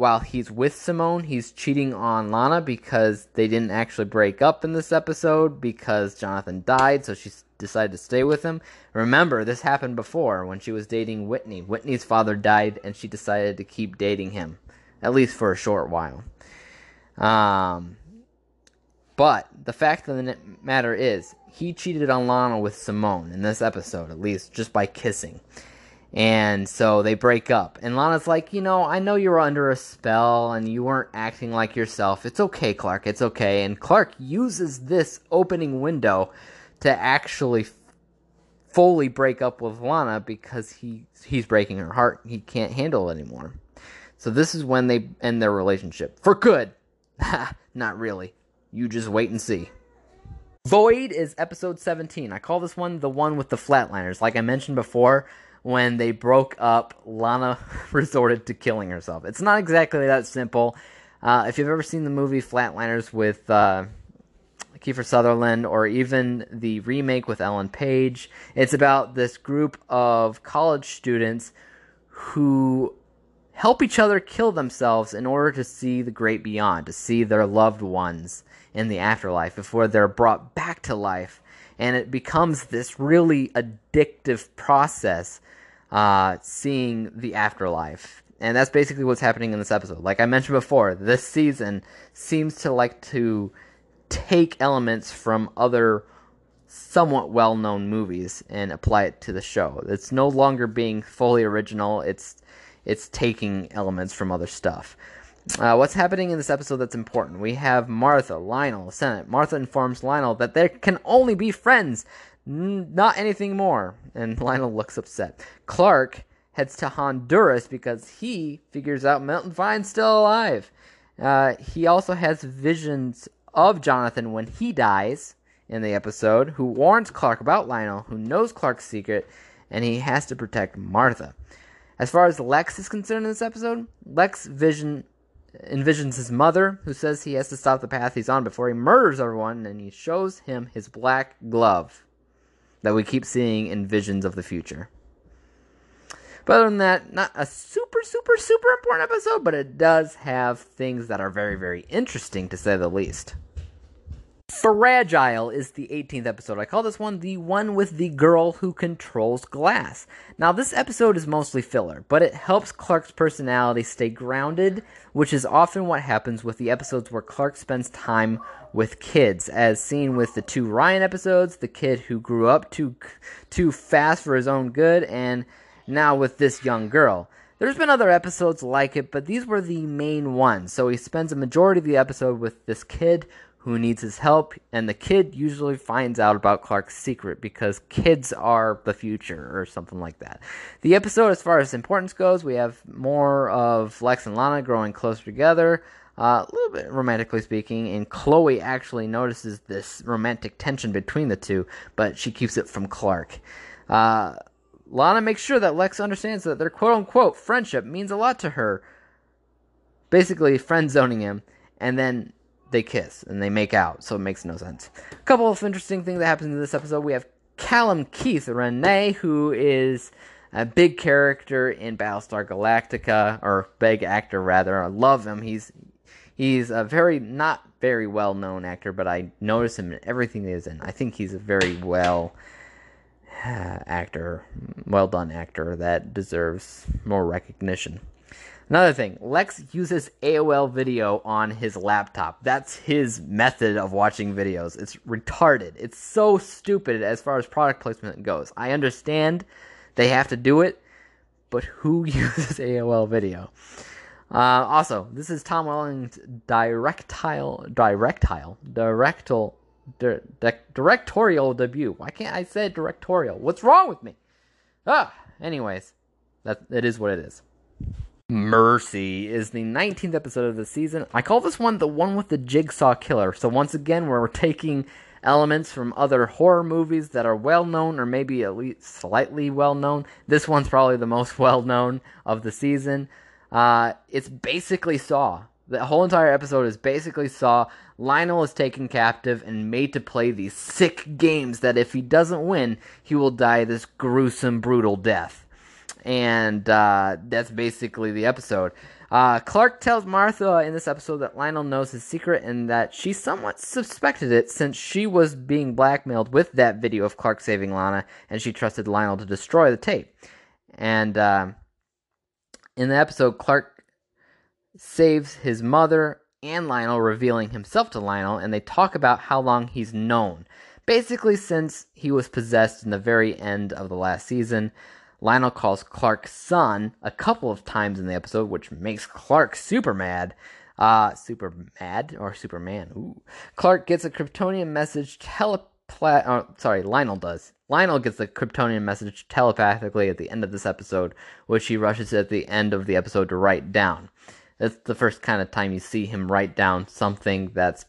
while 0.00 0.20
he's 0.20 0.50
with 0.50 0.74
Simone, 0.74 1.24
he's 1.24 1.52
cheating 1.52 1.94
on 1.94 2.30
Lana 2.30 2.60
because 2.60 3.28
they 3.34 3.46
didn't 3.46 3.70
actually 3.70 4.06
break 4.06 4.42
up 4.42 4.64
in 4.64 4.72
this 4.72 4.90
episode 4.90 5.60
because 5.60 6.18
Jonathan 6.18 6.64
died, 6.66 7.04
so 7.04 7.14
she 7.14 7.30
decided 7.58 7.92
to 7.92 7.98
stay 7.98 8.24
with 8.24 8.42
him. 8.42 8.60
Remember, 8.94 9.44
this 9.44 9.60
happened 9.60 9.94
before 9.94 10.46
when 10.46 10.58
she 10.58 10.72
was 10.72 10.86
dating 10.86 11.28
Whitney. 11.28 11.60
Whitney's 11.60 12.02
father 12.02 12.34
died, 12.34 12.80
and 12.82 12.96
she 12.96 13.06
decided 13.06 13.58
to 13.58 13.64
keep 13.64 13.98
dating 13.98 14.32
him, 14.32 14.58
at 15.02 15.12
least 15.12 15.36
for 15.36 15.52
a 15.52 15.56
short 15.56 15.90
while. 15.90 16.24
Um, 17.18 17.98
but 19.16 19.48
the 19.64 19.74
fact 19.74 20.08
of 20.08 20.16
the 20.16 20.36
matter 20.62 20.94
is, 20.94 21.34
he 21.52 21.74
cheated 21.74 22.08
on 22.08 22.26
Lana 22.26 22.58
with 22.58 22.74
Simone 22.74 23.32
in 23.32 23.42
this 23.42 23.60
episode, 23.60 24.10
at 24.10 24.20
least, 24.20 24.52
just 24.52 24.72
by 24.72 24.86
kissing. 24.86 25.40
And 26.12 26.68
so 26.68 27.02
they 27.02 27.14
break 27.14 27.50
up. 27.50 27.78
And 27.82 27.94
Lana's 27.94 28.26
like, 28.26 28.52
you 28.52 28.60
know, 28.60 28.84
I 28.84 28.98
know 28.98 29.14
you 29.14 29.30
were 29.30 29.38
under 29.38 29.70
a 29.70 29.76
spell 29.76 30.52
and 30.52 30.68
you 30.68 30.82
weren't 30.82 31.10
acting 31.14 31.52
like 31.52 31.76
yourself. 31.76 32.26
It's 32.26 32.40
okay, 32.40 32.74
Clark. 32.74 33.06
It's 33.06 33.22
okay. 33.22 33.64
And 33.64 33.78
Clark 33.78 34.12
uses 34.18 34.86
this 34.86 35.20
opening 35.30 35.80
window 35.80 36.32
to 36.80 36.90
actually 36.90 37.66
fully 38.72 39.08
break 39.08 39.42
up 39.42 39.60
with 39.60 39.80
Lana 39.80 40.20
because 40.20 40.72
he 40.72 41.06
he's 41.24 41.46
breaking 41.46 41.78
her 41.78 41.92
heart. 41.92 42.20
He 42.26 42.38
can't 42.38 42.72
handle 42.72 43.08
it 43.10 43.14
anymore. 43.14 43.54
So 44.16 44.30
this 44.30 44.54
is 44.54 44.64
when 44.64 44.86
they 44.86 45.08
end 45.20 45.40
their 45.40 45.52
relationship 45.52 46.18
for 46.22 46.34
good. 46.34 46.72
Not 47.74 47.98
really. 47.98 48.34
You 48.72 48.88
just 48.88 49.08
wait 49.08 49.30
and 49.30 49.40
see. 49.40 49.70
Void 50.66 51.10
is 51.12 51.34
episode 51.38 51.78
17. 51.78 52.32
I 52.32 52.38
call 52.38 52.60
this 52.60 52.76
one 52.76 53.00
the 53.00 53.08
one 53.08 53.36
with 53.36 53.48
the 53.48 53.56
flatliners. 53.56 54.20
Like 54.20 54.36
I 54.36 54.40
mentioned 54.42 54.76
before, 54.76 55.26
when 55.62 55.96
they 55.96 56.10
broke 56.10 56.56
up, 56.58 56.94
Lana 57.04 57.58
resorted 57.92 58.46
to 58.46 58.54
killing 58.54 58.90
herself. 58.90 59.24
It's 59.24 59.42
not 59.42 59.58
exactly 59.58 60.06
that 60.06 60.26
simple. 60.26 60.76
Uh, 61.22 61.44
if 61.48 61.58
you've 61.58 61.68
ever 61.68 61.82
seen 61.82 62.04
the 62.04 62.10
movie 62.10 62.40
Flatliners 62.40 63.12
with 63.12 63.48
uh, 63.50 63.84
Kiefer 64.80 65.04
Sutherland, 65.04 65.66
or 65.66 65.86
even 65.86 66.46
the 66.50 66.80
remake 66.80 67.28
with 67.28 67.40
Ellen 67.40 67.68
Page, 67.68 68.30
it's 68.54 68.72
about 68.72 69.14
this 69.14 69.36
group 69.36 69.78
of 69.88 70.42
college 70.42 70.86
students 70.86 71.52
who 72.08 72.94
help 73.52 73.82
each 73.82 73.98
other 73.98 74.20
kill 74.20 74.52
themselves 74.52 75.12
in 75.12 75.26
order 75.26 75.52
to 75.52 75.64
see 75.64 76.00
the 76.00 76.10
great 76.10 76.42
beyond, 76.42 76.86
to 76.86 76.92
see 76.92 77.22
their 77.22 77.46
loved 77.46 77.82
ones 77.82 78.42
in 78.72 78.88
the 78.88 78.98
afterlife 78.98 79.54
before 79.54 79.86
they're 79.86 80.08
brought 80.08 80.54
back 80.54 80.80
to 80.80 80.94
life. 80.94 81.42
And 81.78 81.96
it 81.96 82.10
becomes 82.10 82.64
this 82.64 82.98
really 82.98 83.48
addictive 83.48 84.48
process 84.56 85.40
uh, 85.90 86.38
seeing 86.42 87.10
the 87.14 87.34
afterlife. 87.34 88.22
And 88.40 88.56
that's 88.56 88.70
basically 88.70 89.04
what's 89.04 89.20
happening 89.20 89.52
in 89.52 89.58
this 89.58 89.70
episode. 89.70 90.02
Like 90.02 90.20
I 90.20 90.26
mentioned 90.26 90.56
before, 90.56 90.94
this 90.94 91.26
season 91.26 91.82
seems 92.14 92.56
to 92.62 92.72
like 92.72 93.02
to 93.08 93.52
take 94.08 94.56
elements 94.60 95.12
from 95.12 95.50
other 95.56 96.04
somewhat 96.66 97.30
well 97.30 97.56
known 97.56 97.88
movies 97.88 98.44
and 98.48 98.72
apply 98.72 99.04
it 99.04 99.20
to 99.22 99.32
the 99.32 99.42
show. 99.42 99.82
It's 99.88 100.12
no 100.12 100.28
longer 100.28 100.66
being 100.66 101.02
fully 101.02 101.44
original, 101.44 102.00
it's 102.00 102.36
it's 102.84 103.08
taking 103.08 103.70
elements 103.72 104.14
from 104.14 104.32
other 104.32 104.46
stuff. 104.46 104.96
Uh, 105.58 105.74
what's 105.74 105.94
happening 105.94 106.30
in 106.30 106.38
this 106.38 106.50
episode 106.50 106.76
that's 106.76 106.94
important? 106.94 107.40
We 107.40 107.54
have 107.54 107.88
Martha, 107.88 108.36
Lionel, 108.36 108.90
Senate. 108.90 109.28
Martha 109.28 109.56
informs 109.56 110.04
Lionel 110.04 110.34
that 110.36 110.54
there 110.54 110.68
can 110.68 110.98
only 111.04 111.34
be 111.34 111.50
friends 111.50 112.04
not 112.50 113.16
anything 113.16 113.56
more. 113.56 113.94
And 114.14 114.40
Lionel 114.40 114.74
looks 114.74 114.98
upset. 114.98 115.44
Clark 115.66 116.24
heads 116.52 116.76
to 116.78 116.88
Honduras 116.88 117.68
because 117.68 118.18
he 118.20 118.60
figures 118.70 119.04
out 119.04 119.22
Milton 119.22 119.52
Fine's 119.52 119.88
still 119.88 120.20
alive. 120.20 120.70
Uh, 121.20 121.54
he 121.56 121.86
also 121.86 122.14
has 122.14 122.42
visions 122.42 123.28
of 123.54 123.80
Jonathan 123.80 124.32
when 124.32 124.46
he 124.46 124.72
dies 124.72 125.36
in 125.68 125.82
the 125.82 125.94
episode, 125.94 126.50
who 126.50 126.64
warns 126.64 127.10
Clark 127.10 127.40
about 127.40 127.68
Lionel, 127.68 128.04
who 128.08 128.18
knows 128.18 128.52
Clark's 128.52 128.84
secret, 128.84 129.28
and 129.70 129.84
he 129.84 130.00
has 130.00 130.26
to 130.26 130.34
protect 130.34 130.76
Martha. 130.76 131.34
As 131.98 132.10
far 132.10 132.26
as 132.26 132.40
Lex 132.40 132.78
is 132.78 132.88
concerned 132.88 133.24
in 133.24 133.30
this 133.30 133.42
episode, 133.42 133.86
Lex 134.04 134.46
vision 134.46 135.04
envisions 135.68 136.16
his 136.16 136.32
mother, 136.32 136.80
who 136.84 136.92
says 136.92 137.22
he 137.22 137.34
has 137.34 137.48
to 137.50 137.56
stop 137.56 137.80
the 137.80 137.88
path 137.88 138.14
he's 138.14 138.28
on 138.28 138.42
before 138.42 138.68
he 138.68 138.74
murders 138.74 139.20
everyone, 139.20 139.66
and 139.66 139.80
he 139.80 139.90
shows 139.90 140.40
him 140.40 140.68
his 140.72 140.88
black 140.88 141.36
glove 141.48 142.04
that 142.82 142.94
we 142.94 143.02
keep 143.02 143.24
seeing 143.24 143.66
in 143.66 143.86
visions 143.86 144.24
of 144.24 144.34
the 144.34 144.42
future. 144.42 144.88
But 146.44 146.56
other 146.56 146.64
than 146.70 146.78
that, 146.78 147.12
not 147.12 147.32
a 147.34 147.46
super, 147.46 148.00
super, 148.02 148.36
super 148.36 148.68
important 148.70 149.10
episode, 149.10 149.44
but 149.44 149.54
it 149.54 149.76
does 149.76 150.16
have 150.16 150.58
things 150.58 151.08
that 151.08 151.20
are 151.20 151.30
very, 151.30 151.56
very 151.56 151.82
interesting 151.88 152.48
to 152.48 152.56
say 152.56 152.76
the 152.76 152.88
least. 152.88 153.34
Fragile 154.50 155.48
is 155.48 155.70
the 155.70 155.86
18th 155.88 156.26
episode. 156.26 156.58
I 156.58 156.64
call 156.64 156.82
this 156.82 156.98
one 156.98 157.20
the 157.20 157.36
one 157.36 157.76
with 157.76 157.96
the 157.96 158.08
girl 158.08 158.52
who 158.52 158.72
controls 158.72 159.44
glass. 159.44 160.08
Now, 160.38 160.50
this 160.50 160.72
episode 160.72 161.16
is 161.16 161.26
mostly 161.26 161.62
filler, 161.62 162.04
but 162.08 162.20
it 162.20 162.34
helps 162.34 162.72
Clark's 162.72 163.12
personality 163.12 163.84
stay 163.84 164.08
grounded, 164.08 164.82
which 165.12 165.32
is 165.32 165.46
often 165.46 165.86
what 165.86 166.00
happens 166.00 166.42
with 166.42 166.58
the 166.58 166.68
episodes 166.68 167.12
where 167.12 167.22
Clark 167.22 167.56
spends 167.56 167.90
time 167.90 168.40
with 168.72 168.98
kids, 168.98 169.48
as 169.48 169.80
seen 169.80 170.16
with 170.16 170.34
the 170.34 170.42
two 170.42 170.66
Ryan 170.66 171.02
episodes, 171.02 171.58
the 171.58 171.68
kid 171.68 172.00
who 172.00 172.20
grew 172.20 172.48
up 172.48 172.70
too 172.70 172.96
too 173.50 173.70
fast 173.70 174.24
for 174.24 174.34
his 174.34 174.48
own 174.48 174.70
good, 174.70 175.04
and 175.04 175.44
now 175.86 176.16
with 176.16 176.38
this 176.38 176.64
young 176.64 176.88
girl. 176.88 177.30
There's 177.60 177.76
been 177.76 177.90
other 177.90 178.08
episodes 178.08 178.62
like 178.62 178.96
it, 178.96 179.12
but 179.12 179.26
these 179.26 179.46
were 179.46 179.60
the 179.60 179.82
main 179.82 180.32
ones. 180.32 180.72
So 180.72 180.88
he 180.88 180.96
spends 180.96 181.30
a 181.30 181.36
majority 181.36 181.78
of 181.78 181.84
the 181.84 181.98
episode 181.98 182.40
with 182.40 182.64
this 182.64 182.82
kid 182.82 183.26
who 183.62 183.78
needs 183.78 184.00
his 184.00 184.18
help, 184.18 184.54
and 184.72 184.88
the 184.88 184.94
kid 184.94 185.34
usually 185.34 185.76
finds 185.76 186.18
out 186.18 186.34
about 186.34 186.62
Clark's 186.62 186.96
secret 186.96 187.42
because 187.42 187.82
kids 187.90 188.32
are 188.32 188.80
the 188.84 188.94
future 188.94 189.50
or 189.52 189.66
something 189.66 190.00
like 190.00 190.18
that. 190.20 190.40
The 190.80 190.94
episode, 190.94 191.28
as 191.28 191.42
far 191.42 191.58
as 191.58 191.74
importance 191.74 192.14
goes, 192.14 192.42
we 192.42 192.54
have 192.54 192.80
more 192.90 193.50
of 193.50 194.00
Lex 194.00 194.24
and 194.24 194.34
Lana 194.34 194.62
growing 194.62 194.94
closer 194.94 195.22
together. 195.22 195.84
Uh, 196.16 196.46
a 196.48 196.54
little 196.54 196.72
bit 196.72 196.90
romantically 196.90 197.42
speaking, 197.42 197.88
and 197.88 198.08
Chloe 198.08 198.62
actually 198.62 199.06
notices 199.06 199.60
this 199.60 200.02
romantic 200.06 200.56
tension 200.56 200.90
between 200.90 201.28
the 201.28 201.36
two, 201.36 201.66
but 201.96 202.16
she 202.16 202.32
keeps 202.32 202.56
it 202.56 202.66
from 202.66 202.86
Clark. 202.86 203.40
Uh, 203.90 204.36
Lana 204.90 205.20
makes 205.20 205.42
sure 205.42 205.60
that 205.60 205.76
Lex 205.76 206.00
understands 206.00 206.44
that 206.44 206.58
their 206.58 206.70
quote 206.70 206.96
unquote 206.96 207.36
friendship 207.36 207.84
means 207.84 208.10
a 208.10 208.16
lot 208.16 208.38
to 208.38 208.50
her. 208.50 208.82
Basically, 210.08 210.56
friend 210.56 210.90
zoning 210.90 211.20
him, 211.20 211.42
and 211.78 211.98
then 211.98 212.32
they 212.70 212.82
kiss 212.82 213.22
and 213.24 213.42
they 213.42 213.50
make 213.50 213.74
out, 213.74 214.02
so 214.02 214.16
it 214.16 214.20
makes 214.20 214.44
no 214.44 214.56
sense. 214.56 214.90
A 215.12 215.16
couple 215.24 215.48
of 215.48 215.62
interesting 215.62 216.04
things 216.04 216.18
that 216.20 216.26
happen 216.26 216.52
in 216.52 216.60
this 216.60 216.74
episode. 216.74 217.00
We 217.00 217.12
have 217.12 217.26
Callum 217.56 218.06
Keith 218.06 218.48
Rennie, 218.48 219.12
who 219.12 219.52
is 219.52 220.10
a 220.52 220.64
big 220.64 220.96
character 220.96 221.70
in 221.70 221.96
Battlestar 221.96 222.46
Galactica, 222.46 223.38
or 223.42 223.68
big 223.78 224.02
actor 224.02 224.42
rather. 224.42 224.82
I 224.82 224.86
love 224.86 225.26
him. 225.26 225.42
He's 225.42 225.72
he's 226.34 226.70
a 226.70 226.84
very 226.84 227.20
not 227.20 227.66
very 227.80 228.06
well 228.06 228.34
known 228.34 228.64
actor, 228.64 228.92
but 228.92 229.06
I 229.06 229.30
notice 229.40 229.78
him 229.78 229.92
in 229.92 230.00
everything 230.02 230.46
he's 230.46 230.66
in. 230.66 230.80
I 230.80 230.90
think 230.90 231.14
he's 231.14 231.34
a 231.34 231.38
very 231.38 231.76
well 231.76 232.34
uh, 233.44 233.78
actor, 233.86 234.44
well 234.86 235.06
done 235.06 235.30
actor 235.30 235.76
that 235.76 236.12
deserves 236.12 236.86
more 237.04 237.26
recognition. 237.26 238.00
Another 238.70 238.92
thing, 238.92 239.18
Lex 239.20 239.64
uses 239.72 240.12
AOL 240.22 240.70
video 240.70 241.20
on 241.24 241.50
his 241.50 241.76
laptop. 241.76 242.38
That's 242.44 242.76
his 242.76 243.20
method 243.20 243.76
of 243.76 243.92
watching 243.92 244.32
videos. 244.32 244.80
It's 244.80 244.94
retarded. 245.08 245.72
It's 245.76 245.98
so 245.98 246.38
stupid 246.38 247.02
as 247.02 247.20
far 247.20 247.36
as 247.36 247.46
product 247.46 247.80
placement 247.80 248.22
goes. 248.22 248.52
I 248.56 248.70
understand 248.70 249.44
they 249.96 250.06
have 250.06 250.28
to 250.28 250.36
do 250.36 250.60
it, 250.60 250.80
but 251.50 251.64
who 251.64 252.04
uses 252.06 252.60
AOL 252.60 253.08
video? 253.08 253.50
Uh, 254.32 254.38
also, 254.38 255.08
this 255.12 255.30
is 255.30 255.42
Tom 255.42 255.66
Welling's 255.66 256.20
directile, 256.46 257.66
directile, 257.74 258.56
directal, 258.72 259.56
di- 259.98 260.20
di- 260.38 260.60
directorial 260.74 261.54
debut. 261.54 261.94
Why 261.98 262.10
can't 262.10 262.36
I 262.36 262.44
say 262.44 262.68
directorial? 262.68 263.36
What's 263.36 263.64
wrong 263.64 263.88
with 263.88 264.04
me? 264.04 264.14
Ah, 264.86 265.12
anyways, 265.42 265.92
that 266.44 266.62
it 266.70 266.84
is 266.84 267.00
what 267.00 267.10
it 267.10 267.18
is. 267.18 267.42
Mercy 268.30 269.26
is 269.26 269.50
the 269.50 269.64
19th 269.64 270.14
episode 270.14 270.44
of 270.44 270.54
the 270.54 270.64
season. 270.64 271.04
I 271.12 271.20
call 271.20 271.40
this 271.40 271.58
one 271.58 271.78
the 271.78 271.88
one 271.88 272.14
with 272.14 272.28
the 272.28 272.38
jigsaw 272.38 272.94
killer. 272.94 273.32
So 273.32 273.48
once 273.48 273.74
again, 273.74 274.06
we're 274.06 274.28
taking 274.28 274.86
elements 275.24 275.72
from 275.72 275.92
other 275.96 276.26
horror 276.26 276.62
movies 276.62 277.08
that 277.08 277.26
are 277.26 277.34
well 277.34 277.64
known 277.64 277.98
or 277.98 278.06
maybe 278.06 278.44
at 278.44 278.56
least 278.56 278.84
slightly 278.84 279.50
well 279.50 279.74
known. 279.74 280.06
This 280.28 280.46
one's 280.46 280.68
probably 280.68 280.96
the 280.96 281.08
most 281.08 281.38
well 281.40 281.62
known 281.62 282.00
of 282.24 282.42
the 282.42 282.52
season. 282.52 283.08
Uh, 283.50 283.94
it's 284.08 284.28
basically 284.28 284.96
Saw. 284.96 285.42
The 285.66 285.86
whole 285.86 286.04
entire 286.04 286.32
episode 286.32 286.66
is 286.66 286.76
basically 286.76 287.26
Saw. 287.26 287.66
Lionel 287.98 288.44
is 288.44 288.52
taken 288.52 288.86
captive 288.86 289.42
and 289.44 289.72
made 289.72 289.92
to 289.92 290.00
play 290.00 290.30
these 290.30 290.54
sick 290.54 291.18
games 291.18 291.60
that 291.60 291.76
if 291.76 291.94
he 291.94 292.00
doesn't 292.00 292.46
win, 292.46 292.78
he 293.02 293.16
will 293.16 293.32
die 293.32 293.64
this 293.64 293.86
gruesome, 293.86 294.60
brutal 294.60 294.94
death. 294.94 295.46
And 296.04 296.68
uh, 296.68 297.16
that's 297.28 297.50
basically 297.50 298.12
the 298.12 298.26
episode. 298.26 298.72
Uh, 299.10 299.40
Clark 299.40 299.80
tells 299.80 300.04
Martha 300.06 300.58
in 300.58 300.72
this 300.72 300.86
episode 300.86 301.18
that 301.18 301.36
Lionel 301.36 301.64
knows 301.64 301.90
his 301.90 302.04
secret 302.04 302.44
and 302.44 302.70
that 302.70 302.94
she 302.94 303.12
somewhat 303.12 303.58
suspected 303.58 304.30
it 304.30 304.48
since 304.50 304.76
she 304.76 305.06
was 305.06 305.34
being 305.34 305.74
blackmailed 305.74 306.32
with 306.32 306.52
that 306.52 306.76
video 306.76 307.04
of 307.04 307.16
Clark 307.16 307.40
saving 307.40 307.74
Lana 307.74 308.04
and 308.28 308.40
she 308.40 308.52
trusted 308.52 308.86
Lionel 308.86 309.16
to 309.16 309.24
destroy 309.24 309.70
the 309.70 309.76
tape. 309.76 310.14
And 310.78 311.18
uh, 311.18 311.48
in 312.76 312.88
the 312.88 312.96
episode, 312.96 313.38
Clark 313.38 313.84
saves 314.76 315.34
his 315.34 315.62
mother 315.62 316.20
and 316.42 316.68
Lionel, 316.68 317.00
revealing 317.00 317.50
himself 317.50 317.90
to 317.90 318.00
Lionel, 318.00 318.38
and 318.38 318.54
they 318.54 318.60
talk 318.60 318.94
about 318.94 319.20
how 319.20 319.40
long 319.40 319.66
he's 319.66 319.92
known. 319.92 320.46
Basically, 320.86 321.36
since 321.36 321.86
he 321.92 322.10
was 322.10 322.28
possessed 322.28 322.82
in 322.84 322.90
the 322.90 322.98
very 322.98 323.38
end 323.38 323.72
of 323.72 323.88
the 323.88 323.96
last 323.96 324.26
season. 324.26 324.72
Lionel 325.20 325.50
calls 325.50 325.82
Clark 325.82 326.26
son 326.26 326.94
a 327.02 327.10
couple 327.10 327.50
of 327.50 327.64
times 327.64 327.98
in 327.98 328.06
the 328.06 328.14
episode, 328.14 328.48
which 328.48 328.70
makes 328.70 329.06
Clark 329.06 329.56
super 329.56 329.94
mad. 329.94 330.34
Uh, 330.78 331.14
super 331.14 331.54
mad 331.78 332.16
or 332.18 332.32
Superman. 332.32 332.90
Ooh. 332.96 333.20
Clark 333.54 333.86
gets 333.86 334.04
a 334.04 334.10
Kryptonian 334.10 334.68
message 334.68 335.18
telepath. 335.18 335.66
Oh, 336.26 336.46
sorry, 336.56 336.82
Lionel 336.82 337.16
does. 337.16 337.52
Lionel 337.68 337.98
gets 337.98 338.16
the 338.16 338.26
Kryptonian 338.26 338.82
message 338.82 339.28
telepathically 339.28 340.08
at 340.08 340.18
the 340.18 340.30
end 340.30 340.42
of 340.42 340.52
this 340.52 340.64
episode, 340.64 341.14
which 341.46 341.66
he 341.66 341.76
rushes 341.76 342.12
at 342.12 342.30
the 342.30 342.48
end 342.48 342.72
of 342.72 342.86
the 342.86 342.96
episode 342.96 343.28
to 343.28 343.36
write 343.36 343.72
down. 343.72 344.08
It's 344.58 344.76
the 344.84 344.94
first 344.94 345.20
kind 345.22 345.42
of 345.42 345.50
time 345.50 345.72
you 345.72 345.80
see 345.80 346.06
him 346.06 346.30
write 346.30 346.56
down 346.56 346.88
something 346.88 347.50
that's 347.54 347.84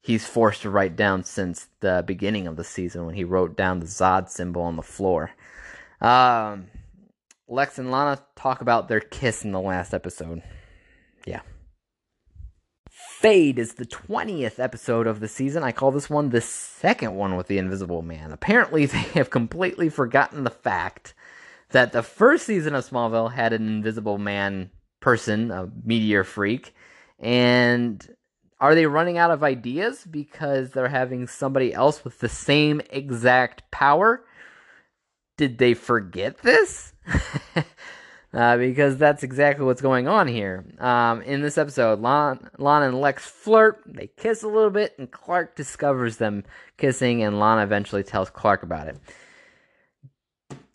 he's 0.00 0.26
forced 0.26 0.62
to 0.62 0.70
write 0.70 0.96
down 0.96 1.24
since 1.24 1.68
the 1.80 2.04
beginning 2.06 2.46
of 2.46 2.56
the 2.56 2.64
season 2.64 3.04
when 3.06 3.14
he 3.14 3.24
wrote 3.24 3.56
down 3.56 3.80
the 3.80 3.86
Zod 3.86 4.28
symbol 4.28 4.62
on 4.62 4.76
the 4.76 4.82
floor. 4.82 5.32
Um, 6.00 6.66
Lex 7.48 7.78
and 7.78 7.90
Lana 7.90 8.20
talk 8.34 8.60
about 8.60 8.88
their 8.88 9.00
kiss 9.00 9.44
in 9.44 9.52
the 9.52 9.60
last 9.60 9.94
episode. 9.94 10.42
Yeah. 11.26 11.40
Fade 12.90 13.58
is 13.58 13.74
the 13.74 13.86
20th 13.86 14.58
episode 14.58 15.06
of 15.06 15.20
the 15.20 15.28
season. 15.28 15.62
I 15.62 15.72
call 15.72 15.90
this 15.90 16.10
one 16.10 16.30
the 16.30 16.40
second 16.40 17.14
one 17.14 17.36
with 17.36 17.46
the 17.46 17.58
Invisible 17.58 18.02
Man. 18.02 18.32
Apparently, 18.32 18.86
they 18.86 18.98
have 18.98 19.30
completely 19.30 19.88
forgotten 19.88 20.44
the 20.44 20.50
fact 20.50 21.14
that 21.70 21.92
the 21.92 22.02
first 22.02 22.46
season 22.46 22.74
of 22.74 22.88
Smallville 22.88 23.32
had 23.32 23.52
an 23.52 23.66
Invisible 23.66 24.18
Man 24.18 24.70
person, 25.00 25.50
a 25.50 25.70
meteor 25.84 26.24
freak, 26.24 26.74
and 27.18 28.16
are 28.60 28.74
they 28.74 28.86
running 28.86 29.18
out 29.18 29.30
of 29.30 29.44
ideas 29.44 30.04
because 30.10 30.70
they're 30.70 30.88
having 30.88 31.26
somebody 31.26 31.74
else 31.74 32.04
with 32.04 32.18
the 32.18 32.28
same 32.28 32.80
exact 32.90 33.70
power? 33.70 34.24
Did 35.36 35.58
they 35.58 35.74
forget 35.74 36.38
this? 36.38 36.92
uh, 38.34 38.56
because 38.56 38.96
that's 38.96 39.22
exactly 39.22 39.64
what's 39.64 39.82
going 39.82 40.08
on 40.08 40.28
here. 40.28 40.64
Um, 40.78 41.22
in 41.22 41.42
this 41.42 41.58
episode, 41.58 42.00
Lon, 42.00 42.50
Lana 42.58 42.88
and 42.88 43.00
Lex 43.00 43.24
flirt, 43.24 43.82
they 43.86 44.08
kiss 44.16 44.42
a 44.42 44.48
little 44.48 44.70
bit, 44.70 44.94
and 44.98 45.10
Clark 45.10 45.56
discovers 45.56 46.16
them 46.16 46.44
kissing, 46.76 47.22
and 47.22 47.38
Lana 47.38 47.62
eventually 47.62 48.02
tells 48.02 48.30
Clark 48.30 48.62
about 48.62 48.88
it. 48.88 48.98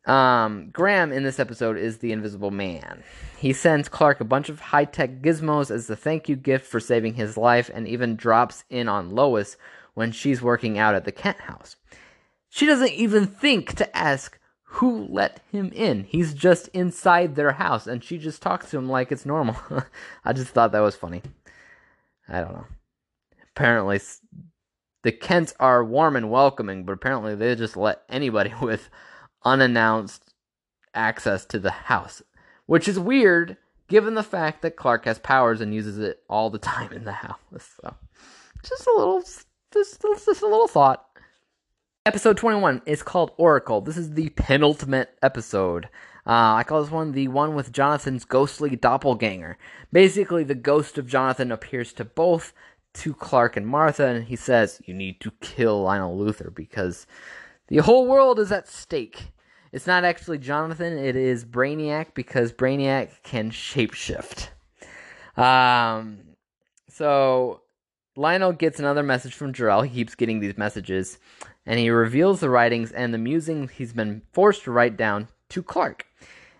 Um, 0.06 0.70
Graham 0.72 1.12
in 1.12 1.24
this 1.24 1.40
episode 1.40 1.78
is 1.78 2.00
the 2.00 2.12
Invisible 2.12 2.50
Man. 2.50 3.04
He 3.38 3.54
sends 3.54 3.88
Clark 3.88 4.20
a 4.20 4.26
bunch 4.26 4.50
of 4.50 4.60
high 4.60 4.86
tech 4.86 5.22
gizmos 5.22 5.70
as 5.70 5.90
a 5.90 5.96
thank 5.96 6.28
you 6.28 6.36
gift 6.36 6.66
for 6.66 6.80
saving 6.80 7.14
his 7.14 7.38
life, 7.38 7.70
and 7.74 7.88
even 7.88 8.16
drops 8.16 8.64
in 8.70 8.90
on 8.90 9.12
Lois 9.12 9.58
when 9.94 10.12
she's 10.12 10.42
working 10.42 10.80
out 10.80 10.96
at 10.96 11.06
the 11.06 11.12
Kent 11.12 11.40
house. 11.42 11.76
She 12.50 12.66
doesn't 12.66 12.92
even 12.92 13.28
think 13.28 13.76
to 13.76 13.98
ask 13.98 14.38
who 14.76 15.06
let 15.10 15.42
him 15.52 15.70
in? 15.76 16.06
He's 16.06 16.34
just 16.34 16.70
inside 16.70 17.36
their 17.36 17.52
house, 17.52 17.88
and 17.88 18.02
she 18.02 18.18
just 18.18 18.42
talks 18.42 18.72
to 18.72 18.78
him 18.78 18.88
like 18.88 19.12
it's 19.12 19.26
normal. 19.26 19.58
I 20.24 20.32
just 20.32 20.54
thought 20.54 20.72
that 20.72 20.80
was 20.80 20.96
funny. 20.96 21.22
I 22.30 22.40
don't 22.40 22.54
know. 22.54 22.66
Apparently, 23.54 24.00
the 25.04 25.12
Kents 25.12 25.54
are 25.60 25.84
warm 25.84 26.16
and 26.16 26.32
welcoming, 26.32 26.86
but 26.86 26.94
apparently 26.94 27.36
they 27.36 27.54
just 27.56 27.76
let 27.76 28.04
anybody 28.08 28.54
with 28.62 28.90
unannounced 29.44 30.34
access 30.94 31.46
to 31.48 31.60
the 31.60 31.72
house, 31.72 32.22
which 32.66 32.88
is 32.88 32.98
weird 32.98 33.58
given 33.90 34.16
the 34.16 34.24
fact 34.24 34.62
that 34.62 34.78
Clark 34.78 35.04
has 35.04 35.20
powers 35.20 35.60
and 35.60 35.76
uses 35.76 36.00
it 36.00 36.24
all 36.30 36.50
the 36.50 36.58
time 36.74 36.94
in 36.94 37.04
the 37.04 37.12
house. 37.12 37.40
So, 37.58 37.94
just 38.64 38.88
a 38.88 38.94
little, 38.96 39.22
just, 39.22 39.48
just 39.74 40.02
a 40.42 40.48
little 40.48 40.70
thought. 40.70 41.06
Episode 42.04 42.36
21 42.36 42.82
is 42.88 43.04
called 43.04 43.30
Oracle. 43.38 43.80
This 43.80 43.96
is 43.96 44.16
the 44.16 44.30
penultimate 44.30 45.16
episode. 45.22 45.86
Uh, 46.26 46.56
I 46.56 46.64
call 46.64 46.82
this 46.82 46.92
one 46.92 47.12
the 47.12 47.28
one 47.28 47.54
with 47.54 47.72
Jonathan's 47.72 48.26
ghostly 48.26 48.76
doppelganger. 48.76 49.56
Basically, 49.94 50.44
the 50.44 50.56
ghost 50.56 50.98
of 50.98 51.06
Jonathan 51.06 51.52
appears 51.52 51.94
to 51.94 52.04
both 52.04 52.54
to 52.96 53.14
Clark 53.14 53.56
and 53.56 53.68
Martha, 53.68 54.08
and 54.08 54.26
he 54.26 54.36
says, 54.36 54.82
You 54.86 54.96
need 54.96 55.22
to 55.22 55.30
kill 55.42 55.84
Lionel 55.84 56.18
Luthor 56.18 56.52
because 56.52 57.06
the 57.68 57.78
whole 57.78 58.08
world 58.08 58.40
is 58.40 58.52
at 58.52 58.68
stake. 58.68 59.32
It's 59.72 59.86
not 59.86 60.04
actually 60.04 60.40
Jonathan, 60.40 60.98
it 60.98 61.16
is 61.16 61.46
Brainiac 61.46 62.16
because 62.16 62.52
Brainiac 62.52 63.22
can 63.22 63.52
shapeshift. 63.52 64.50
Um, 65.38 66.22
so 66.90 67.62
Lionel 68.16 68.54
gets 68.54 68.80
another 68.80 69.04
message 69.04 69.36
from 69.36 69.54
Jor-El. 69.54 69.84
He 69.84 69.94
keeps 69.94 70.16
getting 70.16 70.40
these 70.40 70.58
messages 70.58 71.20
and 71.66 71.80
he 71.80 71.90
reveals 71.90 72.40
the 72.40 72.50
writings 72.50 72.92
and 72.92 73.14
the 73.14 73.18
musings 73.18 73.72
he's 73.72 73.94
been 73.94 74.22
forced 74.32 74.64
to 74.64 74.72
write 74.72 74.98
down 74.98 75.28
to 75.50 75.62
Clark 75.62 76.06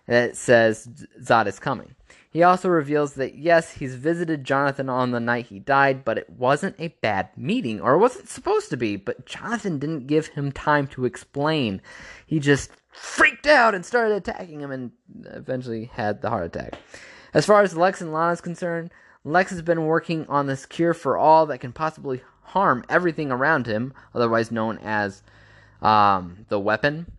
that 0.06 0.36
says 0.36 0.88
Zod 1.22 1.46
is 1.46 1.58
coming. 1.58 1.94
He 2.30 2.42
also 2.42 2.68
reveals 2.68 3.14
that 3.14 3.34
yes, 3.34 3.72
he's 3.72 3.94
visited 3.94 4.44
Jonathan 4.44 4.88
on 4.88 5.10
the 5.10 5.20
night 5.20 5.46
he 5.46 5.58
died, 5.58 6.02
but 6.04 6.16
it 6.16 6.30
wasn't 6.30 6.76
a 6.78 6.88
bad 6.88 7.28
meeting, 7.36 7.80
or 7.80 7.94
it 7.94 7.98
wasn't 7.98 8.28
supposed 8.28 8.70
to 8.70 8.76
be, 8.78 8.96
but 8.96 9.26
Jonathan 9.26 9.78
didn't 9.78 10.06
give 10.06 10.28
him 10.28 10.50
time 10.50 10.86
to 10.88 11.04
explain. 11.04 11.82
He 12.26 12.38
just 12.38 12.70
freaked 12.90 13.46
out 13.46 13.74
and 13.74 13.84
started 13.84 14.14
attacking 14.14 14.60
him 14.60 14.70
and 14.70 14.92
eventually 15.26 15.90
had 15.92 16.22
the 16.22 16.30
heart 16.30 16.46
attack. 16.46 16.78
As 17.34 17.44
far 17.44 17.62
as 17.62 17.76
Lex 17.76 18.00
and 18.00 18.12
Lana 18.12 18.32
is 18.32 18.40
concerned, 18.40 18.90
Lex 19.24 19.50
has 19.50 19.62
been 19.62 19.86
working 19.86 20.26
on 20.26 20.46
this 20.46 20.66
cure 20.66 20.94
for 20.94 21.16
all 21.16 21.46
that 21.46 21.58
can 21.58 21.72
possibly 21.72 22.22
harm 22.52 22.84
everything 22.88 23.30
around 23.30 23.66
him, 23.66 23.94
otherwise 24.14 24.50
known 24.50 24.78
as 24.78 25.22
um, 25.80 26.44
the 26.48 26.60
weapon. 26.60 27.10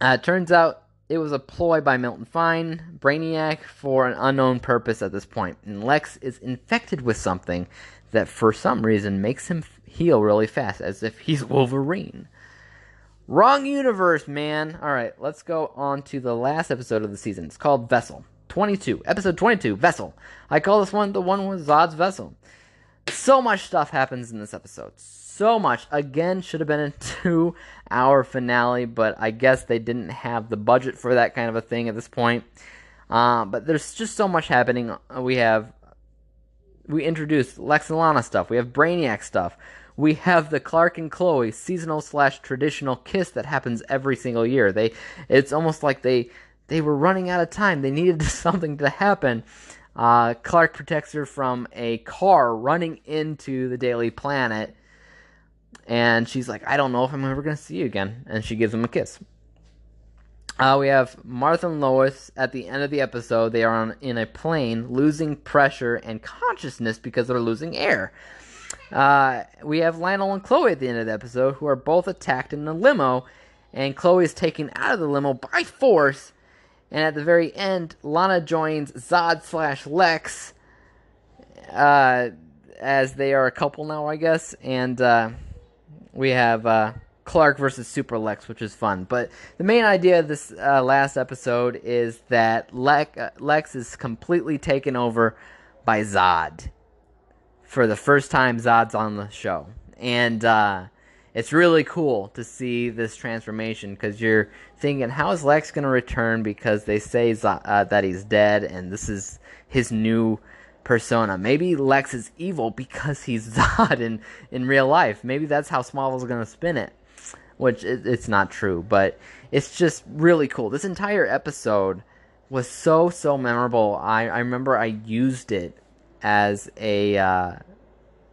Uh, 0.00 0.16
turns 0.16 0.50
out 0.50 0.82
it 1.08 1.18
was 1.18 1.32
a 1.32 1.38
ploy 1.38 1.80
by 1.80 1.96
Milton 1.96 2.24
Fine, 2.24 2.98
Brainiac, 2.98 3.62
for 3.62 4.08
an 4.08 4.16
unknown 4.18 4.58
purpose 4.60 5.02
at 5.02 5.12
this 5.12 5.24
point. 5.24 5.56
And 5.64 5.84
Lex 5.84 6.16
is 6.18 6.38
infected 6.38 7.00
with 7.00 7.16
something 7.16 7.68
that, 8.10 8.28
for 8.28 8.52
some 8.52 8.84
reason, 8.84 9.22
makes 9.22 9.48
him 9.48 9.62
heal 9.84 10.20
really 10.20 10.48
fast, 10.48 10.80
as 10.80 11.02
if 11.02 11.20
he's 11.20 11.44
Wolverine. 11.44 12.28
Wrong 13.28 13.66
universe, 13.66 14.26
man. 14.26 14.78
All 14.82 14.92
right, 14.92 15.12
let's 15.20 15.42
go 15.42 15.72
on 15.76 16.02
to 16.04 16.18
the 16.18 16.34
last 16.34 16.70
episode 16.70 17.02
of 17.04 17.10
the 17.10 17.16
season. 17.16 17.44
It's 17.44 17.56
called 17.56 17.88
Vessel. 17.88 18.24
22. 18.48 19.02
Episode 19.04 19.36
22, 19.36 19.76
Vessel. 19.76 20.14
I 20.50 20.58
call 20.60 20.80
this 20.80 20.92
one 20.92 21.12
the 21.12 21.20
one 21.20 21.46
with 21.46 21.66
Zod's 21.66 21.94
Vessel. 21.94 22.34
So 23.12 23.42
much 23.42 23.62
stuff 23.62 23.90
happens 23.90 24.32
in 24.32 24.38
this 24.38 24.54
episode. 24.54 24.92
So 24.96 25.58
much. 25.58 25.86
Again, 25.90 26.40
should 26.40 26.60
have 26.60 26.66
been 26.66 26.80
a 26.80 26.90
two 26.90 27.54
hour 27.90 28.24
finale, 28.24 28.84
but 28.86 29.16
I 29.18 29.30
guess 29.30 29.64
they 29.64 29.78
didn't 29.78 30.08
have 30.08 30.48
the 30.48 30.56
budget 30.56 30.98
for 30.98 31.14
that 31.14 31.34
kind 31.34 31.48
of 31.48 31.56
a 31.56 31.60
thing 31.60 31.88
at 31.88 31.94
this 31.94 32.08
point. 32.08 32.44
Uh, 33.10 33.44
but 33.44 33.66
there's 33.66 33.94
just 33.94 34.16
so 34.16 34.28
much 34.28 34.48
happening. 34.48 34.94
We 35.16 35.36
have. 35.36 35.72
We 36.86 37.04
introduced 37.04 37.58
Lex 37.58 37.90
and 37.90 37.98
Lana 37.98 38.22
stuff. 38.22 38.48
We 38.48 38.56
have 38.56 38.68
Brainiac 38.68 39.22
stuff. 39.22 39.58
We 39.96 40.14
have 40.14 40.48
the 40.50 40.60
Clark 40.60 40.96
and 40.96 41.10
Chloe 41.10 41.50
seasonal 41.50 42.00
slash 42.00 42.38
traditional 42.40 42.96
kiss 42.96 43.30
that 43.32 43.44
happens 43.44 43.82
every 43.88 44.16
single 44.16 44.46
year. 44.46 44.72
They, 44.72 44.92
it's 45.28 45.52
almost 45.52 45.82
like 45.82 46.02
they 46.02 46.30
they 46.68 46.80
were 46.80 46.96
running 46.96 47.28
out 47.28 47.40
of 47.40 47.50
time. 47.50 47.82
They 47.82 47.90
needed 47.90 48.22
something 48.24 48.78
to 48.78 48.88
happen. 48.88 49.42
Uh, 49.98 50.34
Clark 50.34 50.74
protects 50.74 51.12
her 51.12 51.26
from 51.26 51.66
a 51.72 51.98
car 51.98 52.54
running 52.54 53.00
into 53.04 53.68
the 53.68 53.76
Daily 53.76 54.10
Planet, 54.10 54.76
and 55.88 56.28
she's 56.28 56.48
like, 56.48 56.62
"I 56.68 56.76
don't 56.76 56.92
know 56.92 57.04
if 57.04 57.12
I'm 57.12 57.24
ever 57.24 57.42
gonna 57.42 57.56
see 57.56 57.78
you 57.78 57.86
again," 57.86 58.24
and 58.28 58.44
she 58.44 58.54
gives 58.54 58.72
him 58.72 58.84
a 58.84 58.88
kiss. 58.88 59.18
Uh, 60.56 60.76
we 60.78 60.88
have 60.88 61.24
Martha 61.24 61.68
and 61.68 61.80
Lois 61.80 62.30
at 62.36 62.52
the 62.52 62.68
end 62.68 62.82
of 62.82 62.90
the 62.90 63.00
episode. 63.00 63.52
They 63.52 63.64
are 63.64 63.74
on, 63.74 63.96
in 64.00 64.18
a 64.18 64.26
plane, 64.26 64.88
losing 64.88 65.34
pressure 65.34 65.96
and 65.96 66.22
consciousness 66.22 66.98
because 66.98 67.26
they're 67.26 67.40
losing 67.40 67.76
air. 67.76 68.12
Uh, 68.92 69.44
we 69.62 69.78
have 69.78 69.98
Lionel 69.98 70.32
and 70.32 70.42
Chloe 70.42 70.72
at 70.72 70.80
the 70.80 70.88
end 70.88 70.98
of 70.98 71.06
the 71.06 71.12
episode, 71.12 71.54
who 71.54 71.66
are 71.66 71.76
both 71.76 72.06
attacked 72.06 72.52
in 72.52 72.66
a 72.68 72.72
limo, 72.72 73.24
and 73.72 73.96
Chloe 73.96 74.24
is 74.24 74.34
taken 74.34 74.70
out 74.76 74.94
of 74.94 75.00
the 75.00 75.08
limo 75.08 75.34
by 75.34 75.62
force 75.64 76.32
and 76.90 77.04
at 77.04 77.14
the 77.14 77.24
very 77.24 77.54
end, 77.54 77.96
Lana 78.02 78.40
joins 78.40 78.92
Zod 78.92 79.42
slash 79.42 79.86
Lex. 79.86 80.54
Uh, 81.70 82.30
as 82.80 83.14
they 83.14 83.34
are 83.34 83.46
a 83.46 83.50
couple 83.50 83.84
now, 83.84 84.06
I 84.06 84.16
guess, 84.16 84.54
and 84.62 85.00
uh, 85.00 85.30
we 86.12 86.30
have 86.30 86.64
uh, 86.64 86.92
Clark 87.24 87.58
versus 87.58 87.86
Super 87.86 88.18
Lex, 88.18 88.48
which 88.48 88.62
is 88.62 88.74
fun. 88.74 89.04
But 89.04 89.30
the 89.58 89.64
main 89.64 89.84
idea 89.84 90.20
of 90.20 90.28
this 90.28 90.52
uh, 90.52 90.82
last 90.82 91.16
episode 91.16 91.80
is 91.82 92.20
that 92.28 92.74
Lex, 92.74 93.18
uh, 93.18 93.30
Lex 93.38 93.74
is 93.74 93.96
completely 93.96 94.58
taken 94.58 94.96
over 94.96 95.36
by 95.84 96.00
Zod 96.02 96.70
for 97.64 97.86
the 97.86 97.96
first 97.96 98.30
time. 98.30 98.58
Zod's 98.58 98.94
on 98.94 99.16
the 99.16 99.28
show, 99.28 99.66
and 99.98 100.44
uh, 100.44 100.84
it's 101.38 101.52
really 101.52 101.84
cool 101.84 102.30
to 102.30 102.42
see 102.42 102.90
this 102.90 103.14
transformation 103.14 103.94
because 103.94 104.20
you're 104.20 104.50
thinking, 104.78 105.08
how 105.08 105.30
is 105.30 105.44
Lex 105.44 105.70
going 105.70 105.84
to 105.84 105.88
return? 105.88 106.42
Because 106.42 106.82
they 106.82 106.98
say 106.98 107.32
uh, 107.44 107.84
that 107.84 108.02
he's 108.02 108.24
dead, 108.24 108.64
and 108.64 108.90
this 108.92 109.08
is 109.08 109.38
his 109.68 109.92
new 109.92 110.40
persona. 110.82 111.38
Maybe 111.38 111.76
Lex 111.76 112.12
is 112.12 112.32
evil 112.38 112.72
because 112.72 113.22
he's 113.22 113.50
Zod 113.56 114.00
in, 114.00 114.20
in 114.50 114.66
real 114.66 114.88
life. 114.88 115.22
Maybe 115.22 115.46
that's 115.46 115.68
how 115.68 115.82
Smallville's 115.82 116.24
going 116.24 116.40
to 116.40 116.50
spin 116.50 116.76
it, 116.76 116.92
which 117.56 117.84
it, 117.84 118.04
it's 118.04 118.26
not 118.26 118.50
true, 118.50 118.84
but 118.88 119.16
it's 119.52 119.78
just 119.78 120.02
really 120.08 120.48
cool. 120.48 120.70
This 120.70 120.84
entire 120.84 121.24
episode 121.24 122.02
was 122.50 122.68
so, 122.68 123.10
so 123.10 123.38
memorable. 123.38 123.96
I, 124.02 124.24
I 124.24 124.38
remember 124.40 124.76
I 124.76 124.86
used 124.86 125.52
it 125.52 125.78
as 126.20 126.68
a. 126.76 127.16
Uh, 127.16 127.52